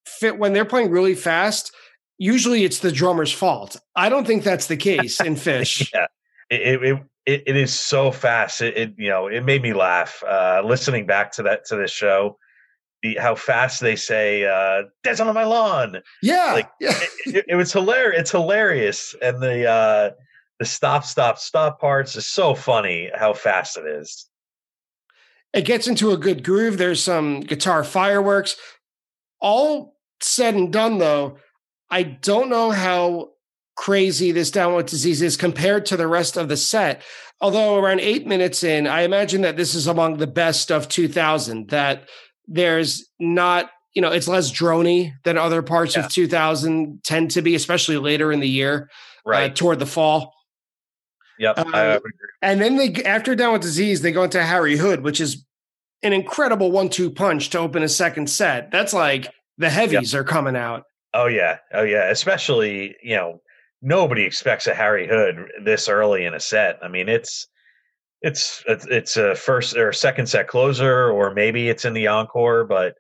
fit 0.06 0.38
when 0.38 0.52
they're 0.54 0.66
playing 0.66 0.92
really 0.92 1.16
fast, 1.16 1.74
usually 2.18 2.66
it's 2.66 2.80
the 2.80 2.92
drummer's 2.92 3.32
fault. 3.32 3.78
I 3.96 4.10
don't 4.10 4.28
think 4.28 4.44
that's 4.44 4.68
the 4.68 4.78
case 4.78 5.22
in 5.22 5.36
Fish. 5.38 5.90
yeah, 5.94 6.08
it, 6.50 6.84
it 6.84 7.00
it, 7.26 7.44
it 7.48 7.56
is 7.56 7.74
so 7.74 8.12
fast. 8.12 8.62
It, 8.62 8.76
it, 8.76 8.94
you 8.98 9.10
know 9.10 9.28
it 9.28 9.46
made 9.46 9.62
me 9.62 9.72
laugh 9.72 10.22
uh, 10.28 10.62
listening 10.66 11.06
back 11.06 11.32
to 11.34 11.44
that 11.44 11.66
to 11.68 11.78
this 11.78 11.92
show 11.92 12.38
the, 13.04 13.16
how 13.16 13.36
fast 13.36 13.82
they 13.82 13.96
say 13.96 14.46
uh 14.46 14.84
"That's 15.04 15.20
on 15.20 15.34
my 15.36 15.44
lawn." 15.44 16.02
Yeah, 16.24 16.54
like 16.54 16.72
yeah. 16.80 16.98
it, 17.28 17.46
it, 17.50 17.56
was 17.56 17.72
hilarious. 17.72 18.22
It's 18.22 18.32
hilarious, 18.32 19.16
and 19.22 19.42
the 19.42 19.70
uh 19.70 20.12
the 20.60 20.66
stop, 20.66 21.04
stop, 21.04 21.40
stop 21.40 21.82
parts 21.82 22.16
is 22.16 22.26
so 22.26 22.56
funny. 22.56 23.12
How 23.14 23.34
fast 23.34 23.78
it 23.78 23.86
is. 23.86 24.30
It 25.54 25.66
gets 25.66 25.88
into 25.88 26.12
a 26.12 26.18
good 26.18 26.44
groove. 26.44 26.78
There's 26.78 27.04
some 27.04 27.42
guitar 27.42 27.84
fireworks. 27.84 28.56
All 29.40 29.98
said 30.22 30.56
and 30.56 30.72
done, 30.72 31.00
though, 31.00 31.38
I 31.92 32.04
don't 32.04 32.50
know 32.50 32.72
how 32.72 33.32
crazy 33.76 34.32
this 34.32 34.52
down 34.52 34.76
with 34.76 34.86
disease 34.86 35.22
is 35.22 35.36
compared 35.36 35.86
to 35.88 35.98
the 35.98 36.08
rest 36.08 36.38
of 36.38 36.48
the 36.48 36.58
set. 36.58 37.02
Although 37.42 37.78
around 37.78 38.00
eight 38.00 38.26
minutes 38.26 38.64
in, 38.64 38.88
I 38.88 39.02
imagine 39.02 39.42
that 39.42 39.58
this 39.58 39.76
is 39.76 39.86
among 39.86 40.18
the 40.18 40.28
best 40.28 40.72
of 40.72 40.88
2000. 40.88 41.70
That 41.70 42.08
there's 42.48 43.10
not, 43.20 43.70
you 43.94 44.02
know, 44.02 44.12
it's 44.12 44.28
less 44.28 44.52
drony 44.52 45.14
than 45.24 45.38
other 45.38 45.62
parts 45.62 45.96
yeah. 45.96 46.06
of 46.06 46.12
2000 46.12 47.04
tend 47.04 47.32
to 47.32 47.42
be, 47.42 47.56
especially 47.56 47.98
later 47.98 48.32
in 48.32 48.40
the 48.40 48.50
year, 48.50 48.90
uh, 49.26 49.30
right 49.30 49.52
uh, 49.52 49.56
toward 49.56 49.80
the 49.80 49.86
fall. 49.86 50.34
Yep. 51.40 51.56
Uh, 51.58 52.00
and 52.42 52.62
then 52.62 52.78
they, 52.78 52.94
after 53.04 53.36
Down 53.36 53.54
with 53.54 53.62
Disease, 53.62 54.02
they 54.02 54.12
go 54.12 54.24
into 54.24 54.44
Harry 54.44 54.78
Hood, 54.78 55.02
which 55.02 55.20
is 55.20 55.44
an 56.04 56.14
incredible 56.14 56.72
one-two 56.72 57.10
punch 57.10 57.50
to 57.52 57.60
open 57.60 57.82
a 57.82 57.90
second 57.90 58.30
set. 58.30 58.72
That's 58.72 58.94
like 58.94 59.28
the 59.58 59.70
heavies 59.70 60.14
yep. 60.14 60.22
are 60.22 60.24
coming 60.24 60.56
out. 60.56 60.84
Oh 61.14 61.28
yeah, 61.28 61.58
oh 61.74 61.84
yeah. 61.84 62.10
Especially 62.10 62.96
you 63.02 63.16
know 63.16 63.42
nobody 63.82 64.24
expects 64.24 64.68
a 64.68 64.74
Harry 64.74 65.08
Hood 65.08 65.38
this 65.64 65.88
early 65.88 66.26
in 66.26 66.34
a 66.34 66.40
set. 66.40 66.78
I 66.82 66.88
mean 66.88 67.08
it's 67.08 67.48
it's 68.24 68.64
it's 68.68 69.18
a 69.18 69.36
first 69.36 69.76
or 69.76 69.92
second 69.92 70.28
set 70.28 70.48
closer, 70.48 71.12
or 71.12 71.34
maybe 71.34 71.70
it's 71.70 71.86
in 71.86 71.94
the 71.94 72.08
encore. 72.08 72.64
But 72.64 72.96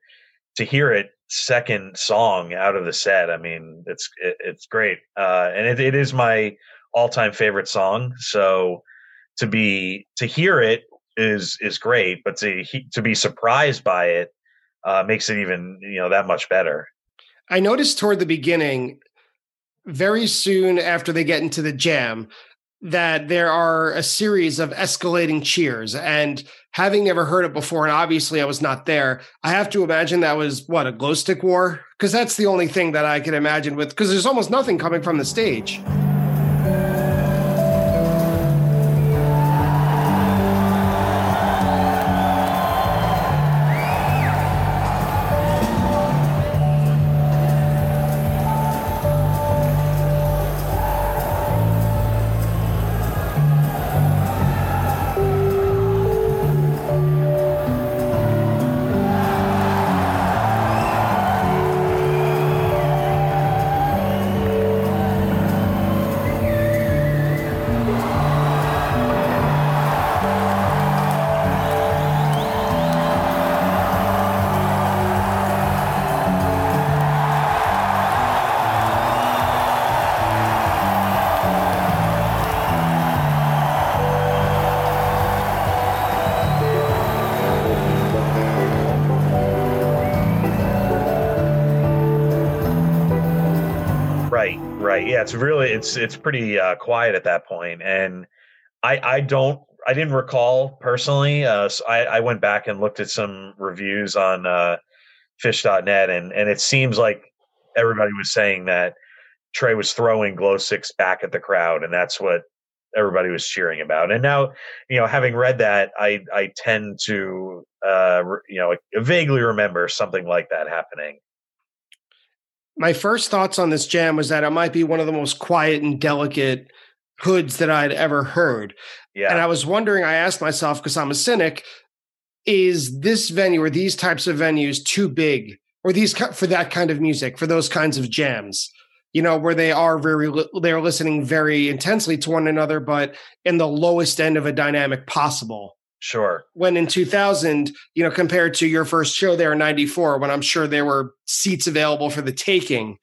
to 0.58 0.66
hear 0.66 0.92
it 0.92 1.12
second 1.30 1.98
song 1.98 2.54
out 2.54 2.76
of 2.76 2.86
the 2.86 2.94
set, 2.94 3.32
I 3.32 3.38
mean, 3.38 3.84
it's 3.88 4.10
it, 4.22 4.36
it's 4.42 4.66
great, 4.68 5.00
uh, 5.18 5.52
and 5.56 5.66
it, 5.66 5.80
it 5.80 5.96
is 5.96 6.14
my 6.14 6.56
all 6.94 7.08
time 7.08 7.32
favorite 7.32 7.70
song. 7.70 8.14
So 8.18 8.84
to 9.38 9.48
be 9.48 10.08
to 10.18 10.26
hear 10.26 10.62
it 10.62 10.84
is 11.16 11.58
is 11.62 11.78
great, 11.78 12.22
but 12.26 12.36
to 12.38 12.66
to 12.92 13.02
be 13.02 13.16
surprised 13.16 13.84
by 13.84 14.08
it 14.08 14.34
uh, 14.84 15.06
makes 15.08 15.30
it 15.30 15.38
even 15.38 15.80
you 15.82 16.00
know 16.00 16.10
that 16.10 16.28
much 16.28 16.50
better. 16.50 16.88
I 17.50 17.62
noticed 17.62 17.98
toward 17.98 18.20
the 18.20 18.26
beginning, 18.26 19.00
very 19.86 20.28
soon 20.28 20.80
after 20.80 21.14
they 21.14 21.24
get 21.24 21.42
into 21.42 21.62
the 21.62 21.74
jam, 21.74 22.28
that 22.84 23.30
there 23.30 23.50
are 23.50 23.92
a 23.92 24.04
series 24.04 24.60
of 24.60 24.72
escalating 24.72 25.44
cheers 25.44 25.96
and 25.96 26.44
having 26.72 27.06
never 27.06 27.24
heard 27.26 27.46
it 27.46 27.54
before 27.54 27.86
and 27.86 27.94
obviously 27.94 28.42
i 28.42 28.46
was 28.46 28.62
not 28.62 28.86
there 28.86 29.22
i 29.42 29.52
have 29.52 29.70
to 29.70 29.84
imagine 29.84 30.20
that 30.20 30.38
was 30.38 30.68
what 30.68 30.86
a 30.86 30.92
glow 30.92 31.14
stick 31.14 31.42
war? 31.44 31.80
Because 31.98 32.12
that's 32.12 32.36
the 32.36 32.46
only 32.46 32.68
thing 32.68 32.92
that 32.92 33.06
i 33.06 33.22
can 33.22 33.34
imagine 33.34 33.76
with 33.76 33.90
because 33.90 34.10
there's 34.10 34.26
almost 34.26 34.50
nothing 34.50 34.78
coming 34.78 35.02
from 35.02 35.18
the 35.18 35.26
stage 35.26 35.82
it's 95.84 95.98
it's 95.98 96.16
pretty 96.16 96.58
uh, 96.58 96.76
quiet 96.76 97.14
at 97.14 97.26
that 97.26 97.46
point, 97.46 97.82
and 97.82 98.26
I 98.84 99.00
I 99.04 99.20
don't 99.20 99.60
I 99.86 99.94
didn't 99.94 100.14
recall 100.14 100.78
personally. 100.80 101.46
Uh, 101.46 101.68
so 101.68 101.84
I 101.86 102.06
I 102.06 102.20
went 102.22 102.40
back 102.40 102.68
and 102.68 102.80
looked 102.80 103.02
at 103.02 103.10
some 103.10 103.54
reviews 103.58 104.16
on 104.16 104.46
uh, 104.46 104.78
Phish.net, 105.44 106.10
and 106.10 106.32
and 106.32 106.50
it 106.50 106.62
seems 106.62 106.98
like 106.98 107.26
everybody 107.76 108.14
was 108.14 108.32
saying 108.32 108.66
that 108.66 108.94
Trey 109.54 109.74
was 109.74 109.92
throwing 109.92 110.36
glow 110.36 110.56
sticks 110.58 110.94
back 110.94 111.20
at 111.22 111.34
the 111.34 111.40
crowd, 111.40 111.84
and 111.84 111.94
that's 111.94 112.22
what 112.22 112.44
everybody 112.96 113.30
was 113.30 113.46
cheering 113.46 113.82
about. 113.82 114.10
And 114.10 114.22
now, 114.22 114.54
you 114.90 114.98
know, 114.98 115.06
having 115.06 115.36
read 115.36 115.58
that, 115.58 115.92
I 116.00 116.22
I 116.34 116.52
tend 116.56 117.00
to 117.08 117.66
uh, 117.86 118.24
you 118.48 118.60
know 118.60 118.78
vaguely 118.96 119.42
remember 119.42 119.90
something 119.90 120.26
like 120.26 120.48
that 120.50 120.70
happening. 120.70 121.20
My 122.78 122.94
first 122.94 123.30
thoughts 123.30 123.60
on 123.60 123.70
this 123.70 123.88
jam 123.88 124.16
was 124.16 124.30
that 124.30 124.44
it 124.44 124.50
might 124.50 124.74
be 124.74 124.84
one 124.84 125.00
of 125.00 125.06
the 125.06 125.12
most 125.12 125.40
quiet 125.40 125.84
and 125.84 126.00
delicate 126.02 126.68
hoods 127.20 127.58
that 127.58 127.70
I'd 127.70 127.92
ever 127.92 128.24
heard. 128.24 128.74
Yeah. 129.14 129.32
And 129.32 129.40
I 129.40 129.46
was 129.46 129.66
wondering, 129.66 130.04
I 130.04 130.14
asked 130.14 130.42
myself, 130.42 130.80
because 130.80 130.98
I'm 130.98 131.12
a 131.12 131.16
cynic, 131.16 131.64
is 132.46 133.00
this 133.00 133.30
venue 133.30 133.62
or 133.62 133.70
these 133.70 133.96
types 133.96 134.28
of 134.28 134.38
venues 134.38 134.84
too 134.84 135.08
big 135.08 135.58
or 135.84 135.94
these 135.94 136.14
for 136.14 136.48
that 136.48 136.72
kind 136.72 136.90
of 136.90 137.00
music, 137.00 137.38
for 137.38 137.48
those 137.48 137.70
kinds 137.70 137.98
of 137.98 138.10
jams? 138.10 138.70
You 139.14 139.22
know, 139.22 139.38
where 139.38 139.54
they 139.54 139.72
are 139.72 140.00
very, 140.00 140.32
they're 140.62 140.82
listening 140.82 141.24
very 141.24 141.70
intensely 141.70 142.18
to 142.18 142.32
one 142.32 142.48
another, 142.48 142.80
but 142.80 143.16
in 143.46 143.60
the 143.60 143.68
lowest 143.68 144.20
end 144.20 144.38
of 144.38 144.48
a 144.48 144.52
dynamic 144.52 145.06
possible. 145.06 145.78
Sure. 146.04 146.44
When 146.52 146.76
in 146.76 146.86
2000, 146.86 147.72
you 147.96 148.04
know, 148.04 148.12
compared 148.12 148.56
to 148.56 148.68
your 148.68 148.84
first 148.84 149.16
show 149.16 149.38
there 149.38 149.54
in 149.54 149.58
94, 149.60 150.18
when 150.18 150.30
I'm 150.30 150.42
sure 150.42 150.68
there 150.68 150.84
were 150.84 151.14
seats 151.28 151.66
available 151.66 152.10
for 152.10 152.22
the 152.22 152.34
taking, 152.34 152.98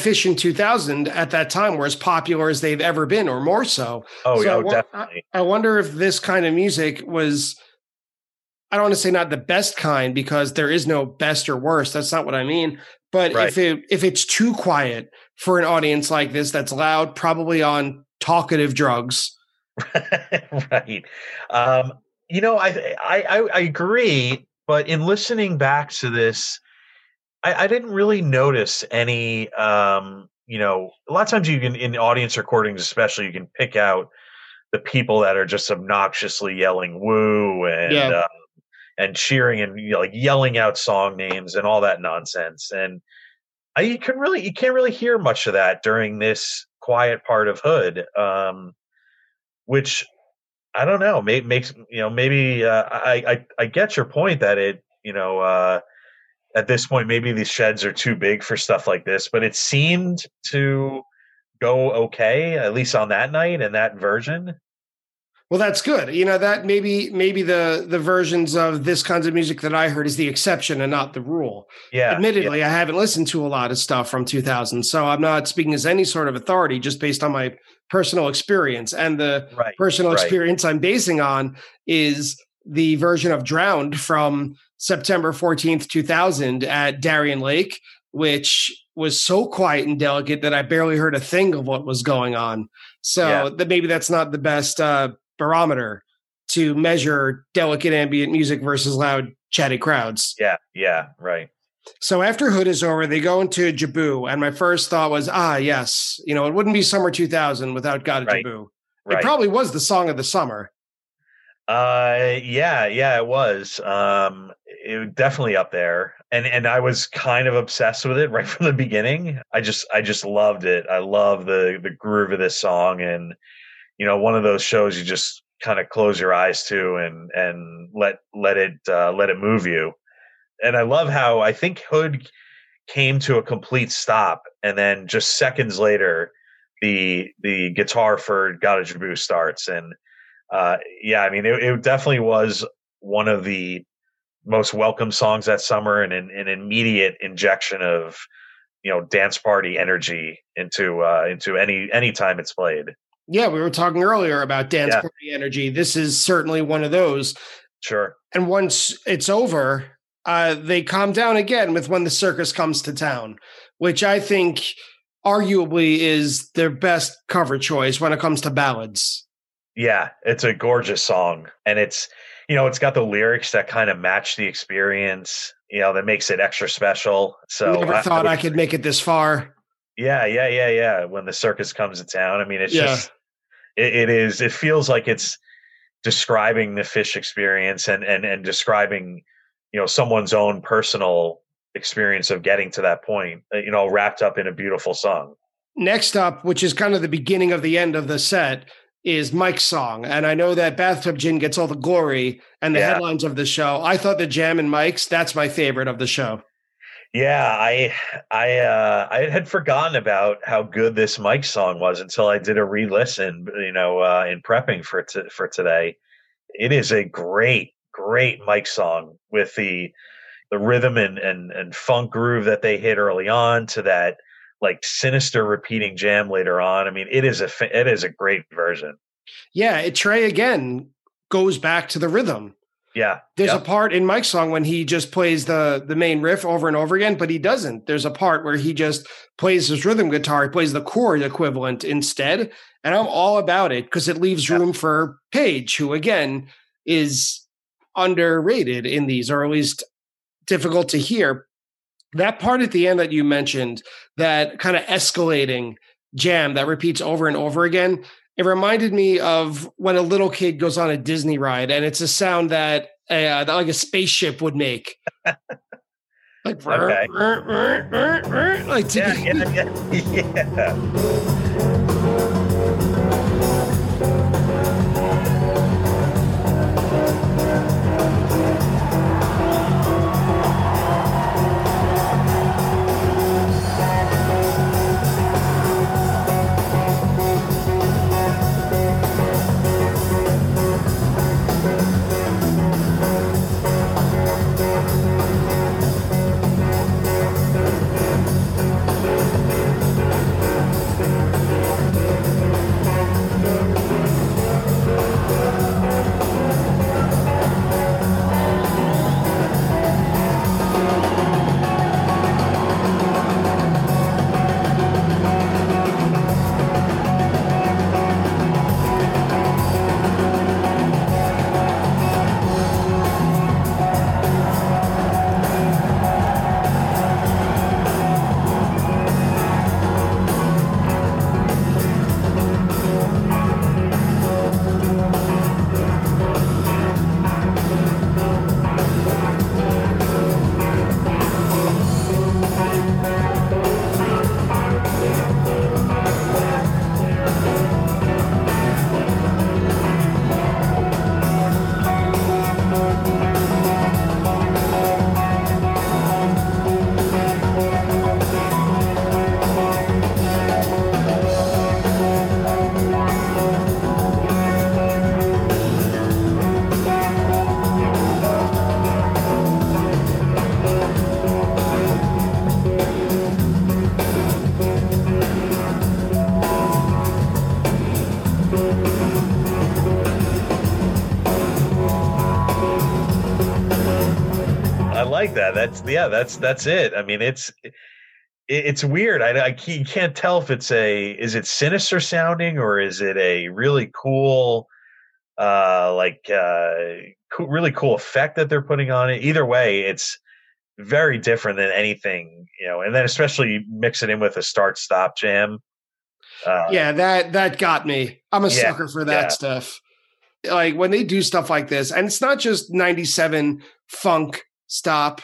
Phish 0.00 0.26
in 0.26 0.34
2000 0.34 1.06
at 1.06 1.30
that 1.30 1.48
time 1.48 1.76
were 1.76 1.86
as 1.86 1.94
popular 1.94 2.48
as 2.48 2.60
they've 2.60 2.80
ever 2.80 3.06
been, 3.06 3.28
or 3.28 3.40
more 3.40 3.64
so. 3.64 4.04
Oh, 4.24 4.42
so 4.42 4.64
yeah, 4.64 4.82
definitely. 4.82 5.24
I, 5.32 5.38
I 5.38 5.42
wonder 5.42 5.78
if 5.78 5.92
this 5.92 6.18
kind 6.18 6.44
of 6.44 6.54
music 6.54 7.04
was, 7.06 7.54
I 8.72 8.76
don't 8.76 8.86
want 8.86 8.94
to 8.94 9.00
say 9.00 9.12
not 9.12 9.30
the 9.30 9.36
best 9.36 9.76
kind 9.76 10.12
because 10.12 10.54
there 10.54 10.72
is 10.72 10.88
no 10.88 11.06
best 11.06 11.48
or 11.48 11.56
worst. 11.56 11.92
That's 11.92 12.10
not 12.10 12.24
what 12.26 12.34
I 12.34 12.42
mean. 12.42 12.80
But 13.12 13.32
Right. 13.32 13.46
if 13.46 13.56
it 13.58 13.84
if 13.90 14.02
it's 14.02 14.24
too 14.26 14.54
quiet 14.54 15.10
for 15.36 15.60
an 15.60 15.64
audience 15.64 16.10
like 16.10 16.32
this, 16.32 16.50
that's 16.50 16.72
loud, 16.72 17.14
probably 17.14 17.62
on 17.62 18.04
talkative 18.18 18.74
drugs. 18.74 19.36
right. 20.72 21.04
Um, 21.50 21.92
you 22.28 22.40
know, 22.40 22.58
I, 22.58 22.94
I 23.02 23.48
I 23.54 23.60
agree, 23.60 24.46
but 24.66 24.88
in 24.88 25.06
listening 25.06 25.58
back 25.58 25.90
to 25.92 26.10
this, 26.10 26.60
I, 27.42 27.64
I 27.64 27.66
didn't 27.66 27.90
really 27.90 28.22
notice 28.22 28.84
any. 28.90 29.50
Um, 29.52 30.28
you 30.46 30.58
know, 30.58 30.90
a 31.08 31.12
lot 31.12 31.22
of 31.22 31.28
times 31.28 31.48
you 31.48 31.60
can 31.60 31.74
in 31.76 31.96
audience 31.96 32.36
recordings, 32.36 32.80
especially, 32.80 33.26
you 33.26 33.32
can 33.32 33.48
pick 33.58 33.76
out 33.76 34.08
the 34.72 34.78
people 34.78 35.20
that 35.20 35.36
are 35.36 35.46
just 35.46 35.70
obnoxiously 35.70 36.54
yelling 36.54 37.00
"woo" 37.00 37.66
and 37.66 37.92
Yeah. 37.92 38.08
uh, 38.08 38.28
and 38.98 39.14
cheering 39.16 39.60
and 39.60 39.78
you 39.80 39.90
know, 39.90 40.00
like 40.00 40.10
yelling 40.12 40.58
out 40.58 40.76
song 40.76 41.16
names 41.16 41.54
and 41.54 41.66
all 41.66 41.80
that 41.82 42.00
nonsense. 42.00 42.70
And 42.72 43.00
I, 43.76 43.82
you 43.82 43.98
can 43.98 44.18
really 44.18 44.42
you 44.44 44.52
can't 44.52 44.74
really 44.74 44.90
hear 44.90 45.18
much 45.18 45.46
of 45.46 45.52
that 45.54 45.82
during 45.82 46.18
this 46.18 46.66
quiet 46.80 47.24
part 47.24 47.48
of 47.48 47.60
Hood. 47.60 48.04
Um, 48.16 48.74
which 49.66 50.06
I 50.74 50.84
don't 50.84 51.00
know. 51.00 51.22
May, 51.22 51.40
makes 51.40 51.72
you 51.90 52.00
know 52.00 52.10
maybe 52.10 52.64
uh, 52.64 52.84
I, 52.90 53.24
I 53.26 53.46
I 53.58 53.66
get 53.66 53.96
your 53.96 54.06
point 54.06 54.40
that 54.40 54.58
it 54.58 54.82
you 55.02 55.12
know 55.12 55.40
uh, 55.40 55.80
at 56.54 56.66
this 56.66 56.86
point 56.86 57.08
maybe 57.08 57.32
these 57.32 57.50
sheds 57.50 57.84
are 57.84 57.92
too 57.92 58.14
big 58.14 58.42
for 58.42 58.56
stuff 58.56 58.86
like 58.86 59.04
this, 59.04 59.28
but 59.28 59.42
it 59.42 59.56
seemed 59.56 60.24
to 60.50 61.02
go 61.60 61.90
okay 61.92 62.56
at 62.56 62.74
least 62.74 62.94
on 62.94 63.08
that 63.08 63.32
night 63.32 63.60
and 63.60 63.74
that 63.74 63.96
version. 63.96 64.54
Well, 65.50 65.58
that's 65.58 65.80
good. 65.80 66.14
You 66.14 66.26
know 66.26 66.36
that 66.36 66.66
maybe 66.66 67.08
maybe 67.10 67.42
the 67.42 67.86
the 67.88 67.98
versions 67.98 68.54
of 68.54 68.84
this 68.84 69.02
kinds 69.02 69.26
of 69.26 69.32
music 69.32 69.62
that 69.62 69.74
I 69.74 69.88
heard 69.88 70.06
is 70.06 70.16
the 70.16 70.28
exception 70.28 70.82
and 70.82 70.90
not 70.90 71.14
the 71.14 71.22
rule. 71.22 71.68
Yeah, 71.90 72.12
Admittedly, 72.12 72.62
I 72.62 72.68
haven't 72.68 72.96
listened 72.96 73.28
to 73.28 73.46
a 73.46 73.48
lot 73.48 73.70
of 73.70 73.78
stuff 73.78 74.10
from 74.10 74.26
2000, 74.26 74.82
so 74.82 75.06
I'm 75.06 75.22
not 75.22 75.48
speaking 75.48 75.72
as 75.72 75.86
any 75.86 76.04
sort 76.04 76.28
of 76.28 76.36
authority, 76.36 76.78
just 76.78 77.00
based 77.00 77.24
on 77.24 77.32
my 77.32 77.54
personal 77.88 78.28
experience. 78.28 78.92
And 78.92 79.18
the 79.18 79.48
right. 79.56 79.74
personal 79.78 80.12
right. 80.12 80.20
experience 80.20 80.66
I'm 80.66 80.80
basing 80.80 81.20
on 81.22 81.56
is 81.86 82.36
the 82.66 82.96
version 82.96 83.32
of 83.32 83.44
Drowned 83.44 83.98
from 83.98 84.54
September 84.76 85.32
14th, 85.32 85.88
2000 85.88 86.62
at 86.64 87.00
Darien 87.00 87.40
Lake, 87.40 87.80
which 88.10 88.70
was 88.94 89.22
so 89.22 89.46
quiet 89.46 89.86
and 89.86 89.98
delicate 89.98 90.42
that 90.42 90.52
I 90.52 90.60
barely 90.60 90.98
heard 90.98 91.14
a 91.14 91.20
thing 91.20 91.54
of 91.54 91.66
what 91.66 91.86
was 91.86 92.02
going 92.02 92.36
on. 92.36 92.68
So 93.00 93.26
Yeah. 93.26 93.48
that 93.56 93.68
maybe 93.68 93.86
that's 93.86 94.10
not 94.10 94.32
the 94.32 94.38
best 94.38 94.80
uh, 94.80 95.12
barometer 95.38 96.02
to 96.48 96.74
measure 96.74 97.44
delicate 97.54 97.92
ambient 97.92 98.32
music 98.32 98.62
versus 98.62 98.94
loud 98.94 99.32
chatty 99.50 99.78
crowds. 99.78 100.34
Yeah, 100.38 100.56
yeah, 100.74 101.08
right. 101.18 101.48
So 102.00 102.22
after 102.22 102.50
Hood 102.50 102.66
is 102.66 102.82
over, 102.82 103.06
they 103.06 103.20
go 103.20 103.40
into 103.40 103.72
Jibboo, 103.72 104.30
and 104.30 104.40
my 104.40 104.50
first 104.50 104.90
thought 104.90 105.10
was, 105.10 105.28
ah, 105.28 105.56
yes, 105.56 106.20
you 106.26 106.34
know, 106.34 106.46
it 106.46 106.54
wouldn't 106.54 106.74
be 106.74 106.82
summer 106.82 107.10
2000 107.10 107.74
without 107.74 108.04
God 108.04 108.26
Right. 108.26 108.44
Jibboo. 108.44 108.66
Right. 109.04 109.18
It 109.18 109.22
probably 109.22 109.48
was 109.48 109.72
the 109.72 109.80
song 109.80 110.10
of 110.10 110.18
the 110.18 110.24
summer. 110.24 110.70
Uh, 111.66 112.38
yeah, 112.42 112.86
yeah, 112.86 113.16
it 113.16 113.26
was. 113.26 113.80
Um, 113.80 114.52
it 114.66 114.98
was 114.98 115.08
definitely 115.14 115.56
up 115.56 115.70
there, 115.70 116.14
and 116.30 116.46
and 116.46 116.66
I 116.66 116.80
was 116.80 117.06
kind 117.06 117.46
of 117.46 117.54
obsessed 117.54 118.06
with 118.06 118.18
it 118.18 118.30
right 118.30 118.46
from 118.46 118.66
the 118.66 118.72
beginning. 118.72 119.40
I 119.52 119.60
just 119.60 119.86
I 119.92 120.00
just 120.00 120.24
loved 120.24 120.64
it. 120.64 120.86
I 120.90 120.98
love 120.98 121.44
the 121.44 121.78
the 121.82 121.90
groove 121.90 122.32
of 122.32 122.38
this 122.38 122.58
song, 122.58 123.02
and 123.02 123.34
you 123.98 124.06
know, 124.06 124.16
one 124.18 124.34
of 124.34 124.42
those 124.42 124.62
shows 124.62 124.98
you 124.98 125.04
just 125.04 125.42
kind 125.62 125.80
of 125.80 125.88
close 125.88 126.20
your 126.20 126.32
eyes 126.32 126.64
to 126.64 126.96
and 126.96 127.30
and 127.34 127.88
let 127.92 128.18
let 128.34 128.56
it 128.56 128.74
uh, 128.88 129.12
let 129.12 129.30
it 129.30 129.38
move 129.38 129.66
you. 129.66 129.92
And 130.62 130.76
I 130.76 130.82
love 130.82 131.08
how 131.08 131.40
I 131.40 131.52
think 131.52 131.82
Hood 131.90 132.28
came 132.88 133.18
to 133.20 133.38
a 133.38 133.42
complete 133.42 133.92
stop, 133.92 134.42
and 134.62 134.78
then 134.78 135.06
just 135.06 135.36
seconds 135.36 135.78
later, 135.78 136.32
the 136.80 137.28
the 137.42 137.70
guitar 137.70 138.18
for 138.18 138.54
Gotta 138.54 138.82
Jibboo 138.82 139.18
starts, 139.18 139.68
and 139.68 139.94
uh, 140.52 140.78
yeah, 141.02 141.22
I 141.22 141.30
mean, 141.30 141.44
it, 141.44 141.62
it 141.62 141.82
definitely 141.82 142.20
was 142.20 142.64
one 143.00 143.28
of 143.28 143.44
the 143.44 143.84
most 144.46 144.72
welcome 144.72 145.12
songs 145.12 145.46
that 145.46 145.60
summer, 145.60 146.02
and 146.02 146.12
an, 146.12 146.30
an 146.30 146.48
immediate 146.48 147.16
injection 147.20 147.82
of 147.82 148.16
you 148.82 148.90
know 148.90 149.02
dance 149.02 149.38
party 149.38 149.76
energy 149.78 150.38
into 150.56 151.02
uh, 151.02 151.26
into 151.30 151.56
any 151.56 151.88
any 151.92 152.12
time 152.12 152.38
it's 152.38 152.54
played. 152.54 152.86
Yeah, 153.28 153.48
we 153.48 153.60
were 153.60 153.70
talking 153.70 154.02
earlier 154.02 154.42
about 154.42 154.70
dance 154.70 154.94
Yeah. 154.94 155.00
party 155.02 155.32
energy. 155.32 155.68
This 155.70 155.96
is 155.96 156.22
certainly 156.22 156.62
one 156.62 156.82
of 156.82 156.90
those. 156.90 157.34
Sure. 157.80 158.16
And 158.34 158.48
once 158.48 158.96
it's 159.06 159.28
over, 159.28 159.84
uh, 160.24 160.54
they 160.54 160.82
calm 160.82 161.12
down 161.12 161.36
again 161.36 161.72
with 161.74 161.88
when 161.88 162.04
the 162.04 162.10
circus 162.10 162.52
comes 162.52 162.82
to 162.82 162.92
town, 162.92 163.36
which 163.78 164.02
I 164.02 164.18
think 164.18 164.62
arguably 165.26 165.98
is 165.98 166.50
their 166.52 166.70
best 166.70 167.16
cover 167.28 167.58
choice 167.58 168.00
when 168.00 168.12
it 168.12 168.20
comes 168.20 168.40
to 168.42 168.50
ballads. 168.50 169.26
Yeah, 169.76 170.10
it's 170.24 170.42
a 170.44 170.54
gorgeous 170.54 171.02
song, 171.02 171.48
and 171.66 171.78
it's 171.78 172.08
you 172.48 172.56
know 172.56 172.66
it's 172.66 172.78
got 172.80 172.94
the 172.94 173.02
lyrics 173.04 173.52
that 173.52 173.68
kind 173.68 173.90
of 173.90 173.98
match 173.98 174.36
the 174.36 174.46
experience. 174.46 175.52
You 175.70 175.80
know 175.80 175.92
that 175.92 176.04
makes 176.04 176.30
it 176.30 176.40
extra 176.40 176.68
special. 176.68 177.36
So 177.48 177.72
Never 177.74 177.94
I- 177.94 177.98
I 177.98 178.02
thought 178.02 178.24
would- 178.24 178.30
I 178.30 178.36
could 178.36 178.56
make 178.56 178.74
it 178.74 178.82
this 178.82 178.98
far. 179.00 179.54
Yeah, 179.96 180.24
yeah, 180.26 180.48
yeah, 180.48 180.68
yeah. 180.68 181.04
When 181.04 181.26
the 181.26 181.32
circus 181.32 181.72
comes 181.72 182.00
to 182.00 182.06
town, 182.06 182.40
I 182.40 182.44
mean, 182.44 182.60
it's 182.60 182.74
Yeah. 182.74 182.86
just 182.86 183.10
it, 183.78 183.94
it 183.94 184.10
is. 184.10 184.40
It 184.40 184.52
feels 184.52 184.88
like 184.88 185.08
it's 185.08 185.38
describing 186.04 186.74
the 186.74 186.82
Phish 186.82 187.16
experience 187.16 187.88
and 187.88 188.04
and 188.04 188.24
and 188.24 188.44
describing 188.44 189.22
you 189.72 189.80
know 189.80 189.86
someone's 189.86 190.32
own 190.34 190.60
personal 190.62 191.40
experience 191.74 192.30
of 192.30 192.42
getting 192.42 192.70
to 192.72 192.82
that 192.82 193.04
point. 193.04 193.42
uh, 193.54 193.58
You 193.58 193.70
know, 193.70 193.86
wrapped 193.88 194.22
up 194.22 194.38
in 194.38 194.46
a 194.46 194.52
beautiful 194.52 194.94
song. 194.94 195.34
Next 195.76 196.16
up, 196.16 196.44
which 196.44 196.62
is 196.62 196.72
kind 196.72 196.94
of 196.94 197.02
the 197.02 197.08
beginning 197.08 197.52
of 197.52 197.62
the 197.62 197.78
end 197.78 197.94
of 197.94 198.08
the 198.08 198.18
set, 198.18 198.68
is 199.04 199.32
Mike's 199.32 199.62
song. 199.64 200.04
And 200.04 200.26
I 200.26 200.34
know 200.34 200.54
that 200.56 200.76
Bathtub 200.76 201.16
Gin 201.18 201.38
gets 201.38 201.56
all 201.56 201.68
the 201.68 201.76
glory 201.76 202.40
and 202.60 202.74
the 202.74 202.80
Yeah. 202.80 202.94
headlines 202.94 203.22
of 203.22 203.36
the 203.36 203.46
show. 203.46 203.80
I 203.82 203.96
thought 203.96 204.18
the 204.18 204.26
Jam 204.26 204.58
and 204.58 204.70
Mike's, 204.70 205.06
that's 205.06 205.36
my 205.36 205.48
favorite 205.48 205.86
of 205.86 205.98
the 206.00 206.06
show. 206.06 206.42
Yeah, 207.14 207.56
I 207.58 207.94
I 208.30 208.58
uh 208.58 209.08
I 209.10 209.20
had 209.30 209.48
forgotten 209.48 209.96
about 209.96 210.38
how 210.44 210.62
good 210.62 210.94
this 210.94 211.18
Mike 211.18 211.44
song 211.44 211.80
was 211.80 212.00
until 212.00 212.28
I 212.28 212.38
did 212.38 212.58
a 212.58 212.64
re-listen, 212.64 213.46
you 213.56 213.72
know, 213.72 214.00
uh 214.00 214.26
in 214.30 214.42
prepping 214.42 214.84
for 214.84 215.02
t- 215.02 215.28
for 215.30 215.48
today. 215.48 215.96
It 216.54 216.72
is 216.72 216.92
a 216.92 217.04
great 217.04 217.72
great 217.92 218.40
Mike 218.46 218.66
song 218.66 219.16
with 219.30 219.54
the 219.54 219.90
the 220.50 220.58
rhythm 220.58 220.98
and 220.98 221.18
and 221.18 221.50
and 221.50 221.74
funk 221.74 222.10
groove 222.10 222.44
that 222.44 222.62
they 222.62 222.78
hit 222.78 222.98
early 222.98 223.28
on 223.28 223.66
to 223.68 223.82
that 223.82 224.18
like 224.60 224.80
sinister 224.82 225.44
repeating 225.44 225.96
jam 225.96 226.28
later 226.30 226.60
on. 226.60 226.86
I 226.86 226.90
mean, 226.90 227.08
it 227.10 227.24
is 227.24 227.40
a 227.40 227.48
it 227.60 227.86
is 227.86 228.04
a 228.04 228.08
great 228.10 228.42
version. 228.54 228.96
Yeah, 229.52 229.78
it, 229.78 229.94
Trey 229.94 230.24
again 230.24 230.90
goes 231.30 231.58
back 231.58 231.88
to 231.90 231.98
the 231.98 232.08
rhythm. 232.08 232.54
Yeah. 232.98 233.18
There's 233.36 233.52
Yep. 233.52 233.60
a 233.60 233.64
part 233.64 233.92
in 233.92 234.04
Mike's 234.04 234.26
song 234.28 234.50
when 234.50 234.64
he 234.64 234.84
just 234.84 235.12
plays 235.12 235.44
the 235.44 235.84
the 235.86 235.94
main 235.94 236.20
riff 236.20 236.44
over 236.44 236.66
and 236.66 236.76
over 236.76 236.96
again, 236.96 237.16
but 237.16 237.30
he 237.30 237.38
doesn't. 237.38 237.86
There's 237.86 238.04
a 238.04 238.10
part 238.10 238.44
where 238.44 238.56
he 238.56 238.74
just 238.74 239.06
plays 239.36 239.68
his 239.68 239.84
rhythm 239.84 240.10
guitar, 240.10 240.42
he 240.44 240.48
plays 240.50 240.72
the 240.72 240.82
chord 240.82 241.22
equivalent 241.22 241.84
instead, 241.84 242.50
and 242.82 242.94
I'm 242.96 243.06
all 243.06 243.38
about 243.38 243.70
it 243.70 243.84
because 243.84 244.08
it 244.08 244.20
leaves 244.20 244.48
Yeah. 244.48 244.56
room 244.56 244.72
for 244.72 245.18
Page, 245.30 245.76
who 245.76 245.92
again 245.92 246.48
is 246.86 247.40
underrated 247.96 248.84
in 248.86 249.06
these, 249.06 249.30
or 249.30 249.44
at 249.44 249.50
least 249.50 249.84
difficult 250.46 250.88
to 250.90 250.98
hear. 250.98 251.44
that 252.14 252.38
part 252.40 252.62
at 252.62 252.72
the 252.72 252.88
end 252.88 252.98
that 252.98 253.12
you 253.12 253.22
mentioned, 253.22 253.82
that 254.16 254.58
kind 254.58 254.74
of 254.78 254.82
escalating 254.84 255.74
jam 256.14 256.54
that 256.54 256.66
repeats 256.66 257.02
over 257.02 257.28
and 257.28 257.36
over 257.36 257.64
again, 257.64 258.02
it 258.38 258.46
reminded 258.46 258.94
me 258.94 259.18
of 259.18 259.68
when 259.76 259.96
a 259.96 260.00
little 260.00 260.30
kid 260.30 260.60
goes 260.60 260.78
on 260.78 260.90
a 260.90 260.96
Disney 260.96 261.38
ride, 261.38 261.72
and 261.72 261.84
it's 261.84 262.00
a 262.00 262.06
sound 262.06 262.50
that, 262.50 262.84
uh, 263.10 263.44
that 263.44 263.52
like 263.52 263.66
a 263.66 263.74
spaceship 263.74 264.40
would 264.40 264.54
make. 264.54 264.96
like, 266.44 266.64
okay. 266.66 267.08
like 268.62 268.94
yeah, 268.94 269.14
yeah, 269.18 269.52
yeah. 269.52 269.72
yeah. 271.34 271.37
That's 385.58 385.82
yeah, 385.86 386.08
that's 386.08 386.36
that's 386.36 386.66
it. 386.66 386.92
I 386.94 387.02
mean, 387.02 387.20
it's 387.20 387.52
it, 387.64 387.72
it's 388.48 388.84
weird. 388.84 389.22
I, 389.22 389.46
I 389.46 389.52
can't 389.52 390.14
tell 390.14 390.38
if 390.38 390.50
it's 390.50 390.70
a 390.70 391.10
is 391.10 391.34
it 391.34 391.46
sinister 391.46 391.98
sounding 391.98 392.58
or 392.58 392.78
is 392.78 393.00
it 393.00 393.16
a 393.16 393.48
really 393.48 393.90
cool, 393.94 394.68
uh, 395.36 395.92
like 395.94 396.30
uh, 396.32 396.74
cool, 397.32 397.48
really 397.48 397.72
cool 397.72 397.94
effect 397.94 398.36
that 398.36 398.48
they're 398.48 398.62
putting 398.62 398.90
on 398.90 399.10
it. 399.10 399.22
Either 399.24 399.44
way, 399.44 399.80
it's 399.80 400.18
very 400.78 401.18
different 401.18 401.58
than 401.58 401.72
anything 401.72 402.46
you 402.60 402.68
know. 402.68 402.82
And 402.82 402.94
then 402.94 403.04
especially 403.04 403.64
mix 403.68 404.02
it 404.02 404.10
in 404.10 404.20
with 404.20 404.36
a 404.36 404.42
start 404.42 404.78
stop 404.78 405.16
jam. 405.16 405.58
Uh, 406.46 406.66
yeah, 406.70 406.92
that 406.92 407.32
that 407.32 407.58
got 407.58 407.84
me. 407.84 408.22
I'm 408.30 408.44
a 408.44 408.48
yeah, 408.48 408.70
sucker 408.70 408.86
for 408.86 409.04
that 409.04 409.22
yeah. 409.22 409.28
stuff. 409.28 409.80
Like 410.48 410.76
when 410.76 410.92
they 410.92 411.02
do 411.02 411.20
stuff 411.20 411.50
like 411.50 411.66
this, 411.66 411.90
and 411.90 412.06
it's 412.06 412.20
not 412.20 412.38
just 412.38 412.72
97 412.72 413.60
funk 413.88 414.44
stop 414.68 415.22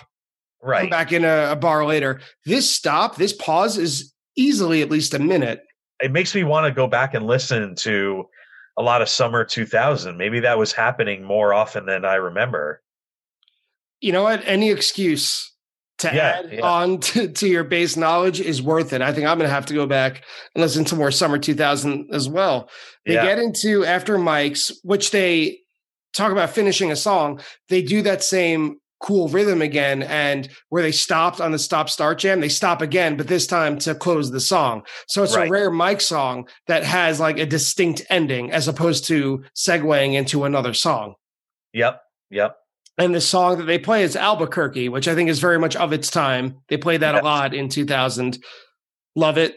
right. 0.64 0.80
come 0.80 0.90
back 0.90 1.12
in 1.12 1.24
a, 1.24 1.52
a 1.52 1.56
bar 1.56 1.84
later. 1.84 2.20
This 2.44 2.70
stop, 2.70 3.16
this 3.16 3.32
pause 3.32 3.78
is 3.78 4.12
easily 4.36 4.82
at 4.82 4.90
least 4.90 5.14
a 5.14 5.18
minute. 5.18 5.62
It 6.00 6.12
makes 6.12 6.34
me 6.34 6.44
want 6.44 6.66
to 6.66 6.72
go 6.72 6.86
back 6.86 7.14
and 7.14 7.26
listen 7.26 7.74
to 7.76 8.24
a 8.76 8.82
lot 8.82 9.02
of 9.02 9.08
summer 9.08 9.44
2000. 9.44 10.16
Maybe 10.16 10.40
that 10.40 10.58
was 10.58 10.72
happening 10.72 11.22
more 11.22 11.54
often 11.54 11.86
than 11.86 12.04
I 12.04 12.14
remember. 12.14 12.82
You 14.00 14.12
know 14.12 14.24
what? 14.24 14.42
Any 14.44 14.70
excuse 14.70 15.52
to 15.98 16.08
yeah, 16.08 16.40
add 16.40 16.52
yeah. 16.52 16.60
on 16.62 16.98
to, 17.00 17.28
to, 17.28 17.48
your 17.48 17.64
base 17.64 17.96
knowledge 17.96 18.40
is 18.40 18.60
worth 18.60 18.92
it. 18.92 19.00
I 19.00 19.12
think 19.12 19.26
I'm 19.26 19.38
going 19.38 19.48
to 19.48 19.54
have 19.54 19.66
to 19.66 19.74
go 19.74 19.86
back 19.86 20.24
and 20.54 20.62
listen 20.62 20.84
to 20.86 20.96
more 20.96 21.10
summer 21.10 21.38
2000 21.38 22.08
as 22.12 22.28
well. 22.28 22.68
They 23.06 23.14
yeah. 23.14 23.24
get 23.24 23.38
into 23.38 23.84
after 23.84 24.18
Mike's, 24.18 24.72
which 24.82 25.10
they 25.12 25.60
talk 26.14 26.32
about 26.32 26.50
finishing 26.50 26.90
a 26.90 26.96
song. 26.96 27.40
They 27.68 27.82
do 27.82 28.02
that 28.02 28.22
same 28.22 28.78
cool 29.00 29.28
rhythm 29.28 29.60
again 29.60 30.02
and 30.02 30.48
where 30.68 30.82
they 30.82 30.92
stopped 30.92 31.40
on 31.40 31.52
the 31.52 31.58
stop 31.58 31.90
start 31.90 32.18
jam 32.18 32.40
they 32.40 32.48
stop 32.48 32.80
again 32.80 33.16
but 33.16 33.28
this 33.28 33.46
time 33.46 33.78
to 33.78 33.94
close 33.94 34.30
the 34.30 34.40
song. 34.40 34.82
So 35.08 35.22
it's 35.22 35.36
right. 35.36 35.48
a 35.48 35.50
rare 35.50 35.70
Mike 35.70 36.00
song 36.00 36.48
that 36.68 36.84
has 36.84 37.20
like 37.20 37.38
a 37.38 37.46
distinct 37.46 38.02
ending 38.08 38.50
as 38.50 38.68
opposed 38.68 39.04
to 39.06 39.44
segueing 39.54 40.14
into 40.14 40.44
another 40.44 40.74
song. 40.74 41.14
Yep 41.72 42.00
yep. 42.30 42.56
And 42.96 43.14
the 43.14 43.20
song 43.20 43.58
that 43.58 43.64
they 43.64 43.78
play 43.78 44.04
is 44.04 44.16
albuquerque 44.16 44.88
which 44.88 45.08
i 45.08 45.14
think 45.14 45.28
is 45.28 45.40
very 45.40 45.58
much 45.58 45.76
of 45.76 45.92
its 45.92 46.10
time. 46.10 46.58
They 46.68 46.76
played 46.76 47.00
that 47.00 47.14
yes. 47.14 47.22
a 47.22 47.24
lot 47.24 47.54
in 47.54 47.68
2000 47.68 48.38
love 49.16 49.38
it. 49.38 49.56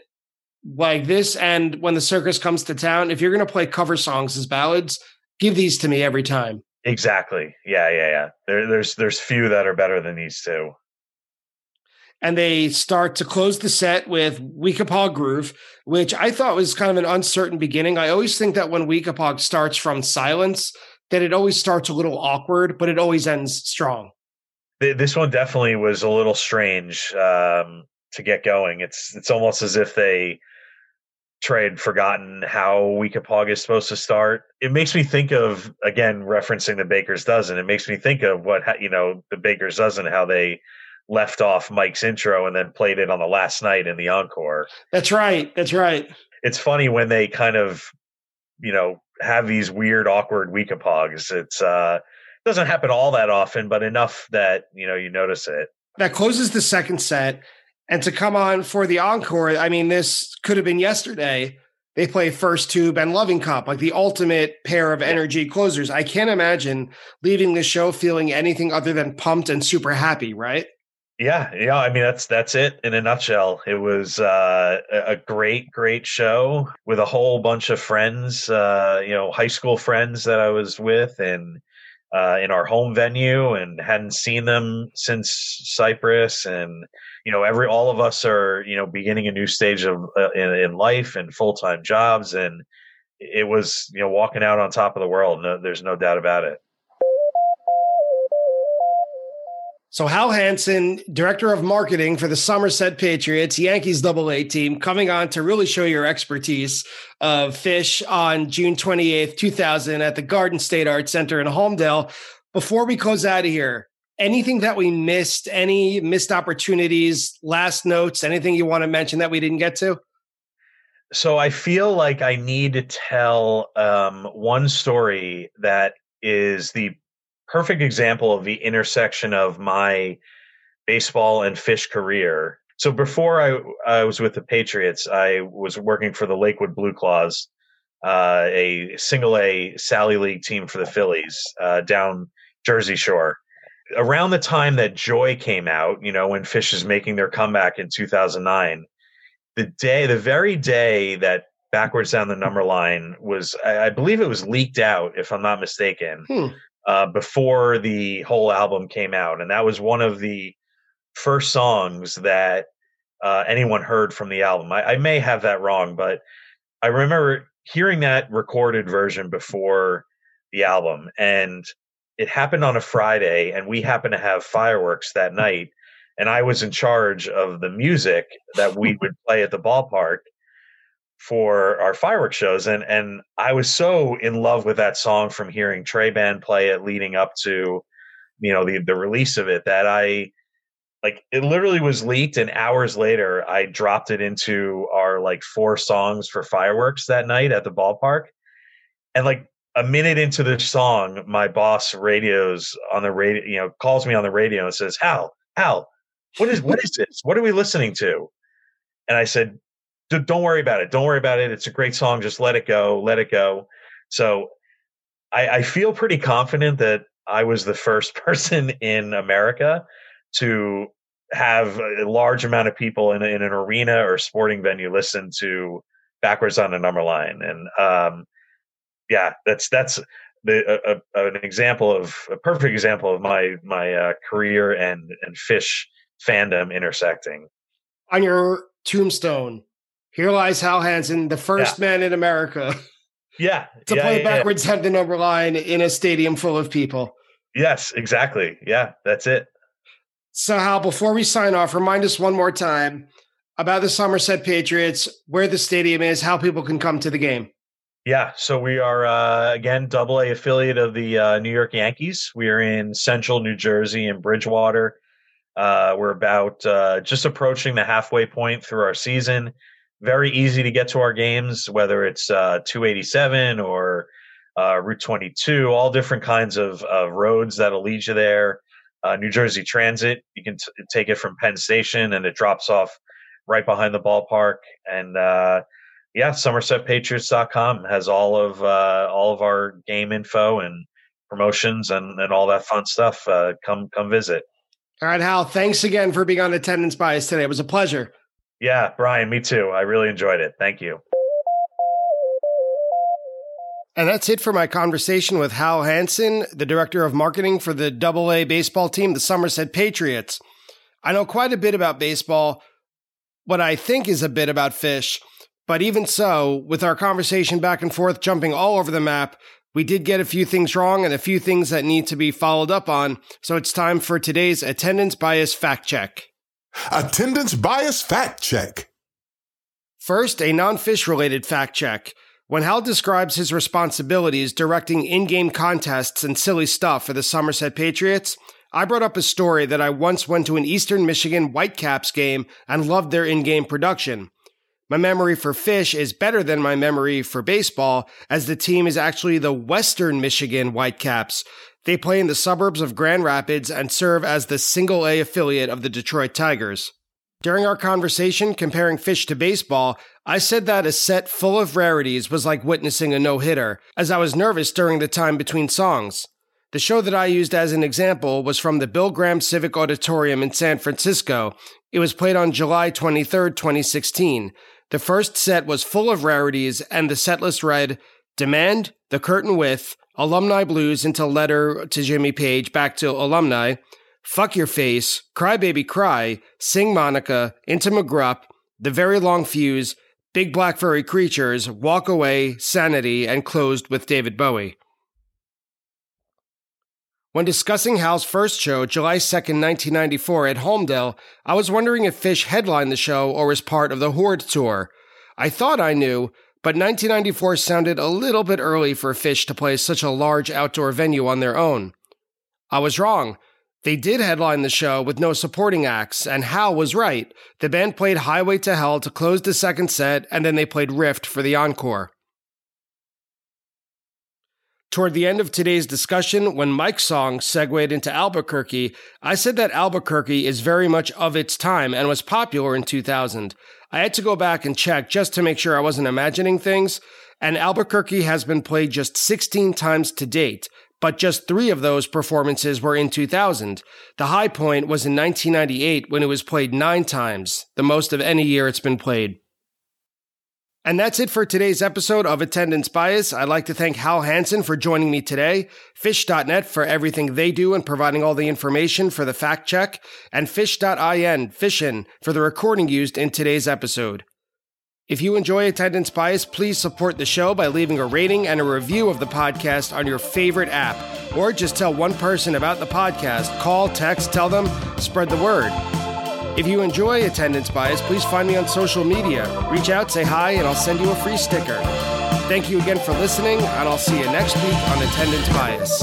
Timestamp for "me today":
455.10-455.68